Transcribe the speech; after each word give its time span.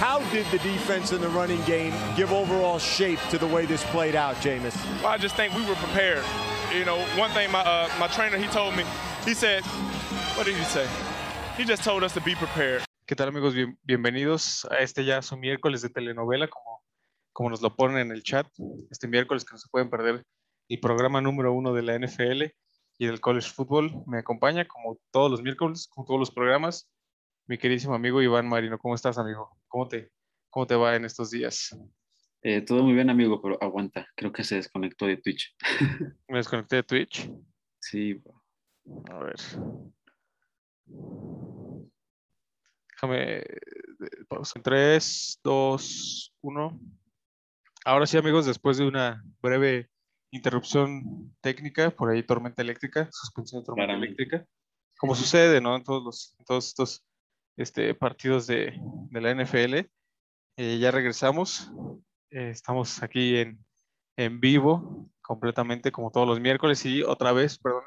How 0.00 0.20
did 0.32 0.46
the 0.46 0.56
defense 0.60 1.12
and 1.12 1.22
the 1.22 1.28
running 1.28 1.60
game 1.66 1.92
give 2.16 2.32
overall 2.32 2.78
shape 2.78 3.18
to 3.28 3.36
the 3.36 3.46
way 3.46 3.66
this 3.66 3.84
played 3.92 4.14
out, 4.16 4.34
Jameis? 4.36 4.74
Well, 5.02 5.12
I 5.12 5.18
just 5.18 5.36
think 5.36 5.52
we 5.54 5.62
were 5.68 5.74
prepared. 5.76 6.24
You 6.72 6.86
know, 6.86 6.96
one 7.20 7.30
thing 7.32 7.52
my 7.52 7.60
uh, 7.60 7.86
my 7.98 8.08
trainer 8.08 8.38
he 8.38 8.46
told 8.48 8.74
me, 8.74 8.84
he 9.26 9.34
said, 9.34 9.62
what 10.36 10.46
did 10.46 10.56
he 10.56 10.64
say? 10.64 10.86
He 11.58 11.64
just 11.64 11.84
told 11.84 12.02
us 12.02 12.14
to 12.14 12.20
be 12.22 12.34
prepared. 12.34 12.82
¿Qué 13.06 13.14
tal 13.14 13.28
amigos? 13.28 13.52
Bien- 13.54 13.76
bienvenidos 13.84 14.64
a 14.70 14.78
este 14.78 15.04
ya 15.04 15.20
su 15.20 15.36
miércoles 15.36 15.82
de 15.82 15.90
telenovela, 15.90 16.48
como, 16.48 16.82
como 17.34 17.50
nos 17.50 17.60
lo 17.60 17.76
ponen 17.76 17.98
en 17.98 18.10
el 18.10 18.22
chat. 18.22 18.46
Este 18.90 19.06
miércoles 19.06 19.44
que 19.44 19.52
no 19.52 19.58
se 19.58 19.68
pueden 19.68 19.90
perder 19.90 20.24
el 20.70 20.80
programa 20.80 21.20
número 21.20 21.52
uno 21.52 21.74
de 21.74 21.82
la 21.82 21.98
NFL 21.98 22.44
y 22.96 23.06
del 23.06 23.20
College 23.20 23.50
Football. 23.50 24.02
Me 24.06 24.20
acompaña 24.20 24.64
como 24.66 24.96
todos 25.10 25.30
los 25.30 25.42
miércoles, 25.42 25.88
como 25.92 26.06
todos 26.06 26.18
los 26.18 26.30
programas, 26.30 26.88
mi 27.46 27.58
queridísimo 27.58 27.94
amigo 27.94 28.22
Iván 28.22 28.48
Marino. 28.48 28.78
¿Cómo 28.78 28.94
estás, 28.94 29.18
amigo? 29.18 29.59
¿Cómo 29.70 29.86
te, 29.88 30.10
cómo 30.50 30.66
te 30.66 30.74
va 30.74 30.96
en 30.96 31.04
estos 31.04 31.30
días? 31.30 31.76
Eh, 32.42 32.60
todo 32.62 32.82
muy 32.82 32.92
bien, 32.92 33.08
amigo, 33.08 33.40
pero 33.40 33.56
aguanta. 33.62 34.08
Creo 34.16 34.32
que 34.32 34.42
se 34.42 34.56
desconectó 34.56 35.06
de 35.06 35.16
Twitch. 35.18 35.54
Me 36.28 36.38
desconecté 36.38 36.76
de 36.76 36.82
Twitch. 36.82 37.30
Sí, 37.78 38.14
bro. 38.14 38.42
A 39.10 39.18
ver. 39.20 39.36
Déjame. 42.92 43.36
eh, 43.38 43.44
Pausa. 44.28 44.60
3, 44.60 45.38
2, 45.44 46.34
1. 46.40 46.80
Ahora 47.84 48.06
sí, 48.06 48.16
amigos, 48.16 48.46
después 48.46 48.76
de 48.76 48.88
una 48.88 49.22
breve 49.40 49.88
interrupción 50.32 51.32
técnica, 51.40 51.90
por 51.90 52.10
ahí 52.10 52.24
tormenta 52.24 52.60
eléctrica, 52.62 53.08
suspensión 53.12 53.62
de 53.62 53.66
tormenta 53.66 53.86
Claramente. 53.86 54.22
eléctrica, 54.22 54.46
como 54.98 55.14
sucede, 55.14 55.60
¿no? 55.60 55.76
En 55.76 55.84
todos, 55.84 56.02
los, 56.02 56.34
en 56.38 56.44
todos 56.44 56.66
estos 56.68 57.04
este, 57.60 57.94
partidos 57.94 58.46
de, 58.46 58.78
de 59.10 59.20
la 59.20 59.34
NFL. 59.34 59.86
Eh, 60.56 60.78
ya 60.78 60.90
regresamos. 60.90 61.70
Eh, 62.30 62.50
estamos 62.50 63.02
aquí 63.02 63.36
en, 63.36 63.64
en 64.16 64.40
vivo, 64.40 65.10
completamente, 65.20 65.92
como 65.92 66.10
todos 66.10 66.26
los 66.26 66.40
miércoles, 66.40 66.84
y 66.86 67.02
otra 67.02 67.32
vez, 67.32 67.58
perdón, 67.58 67.82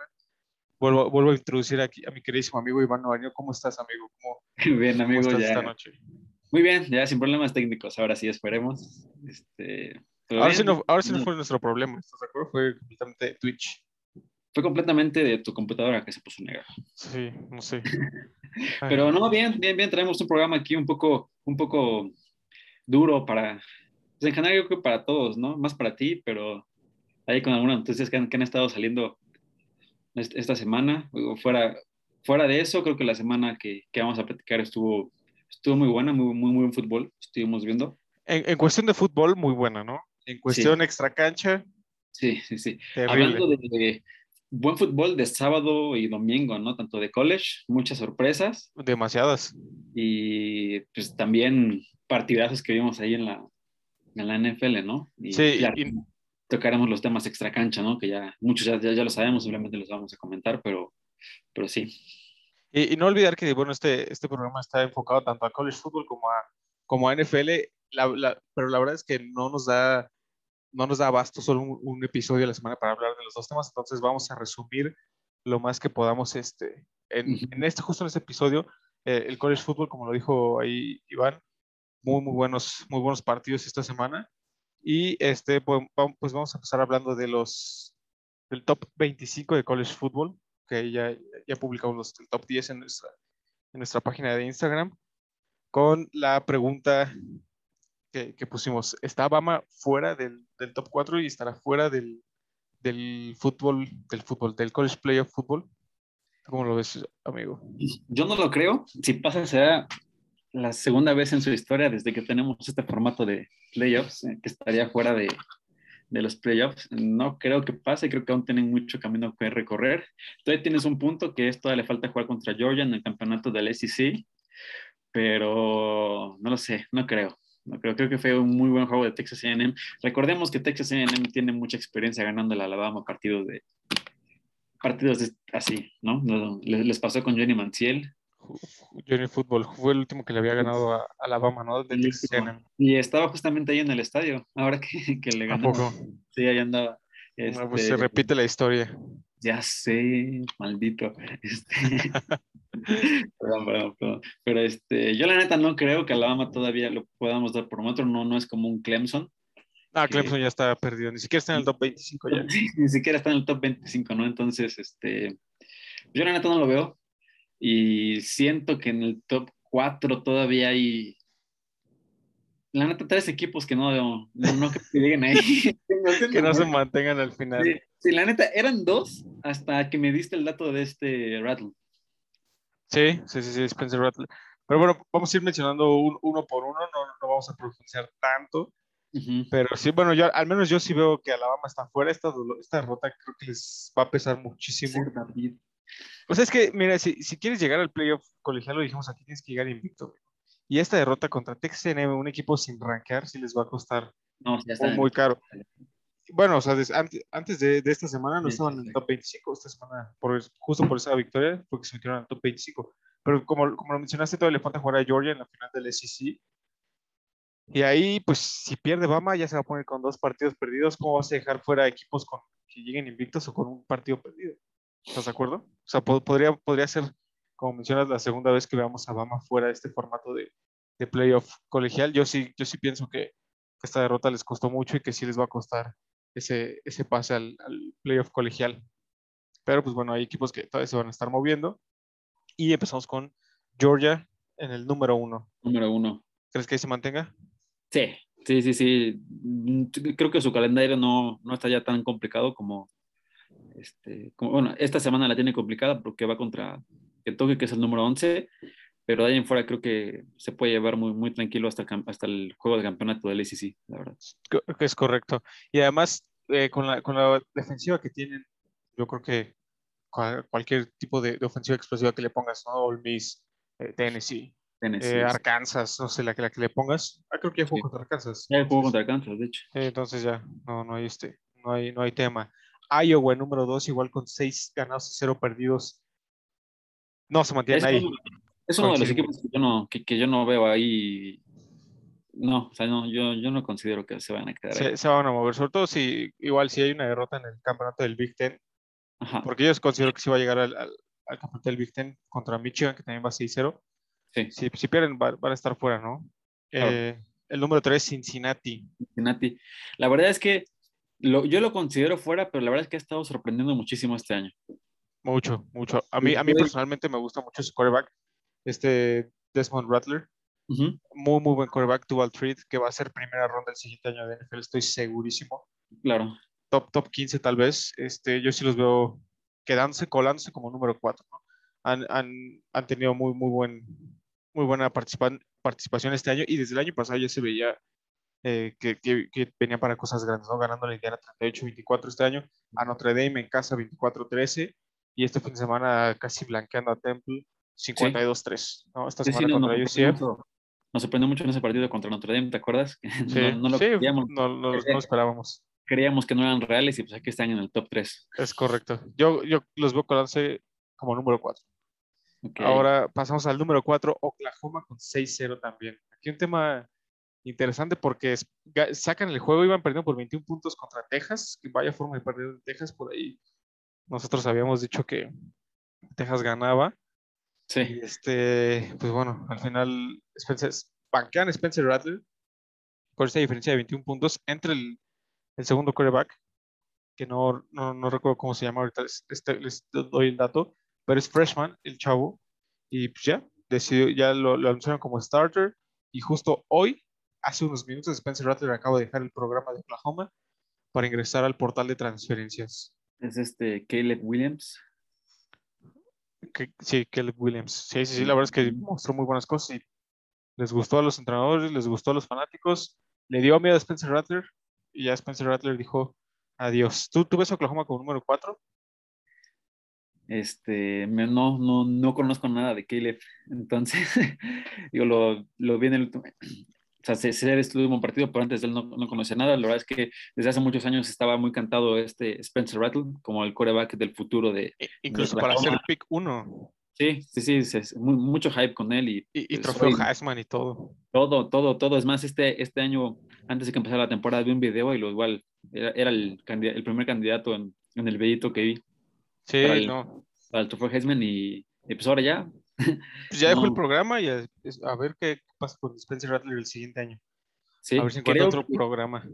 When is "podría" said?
226.23-226.51, 226.55-226.87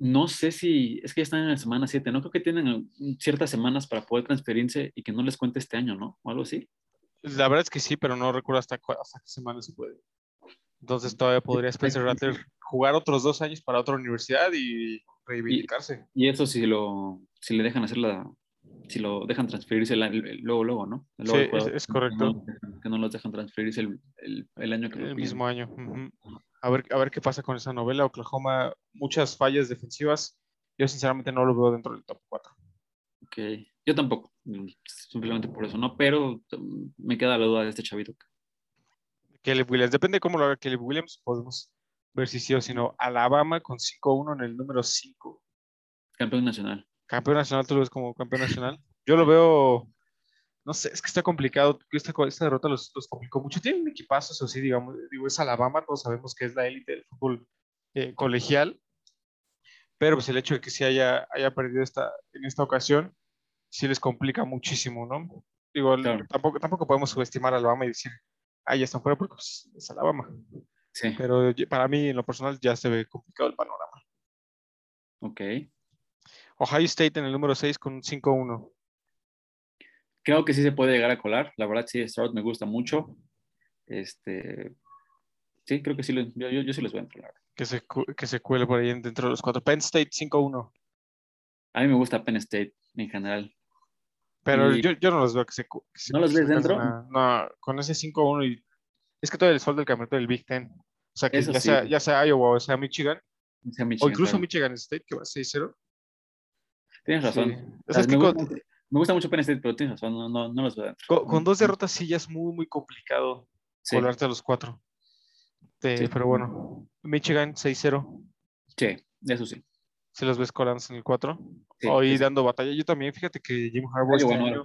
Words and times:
No 0.00 0.28
sé 0.28 0.52
si, 0.52 1.00
es 1.02 1.12
que 1.12 1.22
ya 1.22 1.24
están 1.24 1.40
en 1.40 1.48
la 1.50 1.56
semana 1.56 1.88
7, 1.88 2.12
no 2.12 2.20
creo 2.20 2.30
que 2.30 2.38
tienen 2.38 2.88
ciertas 3.18 3.50
semanas 3.50 3.88
para 3.88 4.02
poder 4.06 4.26
transferirse 4.26 4.92
y 4.94 5.02
que 5.02 5.10
no 5.10 5.22
les 5.24 5.36
cuente 5.36 5.58
este 5.58 5.76
año, 5.76 5.96
¿no? 5.96 6.20
O 6.22 6.30
algo 6.30 6.42
así. 6.42 6.68
La 7.22 7.48
verdad 7.48 7.62
es 7.62 7.70
que 7.70 7.80
sí, 7.80 7.96
pero 7.96 8.14
no 8.14 8.30
recuerdo 8.30 8.60
hasta, 8.60 8.76
hasta 8.76 9.18
qué 9.18 9.26
semana 9.28 9.60
se 9.60 9.72
puede. 9.72 9.96
Entonces 10.80 11.16
todavía 11.16 11.40
podría 11.40 11.70
Spencer 11.70 12.04
Rattler 12.04 12.36
jugar 12.60 12.94
otros 12.94 13.24
dos 13.24 13.42
años 13.42 13.60
para 13.60 13.80
otra 13.80 13.96
universidad 13.96 14.52
y 14.54 15.02
reivindicarse. 15.26 16.06
Y 16.14 16.28
eso 16.28 16.46
si 16.46 16.64
lo, 16.64 17.20
si 17.40 17.56
le 17.56 17.64
dejan 17.64 17.82
hacer 17.82 17.98
la, 17.98 18.24
si 18.88 18.98
lo 18.98 19.26
dejan 19.26 19.46
transferirse 19.46 19.96
la- 19.96 20.06
el- 20.08 20.26
el- 20.26 20.40
luego, 20.40 20.64
luego, 20.64 20.86
¿no? 20.86 21.06
Luego 21.18 21.34
Sí, 21.34 21.42
el 21.44 21.50
jugador, 21.50 21.68
es- 21.70 21.76
es 21.76 21.86
que 21.86 21.92
correcto. 21.92 22.16
no 22.24 22.32
los 22.32 22.46
dejan- 22.46 22.80
Que 22.82 22.88
no 22.88 22.98
los 22.98 23.12
dejan 23.12 23.32
transferirse 23.32 23.80
el, 23.82 24.00
el- 24.18 24.48
el 24.56 24.72
año 24.72 24.90
que 24.90 24.98
el 25.02 25.14
mismo 25.16 25.46
año. 25.46 25.68
ujú. 25.70 26.10
A 26.62 26.70
ver, 26.70 26.84
a 26.90 26.98
ver 26.98 27.10
qué 27.10 27.20
pasa 27.20 27.42
con 27.42 27.56
esa 27.56 27.72
novela. 27.72 28.04
Oklahoma, 28.04 28.72
muchas 28.92 29.36
fallas 29.36 29.68
defensivas. 29.68 30.38
Yo 30.76 30.88
sinceramente 30.88 31.30
no 31.32 31.44
lo 31.44 31.54
veo 31.54 31.72
dentro 31.72 31.92
del 31.92 32.04
top 32.04 32.20
4. 32.28 32.52
Ok, 33.24 33.36
yo 33.84 33.94
tampoco, 33.94 34.32
simplemente 34.84 35.48
por 35.48 35.64
eso, 35.64 35.76
¿no? 35.76 35.96
Pero 35.96 36.40
mm, 36.56 36.86
me 36.98 37.18
queda 37.18 37.36
la 37.36 37.44
duda 37.46 37.62
de 37.64 37.70
este 37.70 37.82
chavito. 37.82 38.14
Caleb 39.42 39.70
Williams, 39.70 39.92
depende 39.92 40.18
cómo 40.20 40.38
lo 40.38 40.44
haga 40.46 40.56
Caleb 40.56 40.82
Williams, 40.82 41.20
podemos 41.22 41.70
ver 42.14 42.26
si 42.28 42.40
sí 42.40 42.54
o 42.54 42.60
si 42.60 42.74
no. 42.74 42.94
Alabama 42.98 43.60
con 43.60 43.78
5-1 43.78 44.32
en 44.34 44.40
el 44.42 44.56
número 44.56 44.82
5. 44.82 45.42
Campeón 46.12 46.44
nacional. 46.44 46.87
Campeón 47.08 47.38
nacional, 47.38 47.66
tú 47.66 47.74
lo 47.74 47.80
ves 47.80 47.90
como 47.90 48.14
campeón 48.14 48.42
nacional. 48.42 48.78
Yo 49.06 49.16
lo 49.16 49.24
veo, 49.24 49.88
no 50.64 50.74
sé, 50.74 50.90
es 50.92 51.00
que 51.00 51.06
está 51.06 51.22
complicado. 51.22 51.78
Esta, 51.90 52.12
esta 52.26 52.44
derrota 52.44 52.68
los, 52.68 52.92
los 52.94 53.08
complicó 53.08 53.40
mucho. 53.40 53.60
Tienen 53.60 53.82
un 53.82 53.88
equipazo, 53.88 54.34
eso 54.34 54.46
sí, 54.46 54.60
digamos, 54.60 54.94
digo, 55.10 55.26
es 55.26 55.40
Alabama, 55.40 55.84
todos 55.84 56.02
sabemos 56.02 56.34
que 56.34 56.44
es 56.44 56.54
la 56.54 56.66
élite 56.66 56.92
del 56.92 57.04
fútbol 57.06 57.48
eh, 57.94 58.14
colegial. 58.14 58.78
Pero 59.96 60.16
pues 60.16 60.28
el 60.28 60.36
hecho 60.36 60.54
de 60.54 60.60
que 60.60 60.70
sí 60.70 60.84
haya, 60.84 61.26
haya 61.32 61.54
perdido 61.54 61.82
esta, 61.82 62.12
en 62.34 62.44
esta 62.44 62.62
ocasión, 62.62 63.14
sí 63.70 63.88
les 63.88 63.98
complica 63.98 64.44
muchísimo, 64.44 65.06
¿no? 65.06 65.44
Digo, 65.72 65.96
Claro. 65.96 66.26
tampoco, 66.28 66.60
tampoco 66.60 66.86
podemos 66.86 67.10
subestimar 67.10 67.54
a 67.54 67.56
Alabama 67.56 67.86
y 67.86 67.88
decir, 67.88 68.12
ah, 68.66 68.76
ya 68.76 68.84
están 68.84 69.02
fuera 69.02 69.16
porque 69.16 69.34
pues, 69.34 69.70
es 69.74 69.90
Alabama. 69.90 70.28
Sí, 70.92 71.14
pero 71.16 71.54
para 71.68 71.88
mí, 71.88 72.08
en 72.10 72.16
lo 72.16 72.24
personal, 72.24 72.58
ya 72.60 72.76
se 72.76 72.88
ve 72.88 73.06
complicado 73.06 73.48
el 73.48 73.56
panorama. 73.56 74.02
ok. 75.20 75.40
Ohio 76.58 76.84
State 76.86 77.18
en 77.20 77.26
el 77.26 77.32
número 77.32 77.54
6 77.54 77.78
con 77.78 77.94
un 77.94 78.02
5-1. 78.02 78.70
Creo 80.22 80.44
que 80.44 80.52
sí 80.52 80.62
se 80.62 80.72
puede 80.72 80.92
llegar 80.92 81.10
a 81.10 81.18
colar. 81.18 81.52
La 81.56 81.66
verdad, 81.66 81.86
sí, 81.86 82.06
Stroud 82.06 82.34
me 82.34 82.42
gusta 82.42 82.66
mucho. 82.66 83.16
Este, 83.86 84.74
sí, 85.64 85.82
creo 85.82 85.96
que 85.96 86.02
sí, 86.02 86.14
yo, 86.14 86.48
yo, 86.50 86.60
yo 86.62 86.72
sí 86.72 86.82
los 86.82 86.92
voy 86.92 87.00
a 87.00 87.02
entrar. 87.04 87.32
Que 87.54 87.64
se, 87.64 87.82
que 88.16 88.26
se 88.26 88.40
cuele 88.40 88.66
por 88.66 88.80
ahí 88.80 88.90
en- 88.90 89.02
dentro 89.02 89.26
de 89.26 89.30
los 89.30 89.42
cuatro. 89.42 89.62
Penn 89.62 89.78
State 89.78 90.10
5-1. 90.10 90.70
A 91.74 91.80
mí 91.82 91.88
me 91.88 91.94
gusta 91.94 92.22
Penn 92.24 92.36
State 92.36 92.74
en 92.96 93.08
general. 93.08 93.54
Pero 94.44 94.74
Y- 94.74 94.82
yo, 94.82 94.92
yo 94.92 95.10
no 95.10 95.20
los 95.20 95.34
veo 95.34 95.46
que 95.46 95.52
se. 95.52 95.64
que 95.64 95.78
se- 95.94 96.12
¿No 96.12 96.20
los 96.20 96.32
ves 96.34 96.48
dentro? 96.48 96.76
No, 97.10 97.48
con 97.60 97.78
ese 97.78 97.94
5-1 97.94 98.44
y. 98.46 98.64
Es 99.20 99.30
que 99.30 99.38
todo 99.38 99.50
el 99.50 99.58
sol 99.60 99.76
del 99.76 99.84
campeonato 99.84 100.16
del 100.16 100.26
Big 100.28 100.44
Ten. 100.44 100.70
O 100.70 101.16
sea, 101.18 101.30
que 101.30 101.40
ya, 101.42 101.52
sí. 101.54 101.60
sea, 101.60 101.84
ya 101.84 101.98
sea 101.98 102.24
Iowa 102.26 102.50
o 102.50 102.60
sea 102.60 102.76
Michigan, 102.76 103.20
O, 103.68 103.72
sea, 103.72 103.84
o 103.84 103.88
Michigan, 103.88 104.10
incluso 104.12 104.30
claro. 104.32 104.40
Michigan 104.42 104.72
State, 104.74 105.04
que 105.06 105.16
va 105.16 105.24
6-0. 105.24 105.74
Tienes 107.08 107.24
razón. 107.24 107.48
Sí. 107.56 107.82
O 107.88 107.92
sea, 107.94 108.02
me, 108.02 108.08
que 108.08 108.16
gusta, 108.16 108.54
me 108.90 108.98
gusta 108.98 109.14
mucho 109.14 109.30
Penn 109.30 109.40
State, 109.40 109.60
pero 109.62 109.74
tienes 109.74 109.98
razón, 109.98 110.12
no, 110.12 110.28
no, 110.28 110.52
no 110.52 110.62
los 110.62 110.76
veo 110.76 110.94
con- 111.06 111.24
con 111.26 111.42
dos 111.42 111.58
derrotas 111.58 111.90
sí 111.90 112.06
ya 112.06 112.18
es 112.18 112.28
muy, 112.28 112.52
muy 112.54 112.66
complicado 112.66 113.48
Sí, 113.80 113.96
colarte 113.96 114.26
a 114.26 114.28
los 114.28 114.42
cuatro. 114.42 114.78
Sí. 115.80 115.94
Pero 116.12 116.26
bueno, 116.26 116.86
Michigan 117.02 117.54
6-0. 117.54 118.22
sí, 118.76 118.96
eso 119.26 119.46
sí. 119.46 119.64
Si 120.12 120.26
los 120.26 120.36
ves 120.36 120.52
colándose 120.52 120.92
en 120.92 120.98
el 120.98 121.02
4. 121.04 121.38
Sí, 121.80 121.88
Hoy 121.88 122.18
dando 122.18 122.44
batalla. 122.44 122.72
Yo 122.72 122.84
también, 122.84 123.14
fíjate 123.14 123.40
que 123.40 123.70
Jim 123.70 123.84
Harbaugh 123.94 124.16
este, 124.16 124.36
no 124.36 124.44
año, 124.44 124.64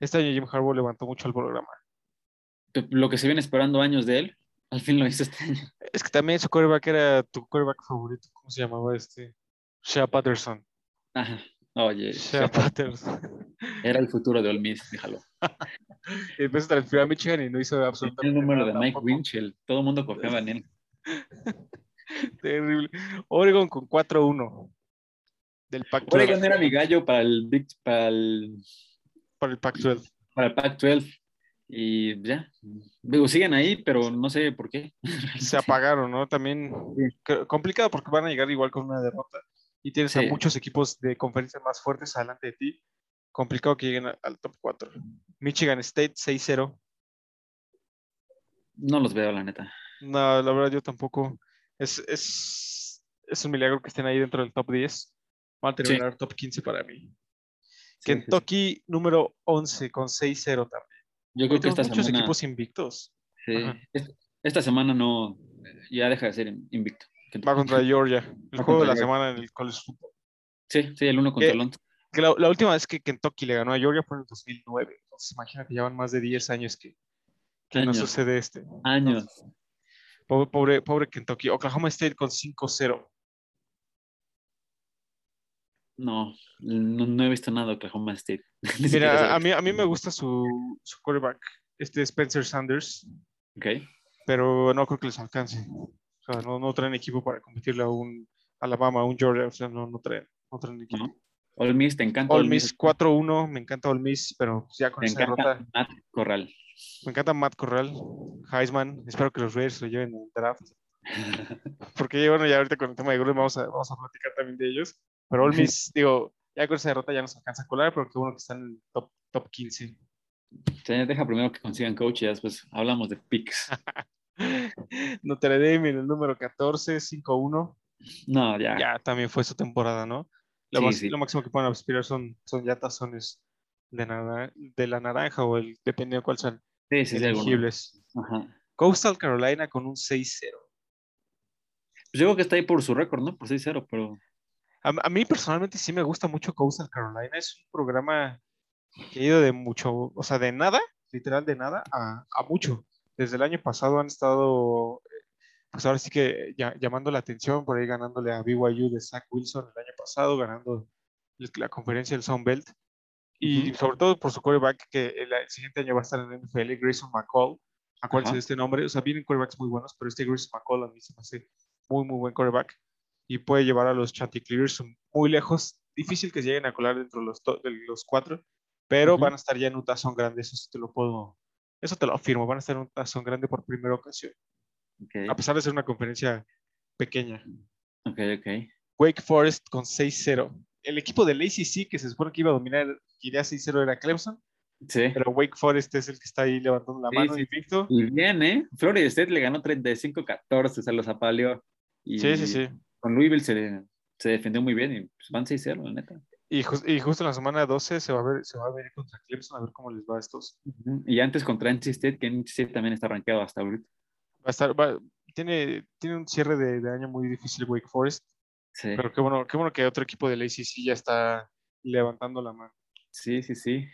este 0.00 0.18
año 0.18 0.32
Jim 0.32 0.46
Harbaugh 0.50 0.74
levantó 0.74 1.04
mucho 1.04 1.28
el 1.28 1.34
programa. 1.34 1.68
Lo 2.88 3.10
que 3.10 3.18
se 3.18 3.26
viene 3.26 3.40
esperando 3.40 3.82
años 3.82 4.06
de 4.06 4.18
él, 4.20 4.36
al 4.70 4.80
fin 4.80 4.98
lo 4.98 5.06
hizo 5.06 5.24
este 5.24 5.44
año. 5.44 5.60
Es 5.92 6.02
que 6.02 6.08
también 6.08 6.38
su 6.38 6.48
quarterback 6.48 6.86
era 6.86 7.22
tu 7.24 7.46
quarterback 7.46 7.84
favorito. 7.86 8.28
¿Cómo 8.32 8.48
se 8.50 8.62
llamaba 8.62 8.96
este? 8.96 9.34
Shea 9.82 10.06
Patterson. 10.06 10.64
Ajá. 11.14 11.38
Oye, 11.76 12.12
Shea 12.12 12.46
Patterson. 12.48 13.20
era 13.82 13.98
el 13.98 14.08
futuro 14.08 14.40
de 14.42 14.48
Ole 14.50 14.60
Miss, 14.60 14.88
déjalo. 14.92 15.18
y 16.38 16.42
después 16.42 16.64
se 16.64 16.68
transfirió 16.68 17.02
a 17.02 17.06
Michigan 17.08 17.42
y 17.42 17.50
no 17.50 17.58
hizo 17.60 17.84
absolutamente 17.84 18.28
el 18.28 18.34
número 18.34 18.64
de 18.64 18.72
nada 18.72 18.80
Mike 18.80 18.94
tampoco. 18.94 19.06
Winchell, 19.06 19.56
todo 19.64 19.78
el 19.78 19.84
mundo 19.84 20.06
confiaba 20.06 20.38
en 20.38 20.48
él. 20.48 20.64
Terrible. 22.42 22.90
Oregon 23.28 23.68
con 23.68 23.88
4-1 23.88 24.70
del 25.70 25.84
Pac-12. 25.86 26.14
Oregon 26.14 26.44
era 26.44 26.58
mi 26.58 26.70
gallo 26.70 27.04
para 27.04 27.22
el 27.22 27.46
Big, 27.48 27.66
para 27.82 28.08
el, 28.08 28.56
Para 29.38 29.52
el 29.52 29.58
Pac-12. 29.58 30.12
para 30.34 30.46
el 30.48 30.54
Pac-12 30.54 31.20
y 31.68 32.22
ya. 32.22 32.48
Digo, 33.02 33.26
siguen 33.26 33.54
ahí, 33.54 33.82
pero 33.82 34.10
no 34.10 34.30
sé 34.30 34.52
por 34.52 34.68
qué. 34.70 34.92
Se 35.40 35.56
apagaron, 35.56 36.10
¿no? 36.10 36.28
También 36.28 36.72
Sí. 36.96 37.34
complicado 37.48 37.90
porque 37.90 38.10
van 38.12 38.26
a 38.26 38.28
llegar 38.28 38.50
igual 38.50 38.70
con 38.70 38.84
una 38.84 39.00
derrota 39.00 39.38
y 39.84 39.92
tienes 39.92 40.16
a 40.16 40.20
Sí. 40.20 40.26
muchos 40.26 40.56
equipos 40.56 40.98
de 40.98 41.16
conferencias 41.16 41.62
más 41.62 41.80
fuertes 41.82 42.16
adelante 42.16 42.48
de 42.48 42.52
ti. 42.54 42.82
Complicado 43.30 43.76
que 43.76 43.86
lleguen 43.86 44.06
a- 44.06 44.18
al 44.22 44.38
top 44.40 44.54
4. 44.60 44.90
Michigan 45.40 45.78
State 45.80 46.14
6-0. 46.16 46.80
No 48.76 48.98
los 49.00 49.14
veo, 49.14 49.30
la 49.30 49.44
neta. 49.44 49.72
No, 50.00 50.42
la 50.42 50.52
verdad 50.52 50.72
yo 50.72 50.80
tampoco. 50.82 51.38
Es, 51.78 51.98
es, 52.08 53.04
es 53.26 53.44
un 53.44 53.50
milagro 53.52 53.80
que 53.80 53.88
estén 53.88 54.06
ahí 54.06 54.18
dentro 54.18 54.42
del 54.42 54.52
top 54.52 54.70
10. 54.72 55.14
Van 55.60 55.72
a 55.72 55.76
terminar 55.76 56.16
top 56.16 56.34
15 56.34 56.62
para 56.62 56.82
mí. 56.82 57.00
Sí, 57.00 57.06
sí, 57.06 57.10
sí. 57.98 58.04
Kentucky 58.04 58.82
número 58.86 59.34
11 59.44 59.90
con 59.90 60.08
6-0 60.08 60.68
también. 60.68 60.88
Yo 61.34 61.48
creo 61.48 61.60
que 61.60 61.68
esta 61.68 61.82
muchos 61.82 62.06
semana, 62.06 62.18
equipos 62.20 62.42
invictos. 62.42 63.14
sí, 63.44 63.56
Ajá. 63.56 63.76
esta 64.42 64.62
semana 64.62 64.94
no, 64.94 65.38
ya 65.90 66.08
deja 66.08 66.26
de 66.26 66.32
ser 66.32 66.48
invicto. 66.70 67.06
Va 67.38 67.54
contra 67.54 67.82
Georgia. 67.84 68.18
El 68.52 68.62
juego 68.62 68.80
de 68.82 68.86
la 68.86 68.94
Georgia. 68.94 69.02
semana 69.02 69.30
en 69.30 69.38
el 69.38 69.52
college 69.52 69.78
football. 69.84 70.10
Sí, 70.68 70.94
sí, 70.96 71.06
el 71.06 71.18
uno 71.18 71.32
contra 71.32 71.48
¿Qué? 71.50 71.54
el 71.54 71.60
otro. 71.60 71.80
Que 72.12 72.22
la, 72.22 72.34
la 72.38 72.48
última 72.48 72.72
vez 72.72 72.86
que 72.86 73.00
Kentucky 73.00 73.44
le 73.46 73.54
ganó 73.56 73.72
a 73.72 73.78
Georgia 73.78 74.02
fue 74.06 74.18
en 74.18 74.20
el 74.22 74.26
2009. 74.28 74.96
Entonces, 75.02 75.32
imagínate, 75.32 75.74
ya 75.74 75.82
van 75.82 75.96
más 75.96 76.12
de 76.12 76.20
10 76.20 76.50
años 76.50 76.76
que, 76.76 76.96
que 77.68 77.84
no 77.84 77.92
sucede 77.92 78.38
este. 78.38 78.64
Años. 78.84 79.44
Pobre, 80.26 80.50
pobre, 80.50 80.82
pobre 80.82 81.08
Kentucky. 81.08 81.48
Oklahoma 81.48 81.88
State 81.88 82.14
con 82.14 82.30
5-0. 82.30 83.06
No, 85.96 86.34
no, 86.60 87.06
no 87.06 87.24
he 87.24 87.28
visto 87.28 87.50
nada 87.50 87.68
de 87.68 87.72
Oklahoma 87.74 88.12
State. 88.14 88.44
Mira, 88.80 89.34
a 89.34 89.38
mí, 89.38 89.52
a 89.52 89.60
mí 89.60 89.72
me 89.72 89.84
gusta 89.84 90.10
su, 90.10 90.44
su 90.82 90.98
quarterback, 91.02 91.38
este 91.78 92.02
Spencer 92.02 92.44
Sanders, 92.44 93.06
Ok. 93.56 93.66
pero 94.26 94.74
no 94.74 94.86
creo 94.86 94.98
que 94.98 95.06
les 95.06 95.18
alcance. 95.20 95.66
O 96.26 96.32
sea, 96.32 96.42
no, 96.42 96.58
no 96.58 96.72
traen 96.72 96.94
equipo 96.94 97.22
para 97.22 97.40
competirle 97.40 97.82
a 97.82 97.88
un 97.88 98.26
Alabama, 98.60 99.00
a 99.00 99.04
un 99.04 99.16
Georgia. 99.16 99.46
O 99.46 99.50
sea, 99.50 99.68
no, 99.68 99.86
no 99.86 99.98
traen, 99.98 100.26
no 100.50 100.58
traen 100.58 100.82
equipo. 100.82 101.06
No. 101.06 101.16
Ole 101.56 101.74
Miss, 101.74 101.96
te 101.96 102.02
encanta. 102.02 102.34
Ole 102.34 102.42
Ole 102.42 102.50
Miss 102.50 102.76
4-1, 102.76 103.48
me 103.48 103.60
encanta 103.60 103.88
Ole 103.88 104.00
Miss, 104.00 104.34
pero 104.36 104.66
ya 104.78 104.90
con 104.90 105.02
Te 105.02 105.06
esa 105.06 105.22
encanta 105.22 105.42
derrota. 105.42 105.68
Matt 105.72 105.90
Corral. 106.10 106.54
Me 107.04 107.10
encanta 107.10 107.34
Matt 107.34 107.54
Corral, 107.54 107.92
Heisman. 108.50 109.04
Espero 109.06 109.30
que 109.30 109.40
los 109.42 109.54
Raiders 109.54 109.80
lo 109.82 109.88
lleven 109.88 110.14
en 110.14 110.22
el 110.22 110.30
draft. 110.34 110.62
Porque 111.96 112.28
bueno, 112.28 112.46
ya 112.46 112.56
ahorita 112.56 112.76
con 112.76 112.90
el 112.90 112.96
tema 112.96 113.12
de 113.12 113.18
Gruden 113.18 113.36
vamos 113.36 113.56
a, 113.56 113.66
vamos 113.66 113.90
a 113.90 113.96
platicar 113.96 114.32
también 114.36 114.56
de 114.56 114.68
ellos. 114.68 115.00
Pero 115.28 115.44
Ole 115.44 115.56
Miss, 115.56 115.92
digo, 115.94 116.34
ya 116.56 116.66
con 116.66 116.76
esa 116.76 116.88
derrota 116.88 117.12
ya 117.12 117.22
nos 117.22 117.36
alcanza 117.36 117.62
a 117.62 117.66
colar, 117.66 117.92
pero 117.94 118.08
qué 118.10 118.18
bueno 118.18 118.32
que 118.32 118.38
están 118.38 118.58
en 118.58 118.66
el 118.66 118.82
top, 118.92 119.10
top 119.30 119.48
15. 119.50 119.96
Sí, 120.84 120.94
deja 121.06 121.26
primero 121.26 121.52
que 121.52 121.60
consigan 121.60 121.94
coach 121.94 122.22
y 122.22 122.26
después 122.26 122.66
hablamos 122.72 123.08
de 123.08 123.16
picks. 123.16 123.70
Notre 125.22 125.58
Dame 125.58 125.90
en 125.90 125.98
el 125.98 126.06
número 126.06 126.36
14, 126.36 126.96
5-1. 127.00 127.76
No, 128.26 128.58
ya. 128.58 128.78
Ya 128.78 128.98
también 128.98 129.30
fue 129.30 129.44
su 129.44 129.54
temporada, 129.54 130.06
¿no? 130.06 130.28
Lo, 130.70 130.80
Sí, 130.80 130.84
más- 130.86 130.96
sí. 130.96 131.08
lo 131.08 131.18
máximo 131.18 131.42
que 131.42 131.50
pueden 131.50 131.70
aspirar 131.70 132.04
son, 132.04 132.36
son 132.44 132.64
ya 132.64 132.76
tazones 132.78 133.40
de, 133.90 134.52
de 134.76 134.86
la 134.86 135.00
naranja 135.00 135.44
o 135.44 135.56
el, 135.56 135.78
dependiendo 135.84 136.16
de 136.16 136.22
cuál 136.22 136.38
sean 136.38 136.60
Sí, 136.90 137.16
elegibles. 137.16 138.02
Ajá. 138.14 138.46
Coastal 138.76 139.16
Carolina 139.18 139.68
con 139.68 139.86
un 139.86 139.94
6-0. 139.96 140.50
Pues 142.12 142.20
yo 142.20 142.26
creo 142.26 142.36
que 142.36 142.42
está 142.42 142.56
ahí 142.56 142.62
por 142.62 142.82
su 142.82 142.94
récord, 142.94 143.22
¿no? 143.22 143.36
Por 143.36 143.48
6-0, 143.48 143.86
pero 143.90 144.16
A, 144.82 144.92
a 145.06 145.08
mí 145.10 145.24
personalmente 145.24 145.78
sí 145.78 145.92
me 145.92 146.02
gusta 146.02 146.28
mucho 146.28 146.52
Coastal 146.54 146.88
Carolina. 146.90 147.36
Es 147.36 147.56
un 147.64 147.70
programa 147.72 148.40
que 149.12 149.20
ha 149.20 149.22
ido 149.22 149.40
de 149.40 149.52
mucho, 149.52 150.12
o 150.14 150.22
sea, 150.22 150.38
de 150.38 150.52
nada, 150.52 150.80
literal 151.12 151.44
de 151.44 151.56
nada, 151.56 151.82
a, 151.92 152.24
a 152.36 152.42
mucho. 152.48 152.84
Desde 153.16 153.36
el 153.36 153.42
año 153.42 153.60
pasado 153.62 153.98
han 154.00 154.06
estado, 154.06 155.00
eh, 155.04 155.24
pues 155.70 155.86
ahora 155.86 155.98
sí 155.98 156.10
que 156.10 156.54
ya- 156.56 156.74
llamando 156.78 157.10
la 157.10 157.18
atención, 157.20 157.64
por 157.64 157.78
ahí 157.78 157.86
ganándole 157.86 158.32
a 158.32 158.42
BYU 158.42 158.90
de 158.90 159.00
Zach 159.00 159.24
Wilson 159.30 159.66
el 159.74 159.82
año 159.84 159.92
pasado, 159.96 160.36
ganando 160.36 160.88
la 161.56 161.68
conferencia 161.68 162.16
del 162.16 162.22
Sun 162.22 162.44
Belt. 162.44 162.68
Y 163.40 163.70
Ujú. 163.70 163.78
sobre 163.78 163.96
todo 163.96 164.18
por 164.18 164.30
su 164.30 164.40
quarterback, 164.40 164.86
que 164.90 165.06
el, 165.08 165.32
el 165.32 165.48
siguiente 165.48 165.80
año 165.80 165.94
va 165.94 166.00
a 166.00 166.02
estar 166.02 166.20
en 166.20 166.32
el 166.32 166.40
NFL, 166.40 166.76
Grayson 166.80 167.10
McCall. 167.12 167.58
Acuérdense 168.00 168.34
de 168.34 168.38
este 168.40 168.56
nombre. 168.56 168.84
O 168.84 168.88
sea, 168.88 169.00
vienen 169.00 169.24
quarterbacks 169.24 169.58
muy 169.58 169.68
buenos, 169.68 169.94
pero 169.98 170.08
este 170.08 170.24
Grayson 170.24 170.50
McCall 170.54 170.84
a 170.84 170.88
mí 170.92 171.00
se 171.00 171.12
me 171.14 171.20
hace 171.20 171.48
muy, 171.88 172.04
muy 172.04 172.18
buen 172.18 172.32
quarterback 172.34 172.74
y 173.28 173.38
puede 173.38 173.64
llevar 173.64 173.86
a 173.86 173.94
los 173.94 174.12
Chanticleers 174.12 174.82
muy 175.12 175.30
lejos. 175.30 175.80
Difícil 175.96 176.32
que 176.32 176.42
se 176.42 176.48
lleguen 176.48 176.66
a 176.66 176.74
colar 176.74 176.96
dentro 176.96 177.20
de 177.20 177.26
los, 177.26 177.42
de 177.42 177.70
los 177.86 178.04
cuatro, 178.04 178.42
pero 178.88 179.16
van 179.18 179.32
a 179.32 179.36
estar 179.36 179.56
ya 179.56 179.68
en 179.68 179.76
un 179.76 179.84
tazón 179.84 180.14
grande, 180.14 180.42
eso 180.42 180.56
sí 180.56 180.68
te 180.70 180.78
lo 180.78 180.92
puedo, 180.92 181.36
eso 181.80 181.96
te 181.96 182.06
lo 182.06 182.14
afirmo, 182.14 182.46
van 182.46 182.56
a 182.56 182.60
estar 182.60 182.76
en 182.76 182.82
un 182.82 182.88
tazón 182.90 183.24
grande 183.24 183.48
por 183.48 183.64
primera 183.64 183.94
ocasión, 183.94 184.32
a 185.28 185.32
ok, 185.32 185.36
pesar 185.36 185.54
de 185.54 185.62
ser 185.62 185.72
una 185.72 185.84
conferencia 185.84 186.44
pequeña. 186.96 187.44
ok, 188.06 188.18
ok. 188.38 188.46
Wake 188.98 189.22
Forest 189.22 189.66
con 189.70 189.84
6-0. 189.84 190.52
El 190.84 190.98
equipo 190.98 191.24
del 191.24 191.40
ACC 191.40 191.88
que 191.90 191.98
se 191.98 192.08
supone 192.10 192.30
que 192.32 192.42
iba 192.42 192.50
a 192.50 192.54
dominar, 192.54 192.86
que 193.18 193.28
iría 193.28 193.40
6-0 193.42 193.82
era 193.82 193.98
Clemson, 193.98 194.40
Sí. 194.88 195.08
pero 195.14 195.30
Wake 195.30 195.56
Forest 195.56 195.94
es 195.94 196.08
el 196.08 196.18
que 196.18 196.24
está 196.26 196.42
ahí 196.42 196.60
levantando 196.60 197.00
la 197.00 197.08
Sí, 197.10 197.16
mano 197.16 197.34
sí. 197.34 197.40
invicto. 197.40 197.86
Y 197.88 198.04
bien, 198.10 198.42
¿eh? 198.42 198.68
Florida 198.76 199.06
State 199.06 199.30
le 199.30 199.40
ganó 199.40 199.62
35-14, 199.62 200.82
se 200.82 200.92
los 200.92 201.08
apaleó. 201.08 201.64
Y 202.04 202.18
Sí, 202.18 202.36
sí, 202.36 202.46
sí. 202.46 202.68
Con 203.00 203.14
Louisville 203.14 203.40
se, 203.42 203.82
se 204.18 204.28
defendió 204.30 204.60
muy 204.62 204.74
bien 204.74 204.92
y 204.92 205.00
pues, 205.02 205.28
van 205.30 205.46
6-0, 205.46 205.82
la 205.84 205.92
neta. 205.92 206.20
Y, 206.58 206.62
jus- 206.62 206.84
y 206.86 207.00
justo 207.00 207.24
en 207.24 207.28
la 207.28 207.34
semana 207.34 207.66
12 207.66 208.00
se 208.00 208.12
va, 208.12 208.20
a 208.20 208.22
ver, 208.22 208.44
se 208.44 208.58
va 208.58 208.66
a 208.66 208.70
ver 208.72 208.92
contra 208.94 209.18
Clemson 209.26 209.58
a 209.58 209.64
ver 209.64 209.72
cómo 209.72 209.90
les 209.90 210.04
va 210.04 210.16
a 210.16 210.20
estos. 210.20 210.60
Ujú. 210.64 211.02
Y 211.06 211.18
antes 211.20 211.42
contra 211.42 211.70
NC 211.70 211.88
State, 211.90 212.18
que 212.18 212.26
NC 212.28 212.48
State 212.48 212.72
también 212.72 212.92
está 212.94 213.08
rankeado 213.08 213.42
hasta 213.42 213.60
ahorita. 213.62 213.88
Va 214.38 214.46
a 214.46 214.50
estar, 214.50 214.78
va- 214.78 214.98
tiene, 215.34 215.86
tiene 215.98 216.16
un 216.16 216.28
cierre 216.28 216.56
de, 216.56 216.80
de 216.80 216.90
año 216.94 217.08
muy 217.08 217.26
difícil 217.28 217.64
Wake 217.68 217.88
Forest, 217.88 218.22
Sí, 218.72 218.92
pero 218.96 219.12
qué 219.12 219.20
bueno, 219.20 219.46
qué 219.46 219.56
bueno 219.56 219.72
que 219.72 219.86
otro 219.86 220.02
equipo 220.04 220.28
del 220.28 220.42
ACC 220.42 220.84
ya 220.84 220.92
está 220.92 221.48
levantando 221.82 222.40
la 222.42 222.52
mano. 222.52 222.72
sí, 223.10 223.42
sí, 223.42 223.54
sí. 223.54 223.86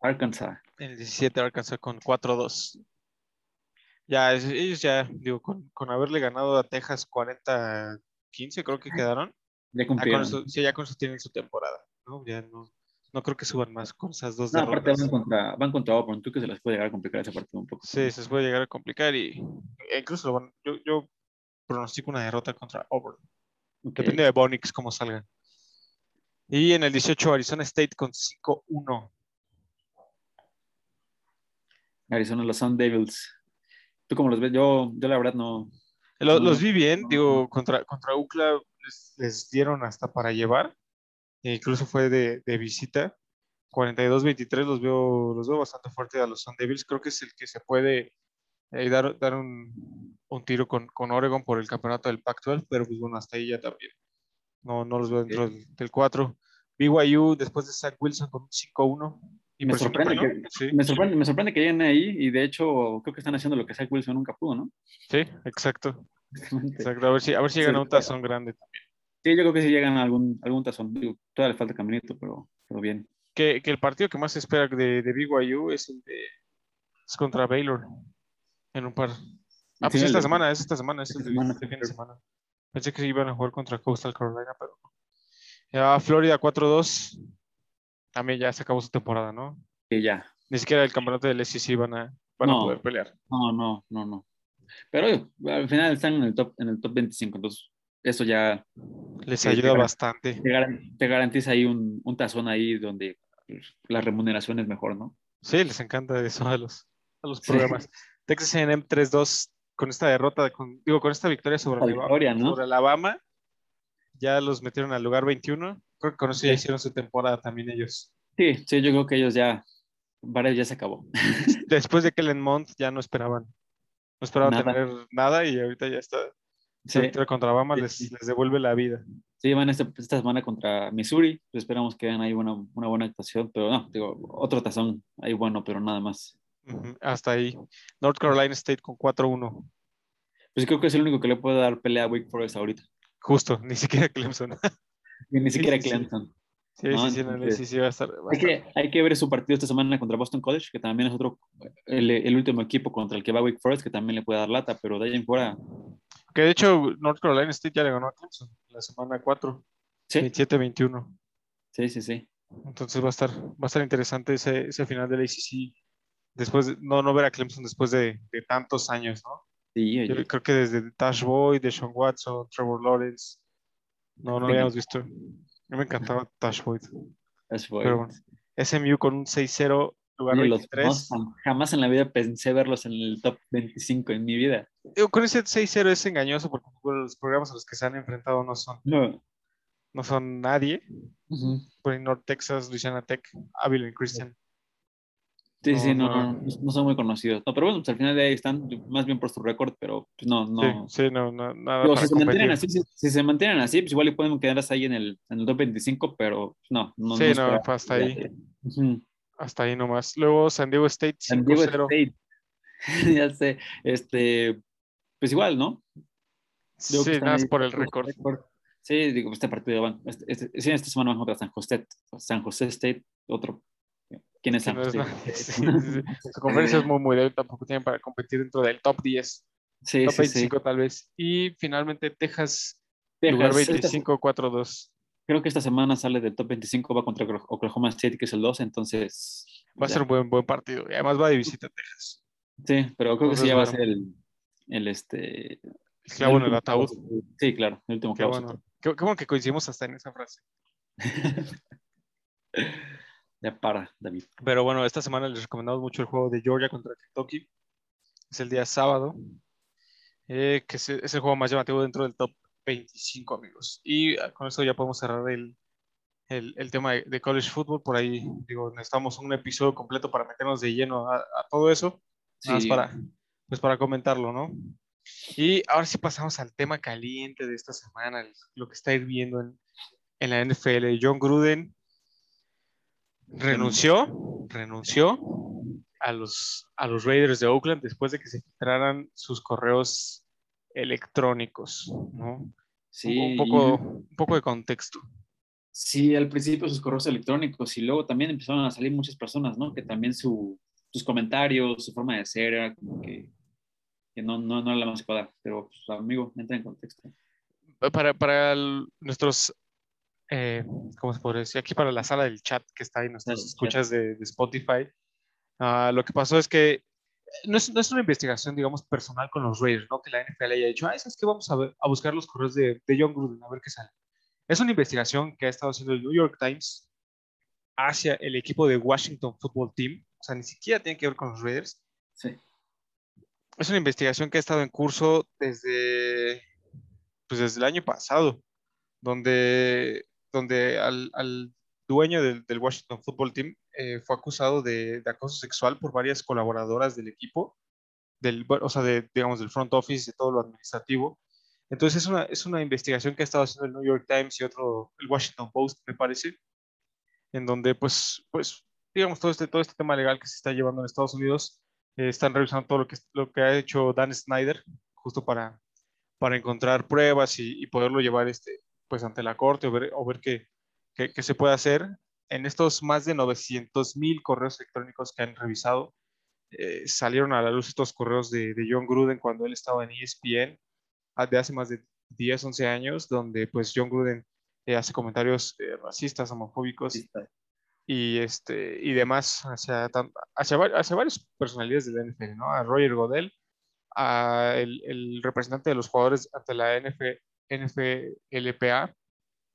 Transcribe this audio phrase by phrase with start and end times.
[0.00, 0.58] Arkansas.
[0.78, 2.78] En el 17 alcanzó con 4-2.
[4.06, 9.34] Ya, ellos ya, digo, con, con haberle ganado a Texas 40-15, creo que quedaron.
[9.78, 10.22] Ya con, cumplieron.
[10.22, 12.24] eso, sí, ya con eso tienen su temporada, ¿no?
[12.26, 12.64] Ya no,
[13.12, 15.00] No creo que suban más con esas dos No, aparte derrotas.
[15.00, 16.20] van contra, van contra Auburn.
[16.20, 17.86] Tú que se les puede llegar a complicar ese partido un poco.
[17.86, 19.40] Sí, se les puede llegar a complicar y
[19.90, 21.08] e incluso van- yo, yo
[21.66, 23.16] pronostico una derrota contra Auburn.
[23.82, 25.24] Depende de Bonix cómo salgan.
[26.48, 29.12] Y en el 18 Arizona State con 5-1.
[32.10, 33.32] Arizona, los Sun Devils.
[34.06, 34.52] ¿Tú cómo los ves?
[34.52, 35.70] Yo, yo la verdad no.
[36.20, 38.58] Lo- No, los vi bien, no, digo, contra, contra UCLA
[38.88, 40.74] les, les dieron hasta para llevar.
[41.42, 43.16] e incluso fue de, de visita.
[43.70, 46.84] 42-23 los veo, los veo bastante fuerte a los Sun Devils.
[46.84, 48.12] Creo que es el que se puede
[48.72, 52.84] eh, dar, dar un, un tiro con, con Oregon por el campeonato del Pac-12, pero
[52.86, 53.92] pues bueno, hasta ahí ya también.
[54.62, 56.36] No, no los veo dentro del, del 4.
[56.78, 59.20] BYU después de Zach Wilson con un 5-1.
[59.60, 60.48] Me sorprende que- ¿no?
[60.48, 63.56] Sí, Me sorprende, me sorprende que lleguen ahí y de hecho creo que están haciendo
[63.56, 64.70] lo que Zach Wilson nunca pudo, ¿no?
[65.08, 66.06] sí, exacto.
[66.32, 67.06] exacto.
[67.06, 68.54] A ver si, a ver si Sí, llegan a un tazón grande.
[69.24, 70.92] Sí, yo creo que sí llegan a algún, algún tazón.
[70.94, 73.08] Digo, todavía le falta caminito, pero, pero bien.
[73.34, 76.20] que, que el partido que más se espera de, de BYU es el de
[77.06, 77.86] es contra Baylor
[78.74, 79.10] en un par.
[79.80, 81.52] Ah, pues esta semana, es esta semana, es el de, semana.
[81.52, 82.14] este fin de semana.
[82.72, 84.72] Pensé que iban a jugar contra Coastal Carolina, pero.
[85.72, 87.18] Ya Florida 4-2.
[88.12, 89.56] También ya se acabó su temporada, ¿no?
[89.90, 90.26] Y ya.
[90.50, 92.60] Ni siquiera el campeonato del SEC van a, van a No.
[92.60, 93.14] poder pelear.
[93.30, 94.26] No, no, no, no.
[94.90, 97.70] Pero oye, al final están en el top, en el top 25, entonces
[98.02, 98.64] eso ya
[99.26, 100.34] Les Sí, ayuda bastante.
[100.34, 103.18] te, garan- te garantiza ahí un, un tazón ahí donde
[103.88, 105.16] la remuneración es mejor, ¿no?
[105.42, 106.86] Sí, les encanta eso a los,
[107.22, 107.52] a los Sí.
[107.52, 107.88] programas.
[108.26, 112.34] Texas A&M 3-2 con esta derrota, con, digo, con esta victoria sobre La Alabama, victoria,
[112.34, 112.50] ¿no?
[112.50, 113.20] sobre Alabama,
[114.14, 115.80] ya los metieron al lugar 21.
[116.00, 116.54] Creo que con eso ya Sí.
[116.56, 118.12] hicieron su temporada también ellos.
[118.36, 119.64] Sí, sí, yo creo que ellos ya,
[120.22, 121.06] varios ya se acabó.
[121.68, 124.64] Después de Kellen Mond ya no esperaban, no esperaban Nada.
[124.72, 126.18] tener nada y ahorita ya está.
[126.88, 128.08] Sí, contra Alabama Sí, les, sí.
[128.10, 129.04] les devuelve la vida.
[129.36, 133.50] sí van esta, esta semana contra Missouri, esperamos que hagan ahí una, una buena actuación,
[133.52, 136.38] pero no, digo, otro tazón ahí bueno, pero nada más.
[137.00, 137.56] Hasta ahí.
[138.00, 139.64] North Carolina State con 4-1.
[140.54, 142.82] Pues creo que es el único que le puede dar pelea a Wake Forest ahorita.
[143.20, 144.50] Justo, ni siquiera Clemson.
[145.30, 145.78] Ni siquiera.
[145.78, 146.32] Clemson.
[146.74, 148.08] Sí, No, sí, sí, no, sí, sí, va a estar.
[148.08, 151.08] va Hay que, hay que ver su partido esta semana contra Boston College, que también
[151.08, 151.38] es otro,
[151.86, 154.48] el, el último equipo contra el que va Wake Forest, que también le puede dar
[154.48, 155.56] lata, pero de ahí en fuera,
[156.34, 159.64] Que de hecho North Carolina State ya le ganó a Clemson la semana 4,
[160.08, 161.18] sí, 27-21.
[161.70, 162.28] sí, sí, sí.
[162.64, 165.74] Entonces va a estar, va a estar interesante ese, ese final del ACC.
[166.34, 169.42] Después, de- no, no ver a Clemson después de, de tantos años, ¿no?
[169.74, 173.38] Sí, Yo creo que desde Tash Boyd, Deshaun Watson, Trevor Lawrence,
[174.16, 174.52] no, no Sí.
[174.52, 175.04] habíamos visto.
[175.04, 176.80] Mí me encantaba Tash Boyd.
[177.48, 178.08] Pero bueno,
[178.56, 180.86] SMU con un 6-0, los 23.
[180.86, 184.68] Mustang, jamás en la vida pensé verlos en el top 25 en mi vida.
[184.96, 187.96] Digo, con ese 6-0 es engañoso porque bueno, los programas a los que se han
[187.96, 189.22] enfrentado no son, No.
[189.92, 190.82] no son nadie.
[191.28, 191.60] Ujú.
[191.82, 193.22] Por ahí North Texas, Louisiana Tech,
[193.54, 194.34] Abilene Christian.
[195.60, 196.32] Sí, No, sí, no, no.
[196.34, 197.42] no, no son muy conocidos.
[197.44, 200.08] No, pero bueno, pues al final de ahí están, más bien por su récord, pero
[200.16, 200.88] pues no, no.
[200.88, 203.82] Sí, sí, no, no, nada para si se mantienen así, si, si se mantienen así,
[203.82, 207.16] pues igual pueden quedarse ahí en el, en el top 25, pero pues, no, no.
[207.16, 208.30] Sí, no, hasta ahí.
[208.62, 209.02] Ujú.
[209.38, 210.16] Hasta ahí nomás.
[210.16, 211.86] Luego San Diego State San Diego 5-0.
[211.90, 212.14] State.
[213.16, 214.60] ya sé, este,
[215.18, 215.82] pues igual, ¿no?
[216.90, 218.08] Digo Sí, nada más por el récord.
[218.82, 221.86] Sí, digo, este partido van, este, este- sí, esta semana van contra San José,
[222.18, 223.62] San José State, otro.
[224.40, 224.98] ¿Quién es San no es José?
[224.98, 225.10] nada.
[225.26, 226.30] Sí, sí, sí.
[226.32, 227.34] Su conferencia es muy, muy débil.
[227.34, 229.44] Tampoco tienen para competir dentro del top 10,
[229.82, 230.22] Sí, top sí, sí.
[230.22, 231.10] 25 tal vez.
[231.16, 232.80] Y finalmente Texas,
[233.20, 234.92] lugar Texas, esta- 25, 4-2.
[235.28, 238.40] Creo que esta semana sale del top 25, va contra Oklahoma State, que es el
[238.40, 239.44] 12, entonces.
[239.80, 239.92] Va a ya.
[239.92, 240.86] ser un buen, buen partido.
[240.88, 242.24] Y además va de visita a Texas.
[242.64, 244.14] Sí, pero creo que sí ya va a ser el,
[244.68, 245.60] el este.
[245.62, 246.88] El clavo en el ataúd.
[247.38, 248.32] Sí, claro, el último Qué clavo.
[248.32, 248.62] bueno.
[248.80, 250.40] Qué, qué bueno que coincidimos hasta en esa frase.
[253.42, 254.24] ya para, David.
[254.42, 257.46] Pero bueno, esta semana les recomendamos mucho el juego de Georgia contra Kentucky.
[258.30, 259.14] Es el día sábado,
[260.26, 262.30] eh, que es el juego más llamativo dentro del top
[262.68, 263.80] 25, amigos.
[263.82, 265.56] Y ah, con eso ya podemos cerrar el,
[266.28, 267.82] el, el tema de, de college football.
[267.82, 272.02] Por ahí, digo, necesitamos un episodio completo para meternos de lleno a, a todo eso.
[272.44, 272.68] Nada más Sí.
[272.68, 273.00] para,
[273.48, 274.52] pues para comentarlo, ¿no?
[275.36, 279.58] Y ahora sí pasamos al tema caliente de esta semana, lo que está hirviendo en,
[280.20, 280.98] en la NFL.
[281.00, 281.74] John Gruden
[283.28, 285.18] renunció, renunció
[286.00, 290.26] a los, a los Raiders de Oakland después de que se filtraran sus correos
[290.74, 292.52] electrónicos, ¿no?
[292.90, 295.00] Sí, Un, poco, un poco de contexto.
[295.70, 299.72] Sí, al principio sus correos electrónicos y luego también empezaron a salir muchas personas, ¿no?
[299.72, 300.58] Que también su,
[300.90, 303.28] sus comentarios, su forma de ser era como que,
[304.14, 305.32] que no, no, no era la más adecuada.
[305.42, 307.12] Pero, pues, amigo, entra en contexto.
[307.92, 309.54] Para, para el- nuestros
[310.30, 310.64] eh,
[311.00, 311.58] ¿cómo se podría decir?
[311.58, 314.88] Aquí para la sala del chat que está ahí, nuestras escuchas de, de Spotify.
[315.58, 316.82] Ah, lo que pasó es que
[317.44, 320.00] no es, no es, una investigación, digamos, personal con los Raiders, ¿no?
[320.00, 322.54] Que la NFL haya dicho, ah, es que vamos a, ver, a buscar los correos
[322.54, 323.90] de, de John Gruden, a ver qué sale.
[324.48, 326.88] Es una investigación que ha estado haciendo el New York Times
[327.76, 330.04] hacia el equipo de Washington Football Team.
[330.18, 331.84] O sea, ni siquiera tiene que ver con los Raiders.
[332.14, 332.34] Sí.
[333.58, 336.42] Es una investigación que ha estado en curso desde,
[337.28, 338.42] pues desde el año pasado,
[339.00, 341.52] donde, donde al, al
[341.88, 346.24] dueño del, del, Washington Football Team eh, fue acusado de, de, acoso sexual por varias
[346.24, 347.56] colaboradoras del equipo,
[348.20, 351.20] del, o sea, de, digamos, del front office, de todo lo administrativo.
[351.70, 354.44] Entonces es una, es una investigación que ha estado haciendo el New York Times y
[354.44, 356.36] otro, el Washington Post, me parece,
[357.32, 360.80] en donde pues, pues digamos, todo este, todo este tema legal que se está llevando
[360.82, 361.62] en Estados Unidos,
[361.96, 364.64] eh, están revisando todo lo que, lo que ha hecho Dan Snyder,
[364.94, 365.60] justo para,
[366.18, 370.04] para encontrar pruebas y, y poderlo llevar este, pues ante la corte o ver, o
[370.04, 370.48] ver qué,
[370.94, 371.88] qué, qué se puede hacer.
[372.30, 375.94] En estos más de 900 mil correos electrónicos que han revisado,
[376.50, 379.90] eh, salieron a la luz estos correos de, de John Gruden cuando él estaba en
[379.90, 380.58] ESPN
[381.30, 384.24] de hace más de 10, 11 años, donde pues John Gruden
[384.66, 387.08] eh, hace comentarios eh, racistas, homofóbicos sí.
[387.86, 392.50] y, este, y demás hacia, hacia, hacia varias personalidades de la NFL, ¿no?
[392.52, 393.32] A Roger Godel,
[393.96, 397.00] a el, el representante de los jugadores ante la NF,
[397.50, 398.94] NFLPA,